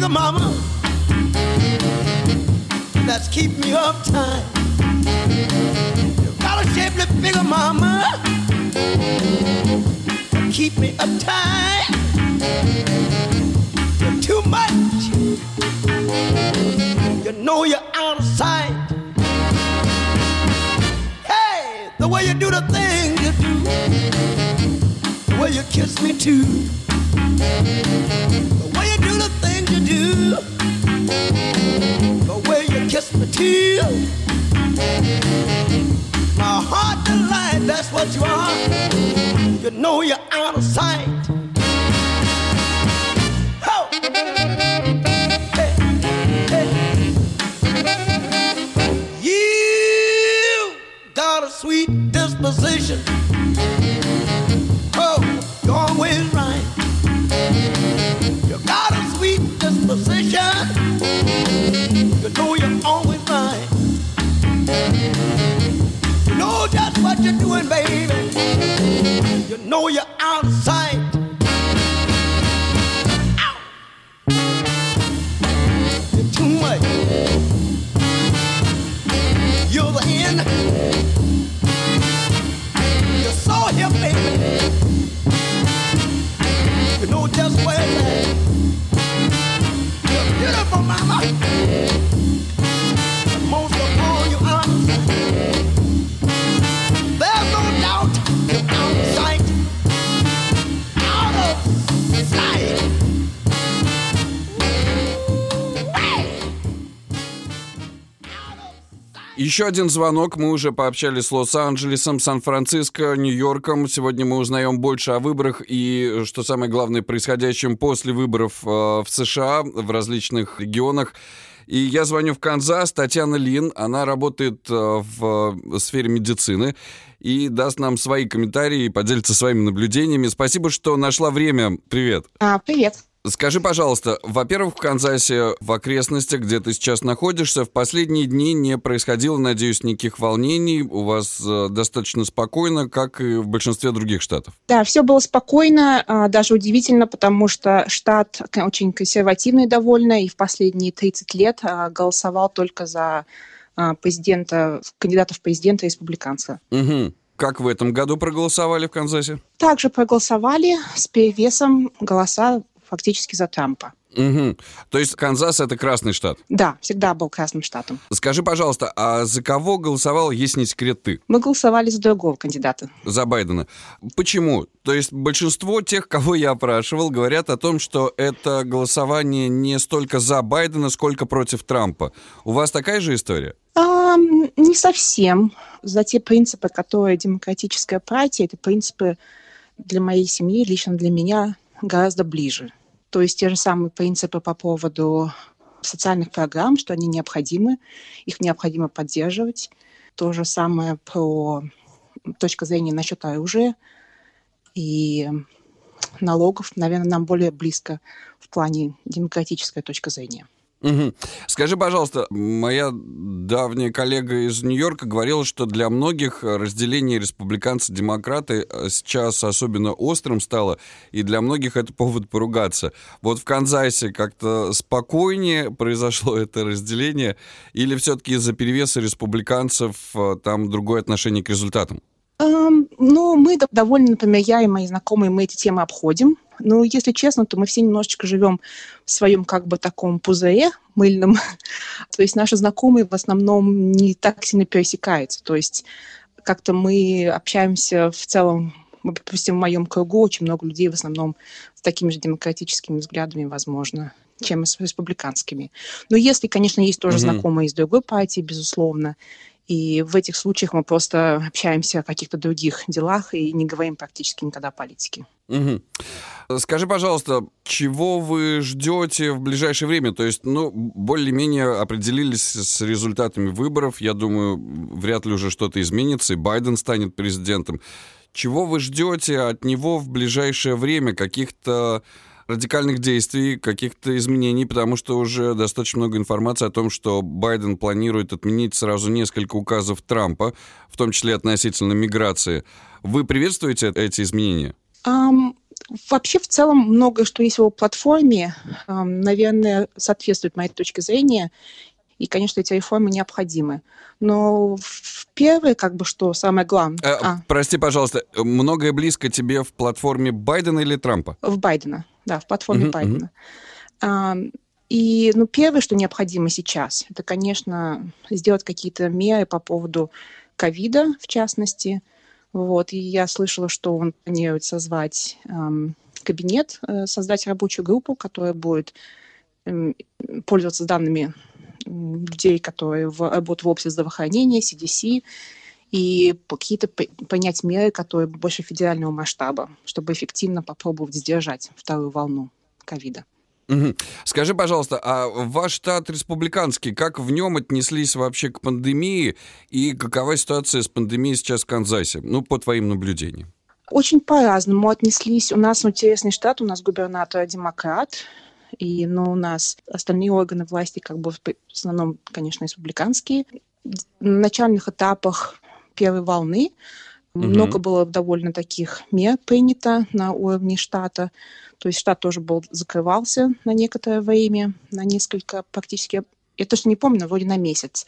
figure, 0.00 0.14
mama. 0.14 0.54
That's 3.06 3.28
keeping 3.28 3.64
you 3.64 3.76
uptight. 3.76 4.44
Got 6.40 6.64
a 6.64 6.68
shapely 6.70 7.04
figure, 7.20 7.44
mama. 7.44 8.04
Keep 10.52 10.78
me 10.78 10.92
uptight. 10.96 11.90
You're 14.00 14.22
too 14.22 14.42
much. 14.48 14.72
You 17.24 17.32
know 17.32 17.64
you're 17.64 17.78
out 17.94 18.20
of 18.20 18.24
sight. 18.24 18.72
Hey, 21.24 21.90
the 21.98 22.08
way 22.08 22.24
you 22.24 22.32
do 22.32 22.50
the 22.50 22.62
thing 22.72 23.18
you 23.18 23.32
do, 23.32 23.60
the 25.26 25.36
way 25.42 25.50
you 25.50 25.62
kiss 25.64 26.00
me 26.00 26.16
too, 26.16 26.44
kiss 33.00 33.14
me 33.14 33.26
too. 33.30 33.80
My 36.36 36.60
heart 36.70 37.04
delight, 37.06 37.60
that's 37.66 37.90
what 37.92 38.14
you 38.14 38.22
are. 38.24 39.62
You 39.62 39.70
know 39.70 40.02
you're 40.02 40.16
out 40.32 40.56
of 40.56 40.64
sight. 40.64 41.19
Еще 109.40 109.64
один 109.64 109.88
звонок. 109.88 110.36
Мы 110.36 110.50
уже 110.50 110.70
пообщались 110.70 111.28
с 111.28 111.32
Лос-Анджелесом, 111.32 112.20
Сан-Франциско, 112.20 113.14
Нью-Йорком. 113.16 113.88
Сегодня 113.88 114.26
мы 114.26 114.36
узнаем 114.36 114.80
больше 114.80 115.12
о 115.12 115.18
выборах 115.18 115.62
и, 115.66 116.24
что 116.26 116.42
самое 116.42 116.70
главное, 116.70 117.00
происходящем 117.00 117.78
после 117.78 118.12
выборов 118.12 118.58
э, 118.64 118.68
в 118.68 119.06
США, 119.08 119.62
в 119.62 119.90
различных 119.90 120.60
регионах. 120.60 121.14
И 121.66 121.78
я 121.78 122.04
звоню 122.04 122.34
в 122.34 122.38
Канзас. 122.38 122.92
Татьяна 122.92 123.36
Лин, 123.36 123.72
она 123.76 124.04
работает 124.04 124.68
э, 124.68 124.74
в 124.74 125.58
э, 125.74 125.78
сфере 125.78 126.10
медицины 126.10 126.76
и 127.18 127.48
даст 127.48 127.78
нам 127.78 127.96
свои 127.96 128.28
комментарии 128.28 128.84
и 128.84 128.88
поделится 128.90 129.32
своими 129.32 129.62
наблюдениями. 129.62 130.26
Спасибо, 130.26 130.68
что 130.68 130.98
нашла 130.98 131.30
время. 131.30 131.78
Привет. 131.88 132.26
А, 132.40 132.58
привет. 132.58 133.09
Скажи, 133.26 133.60
пожалуйста, 133.60 134.18
во-первых, 134.22 134.74
в 134.74 134.78
Канзасе, 134.78 135.54
в 135.60 135.72
окрестностях, 135.72 136.40
где 136.40 136.58
ты 136.58 136.72
сейчас 136.72 137.02
находишься, 137.02 137.66
в 137.66 137.70
последние 137.70 138.24
дни 138.24 138.54
не 138.54 138.78
происходило, 138.78 139.36
надеюсь, 139.36 139.82
никаких 139.82 140.18
волнений. 140.18 140.80
У 140.80 141.04
вас 141.04 141.38
э, 141.46 141.68
достаточно 141.68 142.24
спокойно, 142.24 142.88
как 142.88 143.20
и 143.20 143.34
в 143.34 143.46
большинстве 143.46 143.92
других 143.92 144.22
штатов. 144.22 144.54
Да, 144.68 144.84
все 144.84 145.02
было 145.02 145.18
спокойно, 145.18 146.02
а, 146.06 146.28
даже 146.28 146.54
удивительно, 146.54 147.06
потому 147.06 147.46
что 147.46 147.84
штат 147.88 148.40
очень 148.56 148.94
консервативный 148.94 149.66
довольно, 149.66 150.24
и 150.24 150.28
в 150.28 150.36
последние 150.36 150.90
30 150.90 151.34
лет 151.34 151.58
а, 151.62 151.90
голосовал 151.90 152.48
только 152.48 152.86
за 152.86 153.26
а, 153.76 153.94
президента, 153.96 154.80
кандидатов 154.98 155.36
в 155.36 155.40
президента 155.42 155.84
республиканца. 155.84 156.58
Угу. 156.70 157.12
Как 157.36 157.58
в 157.58 157.66
этом 157.68 157.94
году 157.94 158.18
проголосовали 158.18 158.86
в 158.86 158.90
Канзасе? 158.90 159.40
Также 159.56 159.88
проголосовали 159.88 160.76
с 160.94 161.08
перевесом 161.08 161.90
голоса 161.98 162.62
фактически 162.90 163.36
за 163.36 163.46
Трампа. 163.46 163.92
Угу. 164.16 164.56
То 164.88 164.98
есть 164.98 165.14
Канзас 165.14 165.60
это 165.60 165.76
красный 165.76 166.12
штат. 166.12 166.38
Да, 166.48 166.76
всегда 166.80 167.14
был 167.14 167.28
красным 167.28 167.62
штатом. 167.62 168.00
Скажи, 168.12 168.42
пожалуйста, 168.42 168.92
а 168.96 169.24
за 169.24 169.42
кого 169.42 169.78
голосовал, 169.78 170.32
если 170.32 170.60
не 170.60 170.66
секрет, 170.66 171.02
ты? 171.02 171.20
Мы 171.28 171.38
голосовали 171.38 171.90
за 171.90 172.00
другого 172.00 172.34
кандидата. 172.34 172.90
За 173.04 173.24
Байдена. 173.24 173.68
Почему? 174.16 174.66
То 174.82 174.92
есть 174.92 175.12
большинство 175.12 175.80
тех, 175.80 176.08
кого 176.08 176.34
я 176.34 176.50
опрашивал, 176.50 177.10
говорят 177.10 177.50
о 177.50 177.56
том, 177.56 177.78
что 177.78 178.12
это 178.16 178.64
голосование 178.64 179.48
не 179.48 179.78
столько 179.78 180.18
за 180.18 180.42
Байдена, 180.42 180.90
сколько 180.90 181.26
против 181.26 181.62
Трампа. 181.62 182.12
У 182.44 182.52
вас 182.52 182.72
такая 182.72 183.00
же 183.00 183.14
история? 183.14 183.54
А, 183.76 184.16
не 184.16 184.74
совсем. 184.74 185.52
За 185.82 186.02
те 186.02 186.18
принципы, 186.18 186.68
которые 186.68 187.16
демократическая 187.16 188.00
партия, 188.00 188.46
это 188.46 188.56
принципы 188.56 189.16
для 189.78 190.00
моей 190.00 190.26
семьи, 190.26 190.64
лично 190.64 190.96
для 190.96 191.10
меня, 191.10 191.56
гораздо 191.80 192.24
ближе. 192.24 192.72
То 193.10 193.20
есть 193.20 193.38
те 193.38 193.48
же 193.48 193.56
самые 193.56 193.90
принципы 193.90 194.40
по 194.40 194.54
поводу 194.54 195.32
социальных 195.82 196.30
программ, 196.30 196.76
что 196.76 196.92
они 196.92 197.06
необходимы, 197.06 197.78
их 198.24 198.40
необходимо 198.40 198.88
поддерживать. 198.88 199.70
То 200.14 200.32
же 200.32 200.44
самое 200.44 200.96
про 200.96 201.62
точка 202.38 202.66
зрения 202.66 202.92
насчет 202.92 203.24
оружия 203.24 203.74
и 204.74 205.28
налогов, 206.20 206.72
наверное, 206.76 207.08
нам 207.08 207.24
более 207.24 207.50
близко 207.50 208.00
в 208.38 208.48
плане 208.48 208.94
демократической 209.04 209.82
точки 209.82 210.08
зрения. 210.08 210.46
Мгм. 210.82 211.14
Скажи, 211.46 211.76
пожалуйста, 211.76 212.26
моя 212.30 212.90
давняя 212.92 213.92
коллега 213.92 214.46
из 214.46 214.62
Нью-Йорка 214.62 215.04
говорила, 215.04 215.44
что 215.44 215.66
для 215.66 215.90
многих 215.90 216.42
разделение 216.42 217.18
республиканцы-демократы 217.18 218.66
э, 218.68 218.88
сейчас 218.88 219.44
особенно 219.44 219.92
острым 219.92 220.40
стало, 220.40 220.78
и 221.12 221.22
для 221.22 221.42
многих 221.42 221.76
это 221.76 221.92
повод 221.92 222.30
поругаться. 222.30 222.94
Вот 223.20 223.40
в 223.40 223.44
Канзасе 223.44 224.10
как-то 224.10 224.72
спокойнее 224.72 225.70
произошло 225.70 226.38
это 226.38 226.64
разделение, 226.64 227.36
или 227.74 227.94
все-таки 227.96 228.32
из-за 228.32 228.54
перевеса 228.54 229.00
республиканцев 229.00 229.96
э, 230.14 230.36
там 230.42 230.70
другое 230.70 231.02
отношение 231.02 231.44
к 231.44 231.50
результатам? 231.50 232.00
Ну, 232.40 233.36
мы 233.36 233.58
довольно, 233.70 234.10
например, 234.12 234.42
я 234.46 234.62
и 234.62 234.66
мои 234.66 234.86
знакомые, 234.86 235.30
мы 235.30 235.44
эти 235.44 235.56
темы 235.56 235.82
обходим. 235.82 236.36
Но, 236.58 236.84
если 236.84 237.12
честно, 237.12 237.46
то 237.46 237.58
мы 237.58 237.66
все 237.66 237.80
немножечко 237.82 238.26
живем 238.26 238.60
в 239.04 239.10
своем 239.10 239.44
как 239.44 239.66
бы 239.66 239.76
таком 239.78 240.20
пузыре 240.20 240.70
мыльном. 240.94 241.34
то 242.16 242.22
есть 242.22 242.36
наши 242.36 242.56
знакомые 242.56 243.06
в 243.06 243.12
основном 243.14 243.92
не 243.92 244.14
так 244.14 244.44
сильно 244.44 244.64
пересекаются. 244.66 245.42
То 245.42 245.56
есть 245.56 245.84
как-то 246.42 246.72
мы 246.72 247.28
общаемся 247.28 248.10
в 248.10 248.26
целом, 248.26 248.74
допустим, 249.04 249.56
в 249.56 249.60
моем 249.60 249.86
кругу 249.86 250.20
очень 250.22 250.46
много 250.46 250.66
людей 250.66 250.88
в 250.88 250.94
основном 250.94 251.36
с 251.74 251.82
такими 251.82 252.10
же 252.10 252.18
демократическими 252.18 252.98
взглядами, 252.98 253.44
возможно, 253.44 254.12
чем 254.42 254.62
и 254.62 254.66
с 254.66 254.78
республиканскими. 254.80 255.70
Но 256.10 256.16
если, 256.16 256.46
конечно, 256.46 256.80
есть 256.80 257.00
тоже 257.00 257.16
Мгм. 257.18 257.32
знакомые 257.32 257.66
из 257.66 257.74
другой 257.74 258.02
партии, 258.02 258.40
безусловно, 258.40 259.16
и 259.70 260.02
в 260.02 260.16
этих 260.16 260.34
случаях 260.34 260.72
мы 260.72 260.82
просто 260.82 261.36
общаемся 261.36 262.00
о 262.00 262.02
каких-то 262.02 262.36
других 262.36 262.82
делах 262.88 263.34
и 263.34 263.52
не 263.52 263.66
говорим 263.66 263.94
практически 263.94 264.44
никогда 264.44 264.68
о 264.68 264.72
политике. 264.72 265.26
Мгм. 265.46 265.84
Скажи, 266.58 266.88
пожалуйста, 266.88 267.42
чего 267.62 268.18
вы 268.18 268.62
ждете 268.62 269.30
в 269.30 269.38
ближайшее 269.38 269.86
время? 269.86 270.12
То 270.12 270.24
есть, 270.24 270.44
ну, 270.44 270.72
более-менее 270.72 271.80
определились 271.80 272.42
с 272.42 272.80
результатами 272.80 273.48
выборов. 273.48 274.00
Я 274.00 274.14
думаю, 274.14 274.56
вряд 274.92 275.24
ли 275.24 275.34
уже 275.34 275.50
что-то 275.50 275.80
изменится, 275.80 276.32
и 276.32 276.36
Байден 276.36 276.76
станет 276.76 277.14
президентом. 277.14 277.80
Чего 278.32 278.66
вы 278.66 278.80
ждете 278.80 279.38
от 279.38 279.64
него 279.64 279.98
в 279.98 280.08
ближайшее 280.08 280.74
время? 280.74 281.14
Каких-то 281.14 282.02
радикальных 282.50 282.98
действий, 282.98 283.56
каких-то 283.56 284.16
изменений, 284.16 284.66
потому 284.66 284.96
что 284.96 285.18
уже 285.18 285.54
достаточно 285.54 286.00
много 286.00 286.18
информации 286.18 286.66
о 286.66 286.70
том, 286.70 286.90
что 286.90 287.22
Байден 287.22 287.76
планирует 287.76 288.32
отменить 288.32 288.74
сразу 288.74 289.10
несколько 289.10 289.56
указов 289.56 290.02
Трампа, 290.02 290.52
в 290.88 290.96
том 290.96 291.12
числе 291.12 291.34
относительно 291.34 291.92
миграции. 291.92 292.64
Вы 293.02 293.24
приветствуете 293.24 293.92
эти 293.94 294.20
изменения? 294.22 294.74
Ам, 295.04 295.56
вообще, 296.10 296.38
в 296.38 296.48
целом, 296.48 296.78
многое, 296.78 297.24
что 297.24 297.42
есть 297.42 297.56
в 297.56 297.60
его 297.60 297.70
платформе, 297.70 298.54
наверное, 298.86 299.88
соответствует 299.96 300.56
моей 300.56 300.68
точке 300.68 301.02
зрения. 301.02 301.50
И, 302.18 302.26
конечно, 302.26 302.60
эти 302.60 302.74
реформы 302.74 303.10
необходимы. 303.10 303.80
Но 304.20 304.76
первое, 305.32 305.74
как 305.74 305.96
бы, 305.96 306.04
что 306.04 306.34
самое 306.34 306.66
главное... 306.66 306.98
Э, 307.02 307.18
а, 307.22 307.38
Прости, 307.48 307.78
пожалуйста, 307.78 308.24
многое 308.36 308.92
близко 308.92 309.30
тебе 309.30 309.62
в 309.62 309.72
платформе 309.72 310.30
Байдена 310.30 310.80
или 310.80 310.96
Трампа? 310.96 311.38
в 311.40 311.56
Байдена, 311.58 312.04
да, 312.26 312.38
в 312.40 312.46
платформе 312.46 312.82
Мгм, 312.84 312.90
Байдена. 312.90 313.30
Ам, 314.00 314.52
И, 314.88 315.30
ну, 315.36 315.46
первое, 315.46 315.80
что 315.80 315.94
необходимо 315.94 316.48
сейчас, 316.50 317.06
это, 317.10 317.22
конечно, 317.22 318.10
сделать 318.28 318.64
какие-то 318.64 319.08
меры 319.08 319.46
по 319.46 319.60
поводу 319.60 320.10
ковида, 320.56 321.14
в 321.20 321.28
частности. 321.28 322.02
Вот, 322.52 322.92
и 322.92 322.98
я 322.98 323.28
слышала, 323.28 323.68
что 323.68 323.96
он 323.96 324.12
планирует 324.24 324.64
созвать 324.64 325.38
ам, 325.48 325.94
кабинет, 326.24 326.80
э, 326.88 327.06
создать 327.06 327.46
рабочую 327.46 327.84
группу, 327.84 328.16
которая 328.16 328.52
будет 328.52 328.92
м, 329.64 329.94
пользоваться 330.46 330.84
данными 330.86 331.32
людей, 331.86 332.58
которые 332.58 333.08
в, 333.08 333.20
работают 333.20 333.62
в 333.62 333.68
области 333.68 333.88
здравоохранения, 333.88 334.60
CDC, 334.60 335.22
и 335.90 336.38
какие-то 336.46 336.88
принять 336.88 337.64
меры, 337.64 337.90
которые 337.90 338.26
больше 338.26 338.62
федерального 338.62 339.10
масштаба, 339.10 339.70
чтобы 339.84 340.12
эффективно 340.12 340.62
попробовать 340.62 341.14
сдержать 341.14 341.70
вторую 341.76 342.10
волну 342.10 342.50
ковида. 342.84 343.24
Скажи, 344.24 344.54
пожалуйста, 344.54 344.98
а 345.02 345.28
ваш 345.28 345.72
штат 345.72 346.10
республиканский, 346.10 346.92
как 346.92 347.20
в 347.20 347.30
нем 347.30 347.56
отнеслись 347.56 348.16
вообще 348.16 348.50
к 348.50 348.60
пандемии 348.60 349.36
и 349.70 349.94
какова 349.94 350.36
ситуация 350.36 350.82
с 350.82 350.88
пандемией 350.88 351.36
сейчас 351.36 351.62
в 351.62 351.66
Канзасе? 351.66 352.20
Ну, 352.20 352.42
по 352.42 352.58
твоим 352.58 352.88
наблюдениям. 352.88 353.52
Очень 353.90 354.20
по-разному 354.20 354.88
отнеслись. 354.88 355.52
У 355.52 355.56
нас 355.56 355.84
интересный 355.84 356.32
штат, 356.32 356.60
у 356.60 356.64
нас 356.64 356.82
губернатор 356.82 357.46
демократ, 357.46 358.24
и 358.76 359.06
ну, 359.06 359.30
у 359.30 359.34
нас 359.36 359.76
остальные 359.86 360.32
органы 360.32 360.64
власти 360.64 360.98
как 360.98 361.18
бы 361.18 361.30
в 361.30 361.38
основном, 361.72 362.18
конечно, 362.24 362.64
республиканские. 362.64 363.44
На 364.18 364.40
начальных 364.40 364.88
этапах 364.88 365.60
первой 366.00 366.22
волны 366.22 366.70
Мгм. 367.34 367.52
много 367.52 367.78
было 367.78 368.04
довольно 368.04 368.52
таких 368.52 369.02
мер 369.12 369.36
принято 369.44 370.06
на 370.12 370.32
уровне 370.32 370.76
штата. 370.76 371.30
То 371.78 371.88
есть 371.88 372.00
штат 372.00 372.20
тоже 372.20 372.40
был, 372.40 372.64
закрывался 372.70 373.50
на 373.64 373.72
некоторое 373.72 374.20
время, 374.20 374.72
на 374.90 375.04
несколько 375.04 375.62
практически, 375.70 376.22
я 376.56 376.66
точно 376.66 376.88
не 376.88 376.96
помню, 376.96 377.20
но 377.20 377.28
вроде 377.28 377.46
на 377.46 377.56
месяц. 377.56 378.06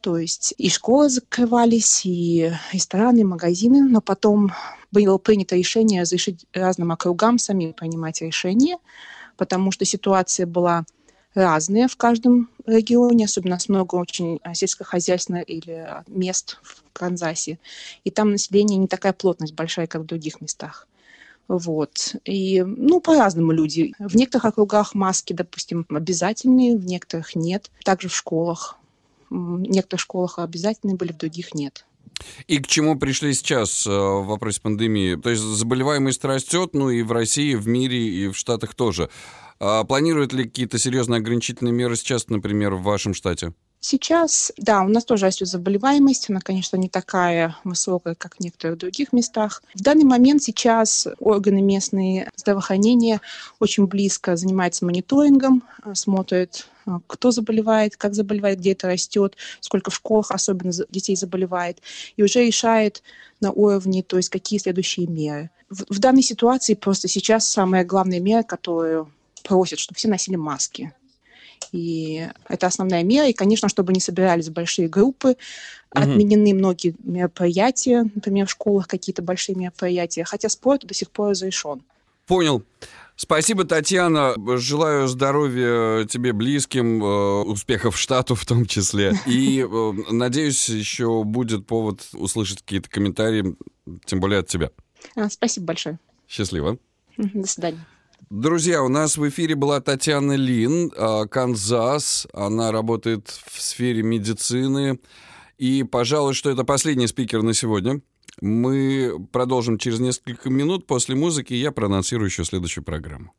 То 0.00 0.18
есть 0.18 0.54
и 0.58 0.68
школы 0.68 1.08
закрывались, 1.08 2.02
и 2.04 2.52
рестораны, 2.72 3.20
и 3.20 3.24
магазины, 3.24 3.82
но 3.82 4.00
потом 4.00 4.52
было 4.92 5.18
принято 5.18 5.56
решение 5.56 6.02
разрешить 6.02 6.46
разным 6.52 6.92
округам 6.92 7.38
самим 7.38 7.72
принимать 7.72 8.20
решения, 8.20 8.78
потому 9.36 9.72
что 9.72 9.84
ситуация 9.84 10.46
была 10.46 10.84
разная 11.34 11.88
в 11.88 11.96
каждом 11.96 12.48
регионе, 12.66 13.26
особенно 13.26 13.58
с 13.58 13.68
много 13.68 13.96
очень 13.96 14.40
а, 14.42 14.54
сельскохозяйственных 14.54 15.48
или 15.48 15.72
а, 15.72 16.04
мест 16.06 16.58
в 16.62 16.82
Канзасе. 16.92 17.58
И 18.04 18.10
там 18.10 18.30
население 18.30 18.78
не 18.78 18.88
такая 18.88 19.12
плотность 19.12 19.54
большая, 19.54 19.86
как 19.86 20.02
в 20.02 20.06
других 20.06 20.40
местах. 20.40 20.86
Вот. 21.46 22.16
И, 22.24 22.62
ну, 22.62 23.00
по-разному 23.00 23.52
люди. 23.52 23.92
В 23.98 24.16
некоторых 24.16 24.46
округах 24.46 24.94
маски, 24.94 25.32
допустим, 25.32 25.84
обязательные, 25.90 26.76
в 26.76 26.86
некоторых 26.86 27.34
нет. 27.34 27.70
Также 27.84 28.08
в 28.08 28.16
школах 28.16 28.78
в 29.34 29.60
некоторых 29.60 30.00
школах 30.00 30.38
обязательны 30.38 30.94
были, 30.94 31.12
в 31.12 31.16
других 31.16 31.54
нет. 31.54 31.84
И 32.46 32.58
к 32.58 32.66
чему 32.66 32.96
пришли 32.96 33.34
сейчас 33.34 33.86
э, 33.86 33.90
в 33.90 34.26
вопросе 34.26 34.60
пандемии? 34.60 35.16
То 35.16 35.30
есть 35.30 35.42
заболеваемость 35.42 36.24
растет, 36.24 36.70
ну 36.72 36.90
и 36.90 37.02
в 37.02 37.10
России, 37.10 37.54
в 37.54 37.66
мире, 37.66 37.98
и 37.98 38.28
в 38.28 38.36
Штатах 38.36 38.74
тоже. 38.74 39.10
А 39.66 39.82
планируют 39.82 40.34
ли 40.34 40.44
какие-то 40.44 40.78
серьезные 40.78 41.20
ограничительные 41.20 41.72
меры 41.72 41.96
сейчас, 41.96 42.28
например, 42.28 42.74
в 42.74 42.82
вашем 42.82 43.14
штате? 43.14 43.54
Сейчас, 43.80 44.52
да, 44.58 44.82
у 44.82 44.88
нас 44.88 45.06
тоже 45.06 45.24
растет 45.24 45.48
заболеваемость. 45.48 46.28
Она, 46.28 46.40
конечно, 46.40 46.76
не 46.76 46.90
такая 46.90 47.56
высокая, 47.64 48.14
как 48.14 48.36
в 48.36 48.40
некоторых 48.40 48.76
других 48.76 49.14
местах. 49.14 49.62
В 49.74 49.80
данный 49.80 50.04
момент 50.04 50.42
сейчас 50.42 51.08
органы 51.18 51.62
местные 51.62 52.30
здравоохранения 52.36 53.22
очень 53.58 53.86
близко 53.86 54.36
занимаются 54.36 54.84
мониторингом, 54.84 55.62
э, 55.82 55.94
смотрят, 55.94 56.68
э, 56.86 56.90
кто 57.06 57.30
заболевает, 57.30 57.96
как 57.96 58.14
заболевает, 58.14 58.58
где 58.58 58.72
это 58.72 58.88
растет, 58.88 59.34
сколько 59.60 59.90
в 59.90 59.94
школах 59.94 60.30
особенно 60.30 60.72
детей 60.90 61.16
заболевает, 61.16 61.78
и 62.18 62.22
уже 62.22 62.44
решает 62.44 63.02
на 63.40 63.50
уровне, 63.50 64.02
то 64.02 64.18
есть 64.18 64.28
какие 64.28 64.58
следующие 64.58 65.06
меры. 65.06 65.48
В, 65.70 65.86
в 65.88 65.98
данной 66.00 66.22
ситуации 66.22 66.74
просто 66.74 67.08
сейчас 67.08 67.48
самая 67.48 67.86
главная 67.86 68.20
мера, 68.20 68.42
которую 68.42 69.10
просят, 69.44 69.78
чтобы 69.78 69.96
все 69.96 70.08
носили 70.08 70.34
маски. 70.36 70.92
И 71.70 72.26
это 72.48 72.66
основная 72.66 73.04
мера. 73.04 73.28
И, 73.28 73.32
конечно, 73.32 73.68
чтобы 73.68 73.92
не 73.92 74.00
собирались 74.00 74.48
большие 74.50 74.88
группы, 74.88 75.36
Мгм. 75.94 76.02
отменены 76.02 76.54
многие 76.54 76.96
мероприятия, 77.04 78.02
например, 78.14 78.46
в 78.46 78.50
школах 78.50 78.88
какие-то 78.88 79.22
большие 79.22 79.54
мероприятия, 79.54 80.24
хотя 80.24 80.48
спорт 80.48 80.84
до 80.84 80.94
сих 80.94 81.10
пор 81.10 81.30
разрешен. 81.30 81.82
Понял. 82.26 82.64
Спасибо, 83.16 83.64
Татьяна. 83.64 84.34
Желаю 84.56 85.06
здоровья 85.06 86.04
тебе 86.06 86.32
близким, 86.32 87.02
э, 87.04 87.42
успехов 87.44 87.96
штату 87.96 88.34
в 88.34 88.44
том 88.44 88.66
числе. 88.66 89.12
И 89.26 89.60
э, 89.60 89.92
надеюсь, 90.10 90.68
еще 90.68 91.22
будет 91.22 91.66
повод 91.66 92.00
услышать 92.12 92.62
какие-то 92.62 92.90
комментарии, 92.90 93.54
тем 94.04 94.18
более 94.18 94.40
от 94.40 94.48
тебя. 94.48 94.70
А, 95.14 95.28
Спасибо 95.30 95.66
большое. 95.66 96.00
Счастливо. 96.28 96.78
До 97.16 97.46
свидания. 97.46 97.84
Друзья, 98.30 98.82
у 98.82 98.88
нас 98.88 99.16
в 99.16 99.28
эфире 99.28 99.54
была 99.54 99.80
Татьяна 99.80 100.32
Лин, 100.32 100.90
а, 100.96 101.26
Канзас. 101.26 102.26
Она 102.32 102.72
работает 102.72 103.28
в 103.46 103.60
сфере 103.60 104.02
медицины. 104.02 104.98
И, 105.58 105.82
пожалуй, 105.84 106.34
что 106.34 106.50
это 106.50 106.64
последний 106.64 107.06
спикер 107.06 107.42
на 107.42 107.54
сегодня. 107.54 108.00
Мы 108.40 109.26
продолжим 109.30 109.78
через 109.78 110.00
несколько 110.00 110.50
минут 110.50 110.86
после 110.86 111.14
музыки, 111.14 111.54
я 111.54 111.70
проанонсирую 111.70 112.26
еще 112.26 112.44
следующую 112.44 112.82
программу. 112.82 113.32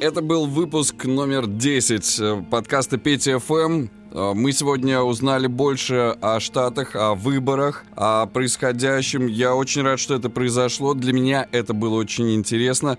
Это 0.00 0.22
был 0.22 0.46
выпуск 0.46 1.04
номер 1.04 1.46
10 1.46 2.20
э, 2.20 2.42
подкаста 2.50 2.96
Пети 2.96 3.36
ФМ. 3.36 3.88
Э, 4.12 4.32
Мы 4.34 4.52
сегодня 4.52 5.00
узнали 5.02 5.46
больше 5.46 6.16
о 6.22 6.40
Штатах, 6.40 6.96
о 6.96 7.14
выборах, 7.14 7.84
о 7.96 8.24
происходящем. 8.24 9.26
Я 9.26 9.54
очень 9.54 9.82
рад, 9.82 10.00
что 10.00 10.14
это 10.14 10.30
произошло. 10.30 10.94
Для 10.94 11.12
меня 11.12 11.46
это 11.52 11.74
было 11.74 11.96
очень 11.96 12.34
интересно. 12.34 12.96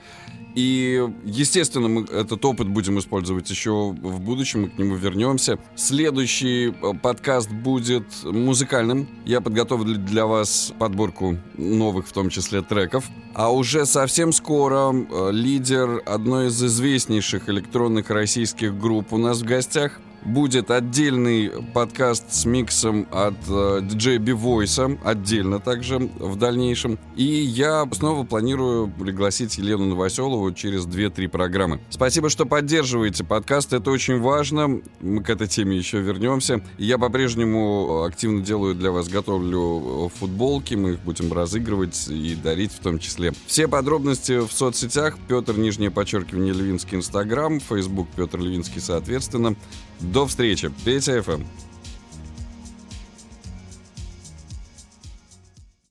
И, 0.56 1.08
естественно, 1.24 1.88
мы 1.88 2.04
этот 2.04 2.44
опыт 2.44 2.68
будем 2.68 3.00
использовать 3.00 3.50
еще 3.50 3.72
в 3.72 4.20
будущем, 4.20 4.64
мы 4.64 4.70
к 4.70 4.78
нему 4.78 4.96
вернемся. 4.96 5.60
Следующий 5.76 6.70
э, 6.70 6.94
подкаст 7.02 7.50
будет 7.50 8.06
музыкальным. 8.24 9.08
Я 9.26 9.42
подготовлю 9.42 9.98
для 9.98 10.26
вас 10.26 10.74
подборку 10.78 11.38
новых, 11.58 12.08
в 12.08 12.12
том 12.12 12.30
числе, 12.30 12.62
треков. 12.62 13.06
А 13.34 13.52
уже 13.52 13.86
совсем 13.86 14.34
скоро 14.34 14.94
э, 14.94 15.32
лидер 15.32 16.02
одной 16.06 16.48
из 16.48 16.62
известнейших 16.62 17.48
электронных 17.50 18.10
российских 18.10 18.78
групп 18.78 19.14
у 19.14 19.18
нас 19.18 19.42
в 19.42 19.46
гостях 19.46 20.00
будет 20.24 20.72
отдельный 20.72 21.52
подкаст 21.74 22.34
с 22.34 22.46
миксом 22.46 23.08
от 23.12 23.36
э, 23.48 23.80
диджея 23.84 24.20
Бивойса, 24.20 24.98
отдельно 25.04 25.60
также 25.60 26.00
в 26.00 26.36
дальнейшем. 26.36 27.00
И 27.16 27.24
я 27.24 27.88
снова 27.92 28.24
планирую 28.24 28.90
пригласить 28.90 29.58
Елену 29.58 29.86
Новоселову 29.86 30.52
через 30.54 30.86
2-3 30.86 31.28
программы. 31.28 31.80
Спасибо, 31.90 32.30
что 32.30 32.46
поддерживаете 32.46 33.24
подкаст, 33.24 33.74
это 33.74 33.92
очень 33.92 34.20
важно. 34.20 34.82
Мы 35.00 35.24
к 35.24 35.30
этой 35.30 35.48
теме 35.48 35.78
еще 35.78 36.00
вернемся. 36.02 36.62
Я 36.78 36.98
по-прежнему 36.98 38.04
активно 38.04 38.42
делаю 38.42 38.76
для 38.76 38.92
вас, 38.92 39.08
готовлю 39.08 40.08
э, 40.08 40.20
футболки, 40.20 40.76
мы 40.76 40.92
их 40.92 41.00
будем 41.00 41.32
разыгрывать 41.34 42.08
и 42.10 42.36
дарить 42.36 42.72
в 42.72 42.80
том 42.80 43.00
числе. 43.00 43.34
Все 43.48 43.68
подробности 43.68 44.40
в 44.40 44.52
соцсетях. 44.52 45.18
Петр, 45.28 45.58
нижнее 45.58 45.92
подчеркивание, 45.92 46.54
Левинский, 46.54 46.98
Инстаграм, 46.98 47.60
Фейсбук, 47.60 48.08
Петр 48.16 48.40
Левинский, 48.40 48.82
соответственно. 48.82 49.56
До 50.02 50.26
встречи. 50.26 50.72
Петя 50.84 51.22
ФМ. 51.22 51.44